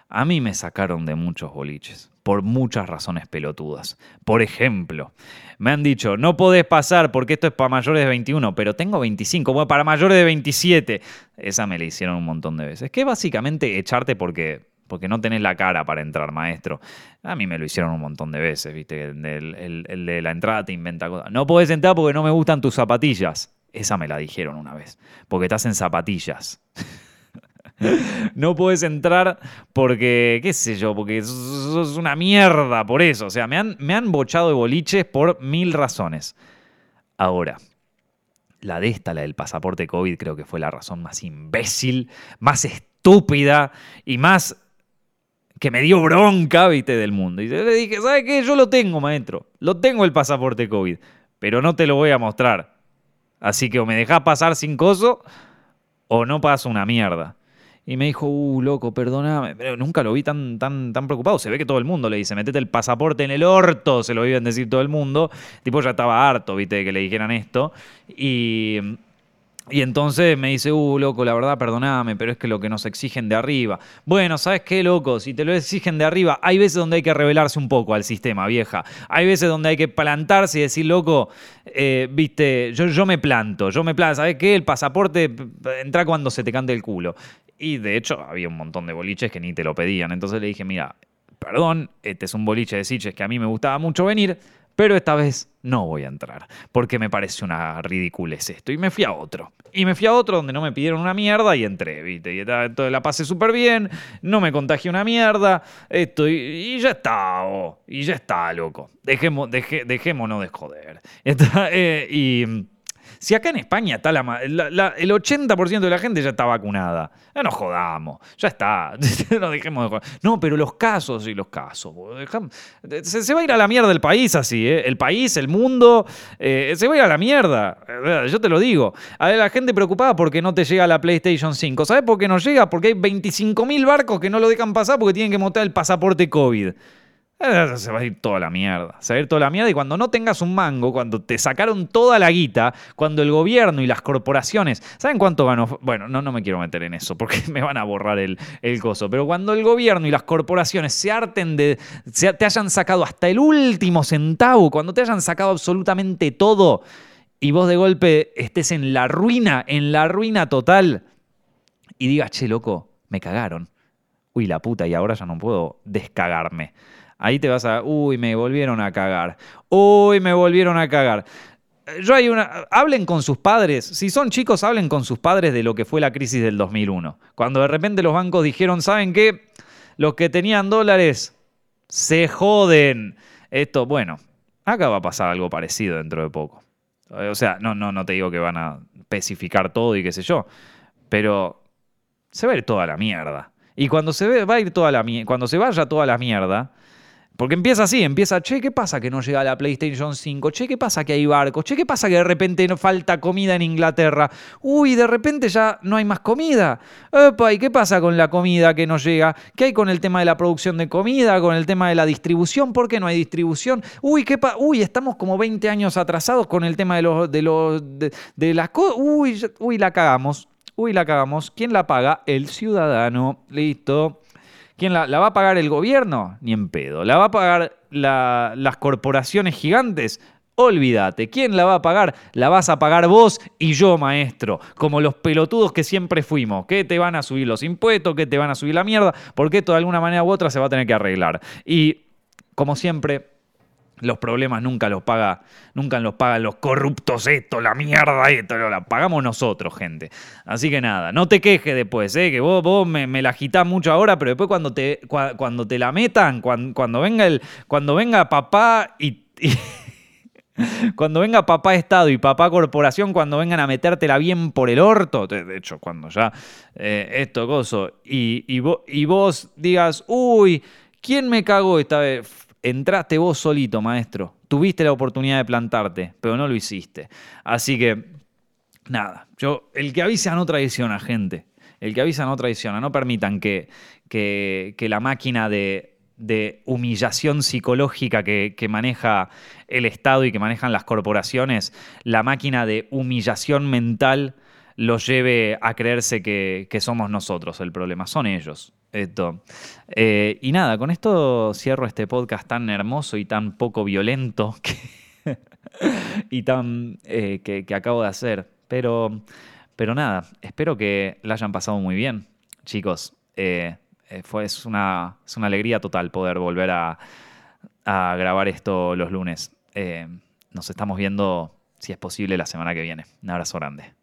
a 0.08 0.24
mí 0.24 0.40
me 0.40 0.54
sacaron 0.54 1.04
de 1.06 1.14
muchos 1.14 1.52
boliches 1.52 2.10
por 2.22 2.42
muchas 2.42 2.86
razones 2.88 3.26
pelotudas. 3.26 3.96
Por 4.24 4.42
ejemplo, 4.42 5.12
me 5.58 5.70
han 5.70 5.82
dicho, 5.82 6.16
no 6.16 6.36
podés 6.36 6.64
pasar 6.64 7.10
porque 7.10 7.34
esto 7.34 7.46
es 7.46 7.52
para 7.54 7.70
mayores 7.70 8.02
de 8.02 8.08
21, 8.08 8.54
pero 8.54 8.74
tengo 8.74 9.00
25, 9.00 9.52
bueno, 9.52 9.66
para 9.66 9.82
mayores 9.84 10.16
de 10.18 10.24
27. 10.24 11.00
Esa 11.36 11.66
me 11.66 11.78
la 11.78 11.84
hicieron 11.86 12.16
un 12.16 12.24
montón 12.24 12.56
de 12.56 12.66
veces. 12.66 12.90
Que 12.90 13.04
básicamente 13.04 13.78
echarte 13.78 14.14
porque, 14.14 14.60
porque 14.88 15.08
no 15.08 15.20
tenés 15.20 15.40
la 15.40 15.54
cara 15.56 15.84
para 15.86 16.02
entrar, 16.02 16.32
maestro. 16.32 16.80
A 17.22 17.34
mí 17.34 17.46
me 17.46 17.56
lo 17.56 17.64
hicieron 17.64 17.92
un 17.92 18.00
montón 18.00 18.30
de 18.30 18.40
veces, 18.40 18.74
¿viste? 18.74 19.04
El, 19.04 19.84
el 19.88 20.06
de 20.06 20.20
la 20.20 20.30
entrada 20.30 20.64
te 20.66 20.72
inventa 20.72 21.08
cosas. 21.08 21.30
No 21.30 21.46
podés 21.46 21.70
entrar 21.70 21.94
porque 21.94 22.12
no 22.12 22.22
me 22.22 22.30
gustan 22.30 22.60
tus 22.60 22.74
zapatillas. 22.74 23.57
Esa 23.72 23.96
me 23.96 24.08
la 24.08 24.16
dijeron 24.16 24.56
una 24.56 24.74
vez. 24.74 24.98
Porque 25.28 25.46
estás 25.46 25.66
en 25.66 25.74
zapatillas. 25.74 26.60
no 28.34 28.54
puedes 28.54 28.82
entrar 28.82 29.38
porque, 29.72 30.40
qué 30.42 30.52
sé 30.52 30.76
yo, 30.76 30.94
porque 30.94 31.22
sos 31.22 31.96
una 31.96 32.16
mierda 32.16 32.84
por 32.86 33.02
eso. 33.02 33.26
O 33.26 33.30
sea, 33.30 33.46
me 33.46 33.56
han, 33.56 33.76
me 33.78 33.94
han 33.94 34.10
bochado 34.10 34.48
de 34.48 34.54
boliches 34.54 35.04
por 35.04 35.40
mil 35.40 35.72
razones. 35.72 36.36
Ahora, 37.16 37.58
la 38.60 38.80
de 38.80 38.88
esta, 38.88 39.14
la 39.14 39.22
del 39.22 39.34
pasaporte 39.34 39.86
COVID, 39.86 40.16
creo 40.16 40.36
que 40.36 40.44
fue 40.44 40.60
la 40.60 40.70
razón 40.70 41.02
más 41.02 41.22
imbécil, 41.22 42.10
más 42.38 42.64
estúpida 42.64 43.72
y 44.04 44.18
más 44.18 44.56
que 45.58 45.70
me 45.70 45.82
dio 45.82 46.00
bronca, 46.00 46.68
viste, 46.68 46.96
del 46.96 47.12
mundo. 47.12 47.42
Y 47.42 47.48
le 47.48 47.74
dije, 47.74 48.00
¿sabes 48.00 48.24
qué? 48.24 48.42
Yo 48.42 48.54
lo 48.54 48.68
tengo, 48.68 49.00
maestro. 49.00 49.46
Lo 49.58 49.78
tengo 49.78 50.04
el 50.04 50.12
pasaporte 50.12 50.68
COVID, 50.68 50.98
pero 51.38 51.62
no 51.62 51.74
te 51.74 51.86
lo 51.86 51.96
voy 51.96 52.10
a 52.10 52.18
mostrar. 52.18 52.77
Así 53.40 53.70
que 53.70 53.80
o 53.80 53.86
me 53.86 53.96
dejás 53.96 54.20
pasar 54.20 54.56
sin 54.56 54.76
coso 54.76 55.22
o 56.08 56.26
no 56.26 56.40
paso 56.40 56.68
una 56.68 56.86
mierda. 56.86 57.36
Y 57.86 57.96
me 57.96 58.04
dijo, 58.04 58.26
uh, 58.26 58.60
loco, 58.60 58.92
perdóname. 58.92 59.56
Pero 59.56 59.76
nunca 59.78 60.02
lo 60.02 60.12
vi 60.12 60.22
tan, 60.22 60.58
tan, 60.58 60.92
tan 60.92 61.06
preocupado. 61.06 61.38
Se 61.38 61.48
ve 61.48 61.56
que 61.56 61.64
todo 61.64 61.78
el 61.78 61.84
mundo 61.86 62.10
le 62.10 62.18
dice, 62.18 62.34
metete 62.34 62.58
el 62.58 62.68
pasaporte 62.68 63.24
en 63.24 63.30
el 63.30 63.42
orto, 63.42 64.02
se 64.02 64.12
lo 64.12 64.24
viven 64.24 64.44
decir 64.44 64.68
todo 64.68 64.82
el 64.82 64.88
mundo. 64.88 65.30
tipo 65.62 65.80
ya 65.80 65.90
estaba 65.90 66.28
harto, 66.28 66.54
viste, 66.54 66.76
de 66.76 66.84
que 66.84 66.92
le 66.92 67.00
dijeran 67.00 67.30
esto. 67.30 67.72
Y 68.08 68.78
y 69.70 69.82
entonces 69.82 70.36
me 70.38 70.48
dice, 70.48 70.72
uh, 70.72 70.98
loco, 70.98 71.24
la 71.24 71.34
verdad, 71.34 71.58
perdoname, 71.58 72.16
pero 72.16 72.32
es 72.32 72.38
que 72.38 72.48
lo 72.48 72.60
que 72.60 72.68
nos 72.68 72.86
exigen 72.86 73.28
de 73.28 73.34
arriba. 73.34 73.78
Bueno, 74.04 74.38
¿sabes 74.38 74.62
qué, 74.62 74.82
loco? 74.82 75.20
Si 75.20 75.34
te 75.34 75.44
lo 75.44 75.52
exigen 75.52 75.98
de 75.98 76.04
arriba, 76.04 76.38
hay 76.42 76.58
veces 76.58 76.74
donde 76.74 76.96
hay 76.96 77.02
que 77.02 77.14
revelarse 77.14 77.58
un 77.58 77.68
poco 77.68 77.94
al 77.94 78.04
sistema, 78.04 78.46
vieja. 78.46 78.84
Hay 79.08 79.26
veces 79.26 79.48
donde 79.48 79.70
hay 79.70 79.76
que 79.76 79.88
plantarse 79.88 80.58
y 80.58 80.62
decir, 80.62 80.86
loco, 80.86 81.28
eh, 81.66 82.08
viste, 82.10 82.72
yo, 82.74 82.86
yo 82.86 83.06
me 83.06 83.18
planto, 83.18 83.70
yo 83.70 83.84
me 83.84 83.94
planto. 83.94 84.16
¿Sabes 84.16 84.36
qué? 84.36 84.54
El 84.54 84.64
pasaporte 84.64 85.34
entra 85.82 86.04
cuando 86.04 86.30
se 86.30 86.44
te 86.44 86.52
cante 86.52 86.72
el 86.72 86.82
culo. 86.82 87.14
Y 87.58 87.78
de 87.78 87.96
hecho, 87.96 88.20
había 88.20 88.48
un 88.48 88.56
montón 88.56 88.86
de 88.86 88.92
boliches 88.92 89.30
que 89.30 89.40
ni 89.40 89.52
te 89.52 89.64
lo 89.64 89.74
pedían. 89.74 90.12
Entonces 90.12 90.40
le 90.40 90.46
dije, 90.46 90.64
mira, 90.64 90.94
perdón, 91.38 91.90
este 92.02 92.26
es 92.26 92.34
un 92.34 92.44
boliche 92.44 92.76
de 92.76 92.84
Siches 92.84 93.14
que 93.14 93.22
a 93.22 93.28
mí 93.28 93.38
me 93.38 93.46
gustaba 93.46 93.78
mucho 93.78 94.04
venir 94.04 94.38
pero 94.78 94.94
esta 94.94 95.16
vez 95.16 95.50
no 95.62 95.86
voy 95.86 96.04
a 96.04 96.06
entrar, 96.06 96.46
porque 96.70 97.00
me 97.00 97.10
parece 97.10 97.44
una 97.44 97.82
ridiculez 97.82 98.48
esto. 98.48 98.70
Y 98.70 98.78
me 98.78 98.92
fui 98.92 99.02
a 99.02 99.10
otro. 99.10 99.52
Y 99.72 99.84
me 99.84 99.96
fui 99.96 100.06
a 100.06 100.12
otro 100.12 100.36
donde 100.36 100.52
no 100.52 100.62
me 100.62 100.70
pidieron 100.70 101.00
una 101.00 101.14
mierda 101.14 101.56
y 101.56 101.64
entré, 101.64 102.00
¿viste? 102.00 102.32
Y 102.32 102.38
entonces 102.38 102.92
la 102.92 103.02
pasé 103.02 103.24
súper 103.24 103.50
bien, 103.50 103.90
no 104.22 104.40
me 104.40 104.52
contagié 104.52 104.88
una 104.88 105.02
mierda, 105.02 105.64
esto, 105.88 106.28
y, 106.28 106.78
ya 106.78 106.90
está, 106.90 107.42
oh, 107.42 107.80
y 107.88 108.02
ya 108.02 108.14
está, 108.14 108.52
loco. 108.52 108.88
Dejemos, 109.02 109.50
dejémonos 109.50 110.42
de 110.42 110.48
joder. 110.48 111.00
Eh, 111.72 112.06
y 112.08 112.44
si 113.18 113.34
acá 113.34 113.50
en 113.50 113.56
España 113.56 113.96
está 113.96 114.12
la, 114.12 114.38
el 114.96 115.10
80% 115.10 115.80
de 115.80 115.90
la 115.90 115.98
gente 115.98 116.22
ya 116.22 116.30
está 116.30 116.44
vacunada, 116.44 117.10
ya 117.34 117.42
no 117.42 117.50
jodamos, 117.50 118.18
ya 118.36 118.48
está, 118.48 118.92
no 119.40 119.50
dejemos 119.50 119.84
de 119.84 119.88
joder. 119.88 120.02
No, 120.22 120.38
pero 120.38 120.56
los 120.56 120.74
casos 120.74 121.26
y 121.26 121.34
los 121.34 121.48
casos, 121.48 121.94
se, 123.02 123.34
va 123.34 123.40
a 123.40 123.44
ir 123.44 123.52
a 123.52 123.56
la 123.56 123.68
mierda 123.68 123.90
el 123.90 124.00
país 124.00 124.34
así, 124.34 124.66
¿eh? 124.66 124.86
el 124.86 124.96
país, 124.96 125.36
el 125.36 125.48
mundo, 125.48 126.06
eh, 126.38 126.74
se 126.76 126.86
va 126.88 126.94
a 126.94 126.96
ir 126.98 127.02
a 127.02 127.08
la 127.08 127.18
mierda, 127.18 127.78
yo 128.28 128.40
te 128.40 128.48
lo 128.48 128.58
digo. 128.58 128.94
A 129.18 129.30
la 129.30 129.50
gente 129.50 129.74
preocupada 129.74 130.14
porque 130.16 130.40
no 130.42 130.54
te 130.54 130.64
llega 130.64 130.86
la 130.86 131.00
PlayStation 131.00 131.54
5, 131.54 131.84
¿sabes 131.84 132.02
por 132.02 132.18
qué 132.18 132.28
no 132.28 132.38
llega? 132.38 132.70
Porque 132.70 132.88
hay 132.88 132.94
25.000 132.94 133.86
barcos 133.86 134.20
que 134.20 134.30
no 134.30 134.40
lo 134.40 134.48
dejan 134.48 134.72
pasar 134.72 134.98
porque 134.98 135.14
tienen 135.14 135.32
que 135.32 135.38
montar 135.38 135.62
el 135.62 135.72
pasaporte 135.72 136.28
COVID. 136.28 136.72
Se 137.76 137.92
va 137.92 138.00
a 138.00 138.04
ir 138.04 138.20
toda 138.20 138.40
la 138.40 138.50
mierda. 138.50 138.96
Se 139.00 139.12
va 139.12 139.18
a 139.18 139.20
ir 139.20 139.28
toda 139.28 139.40
la 139.40 139.50
mierda 139.50 139.70
y 139.70 139.74
cuando 139.74 139.96
no 139.96 140.10
tengas 140.10 140.42
un 140.42 140.54
mango, 140.54 140.92
cuando 140.92 141.22
te 141.22 141.38
sacaron 141.38 141.86
toda 141.86 142.18
la 142.18 142.30
guita, 142.30 142.74
cuando 142.96 143.22
el 143.22 143.30
gobierno 143.30 143.80
y 143.80 143.86
las 143.86 144.02
corporaciones, 144.02 144.82
¿saben 144.98 145.18
cuánto 145.18 145.46
ganó? 145.46 145.78
Bueno, 145.80 146.08
no, 146.08 146.20
no 146.20 146.32
me 146.32 146.42
quiero 146.42 146.58
meter 146.58 146.82
en 146.82 146.94
eso 146.94 147.16
porque 147.16 147.42
me 147.52 147.62
van 147.62 147.76
a 147.76 147.84
borrar 147.84 148.18
el, 148.18 148.38
el 148.60 148.80
coso, 148.80 149.08
pero 149.08 149.26
cuando 149.26 149.52
el 149.52 149.62
gobierno 149.62 150.06
y 150.06 150.10
las 150.10 150.24
corporaciones 150.24 150.92
se 150.94 151.12
harten 151.12 151.56
de, 151.56 151.78
te 152.38 152.44
hayan 152.44 152.70
sacado 152.70 153.04
hasta 153.04 153.28
el 153.28 153.38
último 153.38 154.02
centavo, 154.02 154.70
cuando 154.70 154.92
te 154.92 155.02
hayan 155.02 155.22
sacado 155.22 155.50
absolutamente 155.50 156.32
todo 156.32 156.82
y 157.40 157.52
vos 157.52 157.68
de 157.68 157.76
golpe 157.76 158.32
estés 158.36 158.72
en 158.72 158.92
la 158.92 159.06
ruina, 159.06 159.64
en 159.66 159.92
la 159.92 160.08
ruina 160.08 160.48
total 160.48 161.04
y 161.98 162.08
digas, 162.08 162.30
che, 162.32 162.48
loco, 162.48 162.88
me 163.08 163.20
cagaron. 163.20 163.68
Uy, 164.32 164.46
la 164.46 164.60
puta, 164.60 164.86
y 164.86 164.94
ahora 164.94 165.14
ya 165.14 165.26
no 165.26 165.38
puedo 165.38 165.80
descagarme. 165.84 166.72
Ahí 167.18 167.38
te 167.38 167.48
vas 167.48 167.64
a, 167.64 167.82
uy, 167.82 168.16
me 168.16 168.34
volvieron 168.34 168.80
a 168.80 168.92
cagar. 168.92 169.36
Uy, 169.68 170.20
me 170.20 170.32
volvieron 170.32 170.78
a 170.78 170.88
cagar. 170.88 171.24
Yo 172.02 172.14
hay 172.14 172.28
una, 172.28 172.66
hablen 172.70 173.06
con 173.06 173.22
sus 173.22 173.38
padres, 173.38 173.84
si 173.84 174.10
son 174.10 174.30
chicos, 174.30 174.62
hablen 174.62 174.88
con 174.88 175.04
sus 175.04 175.18
padres 175.18 175.52
de 175.52 175.62
lo 175.62 175.74
que 175.74 175.84
fue 175.84 176.00
la 176.00 176.12
crisis 176.12 176.42
del 176.42 176.56
2001. 176.58 177.18
Cuando 177.34 177.60
de 177.60 177.68
repente 177.68 178.02
los 178.02 178.12
bancos 178.12 178.44
dijeron, 178.44 178.82
¿saben 178.82 179.12
qué? 179.12 179.50
Los 179.96 180.14
que 180.14 180.28
tenían 180.28 180.70
dólares 180.70 181.34
se 181.88 182.28
joden. 182.28 183.16
Esto, 183.50 183.86
bueno, 183.86 184.18
acá 184.64 184.88
va 184.88 184.96
a 184.96 185.02
pasar 185.02 185.30
algo 185.30 185.48
parecido 185.48 185.96
dentro 185.96 186.22
de 186.22 186.30
poco. 186.30 186.62
O 187.10 187.34
sea, 187.34 187.58
no, 187.60 187.74
no, 187.74 187.90
no 187.90 188.04
te 188.04 188.12
digo 188.12 188.30
que 188.30 188.38
van 188.38 188.58
a 188.58 188.80
especificar 188.98 189.72
todo 189.72 189.96
y 189.96 190.02
qué 190.02 190.12
sé 190.12 190.20
yo, 190.20 190.46
pero 191.08 191.62
se 192.30 192.46
va 192.46 192.52
a 192.52 192.56
ir 192.56 192.64
toda 192.64 192.86
la 192.86 192.98
mierda. 192.98 193.50
Y 193.74 193.88
cuando 193.88 194.12
se 194.12 194.28
ve, 194.28 194.44
va 194.44 194.56
a 194.56 194.60
ir 194.60 194.72
toda 194.72 194.92
la 194.92 195.04
cuando 195.24 195.46
se 195.46 195.56
vaya 195.56 195.86
toda 195.86 196.04
la 196.04 196.18
mierda, 196.18 196.72
porque 197.38 197.54
empieza 197.54 197.84
así, 197.84 198.02
empieza, 198.02 198.40
che, 198.40 198.60
¿qué 198.60 198.72
pasa 198.72 199.00
que 199.00 199.12
no 199.12 199.20
llega 199.20 199.44
la 199.44 199.56
PlayStation 199.56 200.16
5? 200.16 200.50
Che, 200.50 200.66
¿qué 200.66 200.76
pasa 200.76 201.04
que 201.04 201.12
hay 201.12 201.24
barcos? 201.24 201.64
Che, 201.64 201.76
¿qué 201.76 201.86
pasa 201.86 202.08
que 202.08 202.16
de 202.16 202.24
repente 202.24 202.66
no 202.66 202.76
falta 202.76 203.20
comida 203.20 203.54
en 203.54 203.62
Inglaterra? 203.62 204.28
Uy, 204.60 204.96
de 204.96 205.06
repente 205.06 205.48
ya 205.48 205.78
no 205.82 205.94
hay 205.94 206.04
más 206.04 206.18
comida. 206.18 206.80
Epa, 207.12 207.52
¿y 207.52 207.58
qué 207.60 207.70
pasa 207.70 208.00
con 208.00 208.16
la 208.16 208.28
comida 208.28 208.74
que 208.74 208.88
no 208.88 208.96
llega? 208.96 209.36
¿Qué 209.54 209.66
hay 209.66 209.72
con 209.72 209.88
el 209.88 210.00
tema 210.00 210.18
de 210.18 210.24
la 210.24 210.36
producción 210.36 210.78
de 210.78 210.88
comida? 210.88 211.40
¿Con 211.40 211.54
el 211.54 211.64
tema 211.64 211.88
de 211.88 211.94
la 211.94 212.06
distribución? 212.06 212.72
¿Por 212.72 212.88
qué 212.88 212.98
no 212.98 213.06
hay 213.06 213.16
distribución? 213.18 213.84
Uy, 214.02 214.24
¿qué 214.24 214.36
Uy, 214.58 214.82
estamos 214.82 215.14
como 215.14 215.38
20 215.38 215.68
años 215.68 215.96
atrasados 215.96 216.48
con 216.48 216.64
el 216.64 216.76
tema 216.76 216.96
de 216.96 217.02
los 217.02 217.30
de 217.30 217.42
los 217.42 217.80
de, 218.34 218.52
las 218.52 218.70
cosas. 218.70 218.96
Uy, 218.98 219.40
uy, 219.60 219.78
la 219.78 219.92
cagamos. 219.92 220.48
Uy, 220.74 220.92
la 220.92 221.04
cagamos. 221.04 221.52
¿Quién 221.52 221.72
la 221.72 221.86
paga? 221.86 222.24
El 222.26 222.48
ciudadano. 222.48 223.44
Listo. 223.48 224.22
¿Quién 224.78 224.92
la, 224.92 225.06
va 225.06 225.26
a 225.26 225.32
pagar 225.32 225.58
el 225.58 225.68
gobierno? 225.68 226.38
Ni 226.40 226.52
en 226.52 226.68
pedo. 226.68 227.04
¿La 227.04 227.16
va 227.16 227.24
a 227.24 227.30
pagar 227.32 227.76
las 227.90 228.76
corporaciones 228.76 229.56
gigantes? 229.56 230.20
Olvídate, 230.54 231.28
¿quién 231.30 231.56
la 231.56 231.64
va 231.64 231.74
a 231.74 231.82
pagar? 231.82 232.14
La 232.32 232.48
vas 232.48 232.68
a 232.68 232.78
pagar 232.78 233.08
vos 233.08 233.40
y 233.58 233.72
yo, 233.72 233.98
maestro, 233.98 234.60
como 234.76 235.00
los 235.00 235.14
pelotudos 235.14 235.72
que 235.72 235.82
siempre 235.82 236.22
fuimos, 236.22 236.66
que 236.66 236.84
te 236.84 236.96
van 236.98 237.16
a 237.16 237.24
subir 237.24 237.48
los 237.48 237.64
impuestos, 237.64 238.14
que 238.14 238.26
te 238.26 238.38
van 238.38 238.50
a 238.50 238.54
subir 238.54 238.74
la 238.74 238.84
mierda, 238.84 239.12
porque 239.34 239.58
esto 239.58 239.72
de 239.72 239.78
alguna 239.78 240.00
manera 240.00 240.22
u 240.22 240.30
otra 240.30 240.48
se 240.48 240.60
va 240.60 240.66
a 240.66 240.68
tener 240.68 240.86
que 240.86 240.94
arreglar. 240.94 241.40
Y, 241.64 242.06
como 242.54 242.76
siempre, 242.76 243.37
Los 244.00 244.18
problemas 244.18 244.62
nunca 244.62 244.88
los 244.88 245.02
paga, 245.02 245.42
nunca 245.74 245.98
los 246.00 246.14
pagan 246.14 246.42
los 246.42 246.56
corruptos 246.56 247.26
esto, 247.26 247.60
la 247.60 247.74
mierda 247.74 248.30
esto, 248.30 248.56
la 248.68 248.84
pagamos 248.84 249.22
nosotros, 249.22 249.74
gente. 249.76 250.10
Así 250.44 250.70
que 250.70 250.80
nada, 250.80 251.12
no 251.12 251.28
te 251.28 251.40
quejes 251.40 251.74
después, 251.74 252.14
¿eh? 252.16 252.30
que 252.30 252.40
vos, 252.40 252.62
vos 252.62 252.86
me, 252.86 253.06
la 253.22 253.30
agitás 253.30 253.66
mucho 253.66 253.92
ahora, 253.92 254.18
pero 254.18 254.30
después 254.30 254.48
cuando 254.48 254.72
te, 254.72 255.00
cuando 255.08 255.66
te 255.66 255.78
la 255.78 255.92
metan, 255.92 256.40
cuando, 256.40 257.00
venga 257.00 257.26
el, 257.26 257.42
cuando 257.66 257.94
venga 257.94 258.28
papá 258.28 258.96
y, 258.98 259.24
cuando 260.96 261.20
venga 261.20 261.46
papá 261.46 261.74
Estado 261.74 262.08
y 262.08 262.18
papá 262.18 262.50
Corporación, 262.50 263.12
cuando 263.12 263.38
vengan 263.38 263.60
a 263.60 263.66
metértela 263.66 264.18
bien 264.18 264.52
por 264.52 264.70
el 264.70 264.78
orto, 264.78 265.26
de 265.26 265.56
hecho, 265.56 265.78
cuando 265.78 266.08
ya 266.08 266.32
eh, 266.74 267.08
esto, 267.14 267.46
gozo, 267.46 268.00
y, 268.04 268.44
y, 268.48 268.62
y 268.86 269.04
vos 269.04 269.50
digas, 269.56 270.04
uy, 270.06 270.62
¿quién 271.00 271.28
me 271.28 271.44
cagó 271.44 271.78
esta 271.78 272.00
vez? 272.00 272.47
Entraste 272.62 273.18
vos 273.18 273.38
solito, 273.38 273.80
maestro. 273.82 274.34
Tuviste 274.48 274.84
la 274.84 274.92
oportunidad 274.92 275.38
de 275.38 275.44
plantarte, 275.44 276.14
pero 276.20 276.36
no 276.36 276.48
lo 276.48 276.54
hiciste. 276.54 277.08
Así 277.44 277.78
que, 277.78 278.04
nada, 278.88 279.28
yo, 279.36 279.70
el 279.74 279.92
que 279.92 280.02
avisa 280.02 280.34
no 280.34 280.46
traiciona, 280.46 280.98
gente. 280.98 281.46
El 281.80 281.94
que 281.94 282.00
avisa 282.00 282.24
no 282.24 282.36
traiciona. 282.36 282.80
No 282.80 282.90
permitan 282.90 283.40
que, 283.40 283.68
que, 284.08 284.74
la 284.88 285.00
máquina 285.00 285.48
de, 285.48 285.94
humillación 286.64 287.42
psicológica 287.42 288.22
que, 288.22 288.66
maneja 288.68 289.30
el 289.68 289.84
Estado 289.84 290.24
y 290.24 290.32
que 290.32 290.38
manejan 290.38 290.72
las 290.72 290.84
corporaciones, 290.84 291.72
la 292.02 292.22
máquina 292.22 292.66
de 292.66 292.88
humillación 292.90 293.70
mental 293.70 294.34
los 294.76 295.06
lleve 295.06 295.58
a 295.60 295.74
creerse 295.74 296.22
que, 296.22 296.78
somos 296.80 297.10
nosotros 297.10 297.60
el 297.60 297.72
problema, 297.72 298.06
son 298.06 298.26
ellos. 298.26 298.72
Esto. 298.92 299.40
Eh, 299.88 300.38
y 300.40 300.52
nada, 300.52 300.78
con 300.78 300.90
esto 300.90 301.52
cierro 301.54 301.86
este 301.86 302.06
podcast 302.06 302.46
tan 302.46 302.70
hermoso 302.70 303.16
y 303.16 303.24
tan 303.24 303.56
poco 303.56 303.84
violento 303.84 304.56
y 306.30 306.42
tan 306.42 306.98
eh, 307.04 307.40
que, 307.44 307.74
acabo 307.74 308.02
de 308.02 308.08
hacer. 308.08 308.50
Pero, 308.66 309.22
pero 309.76 309.94
nada, 309.94 310.24
espero 310.40 310.76
que 310.76 311.18
la 311.22 311.34
hayan 311.34 311.52
pasado 311.52 311.78
muy 311.78 311.96
bien, 311.96 312.28
chicos. 312.64 313.14
Eh, 313.36 313.76
fue, 314.24 314.44
es, 314.44 314.64
una, 314.64 315.16
es 315.26 315.36
una 315.36 315.48
alegría 315.48 315.80
total 315.80 316.10
poder 316.10 316.38
volver 316.38 316.70
a, 316.70 316.98
a 317.84 318.16
grabar 318.16 318.48
esto 318.48 318.96
los 318.96 319.12
lunes. 319.12 319.52
nos 320.50 320.70
estamos 320.70 320.96
viendo, 320.96 321.54
si 321.78 321.92
es 321.92 321.98
posible, 321.98 322.38
la 322.38 322.46
semana 322.46 322.72
que 322.72 322.82
viene. 322.82 323.04
Un 323.22 323.30
abrazo 323.30 323.58
grande. 323.58 323.97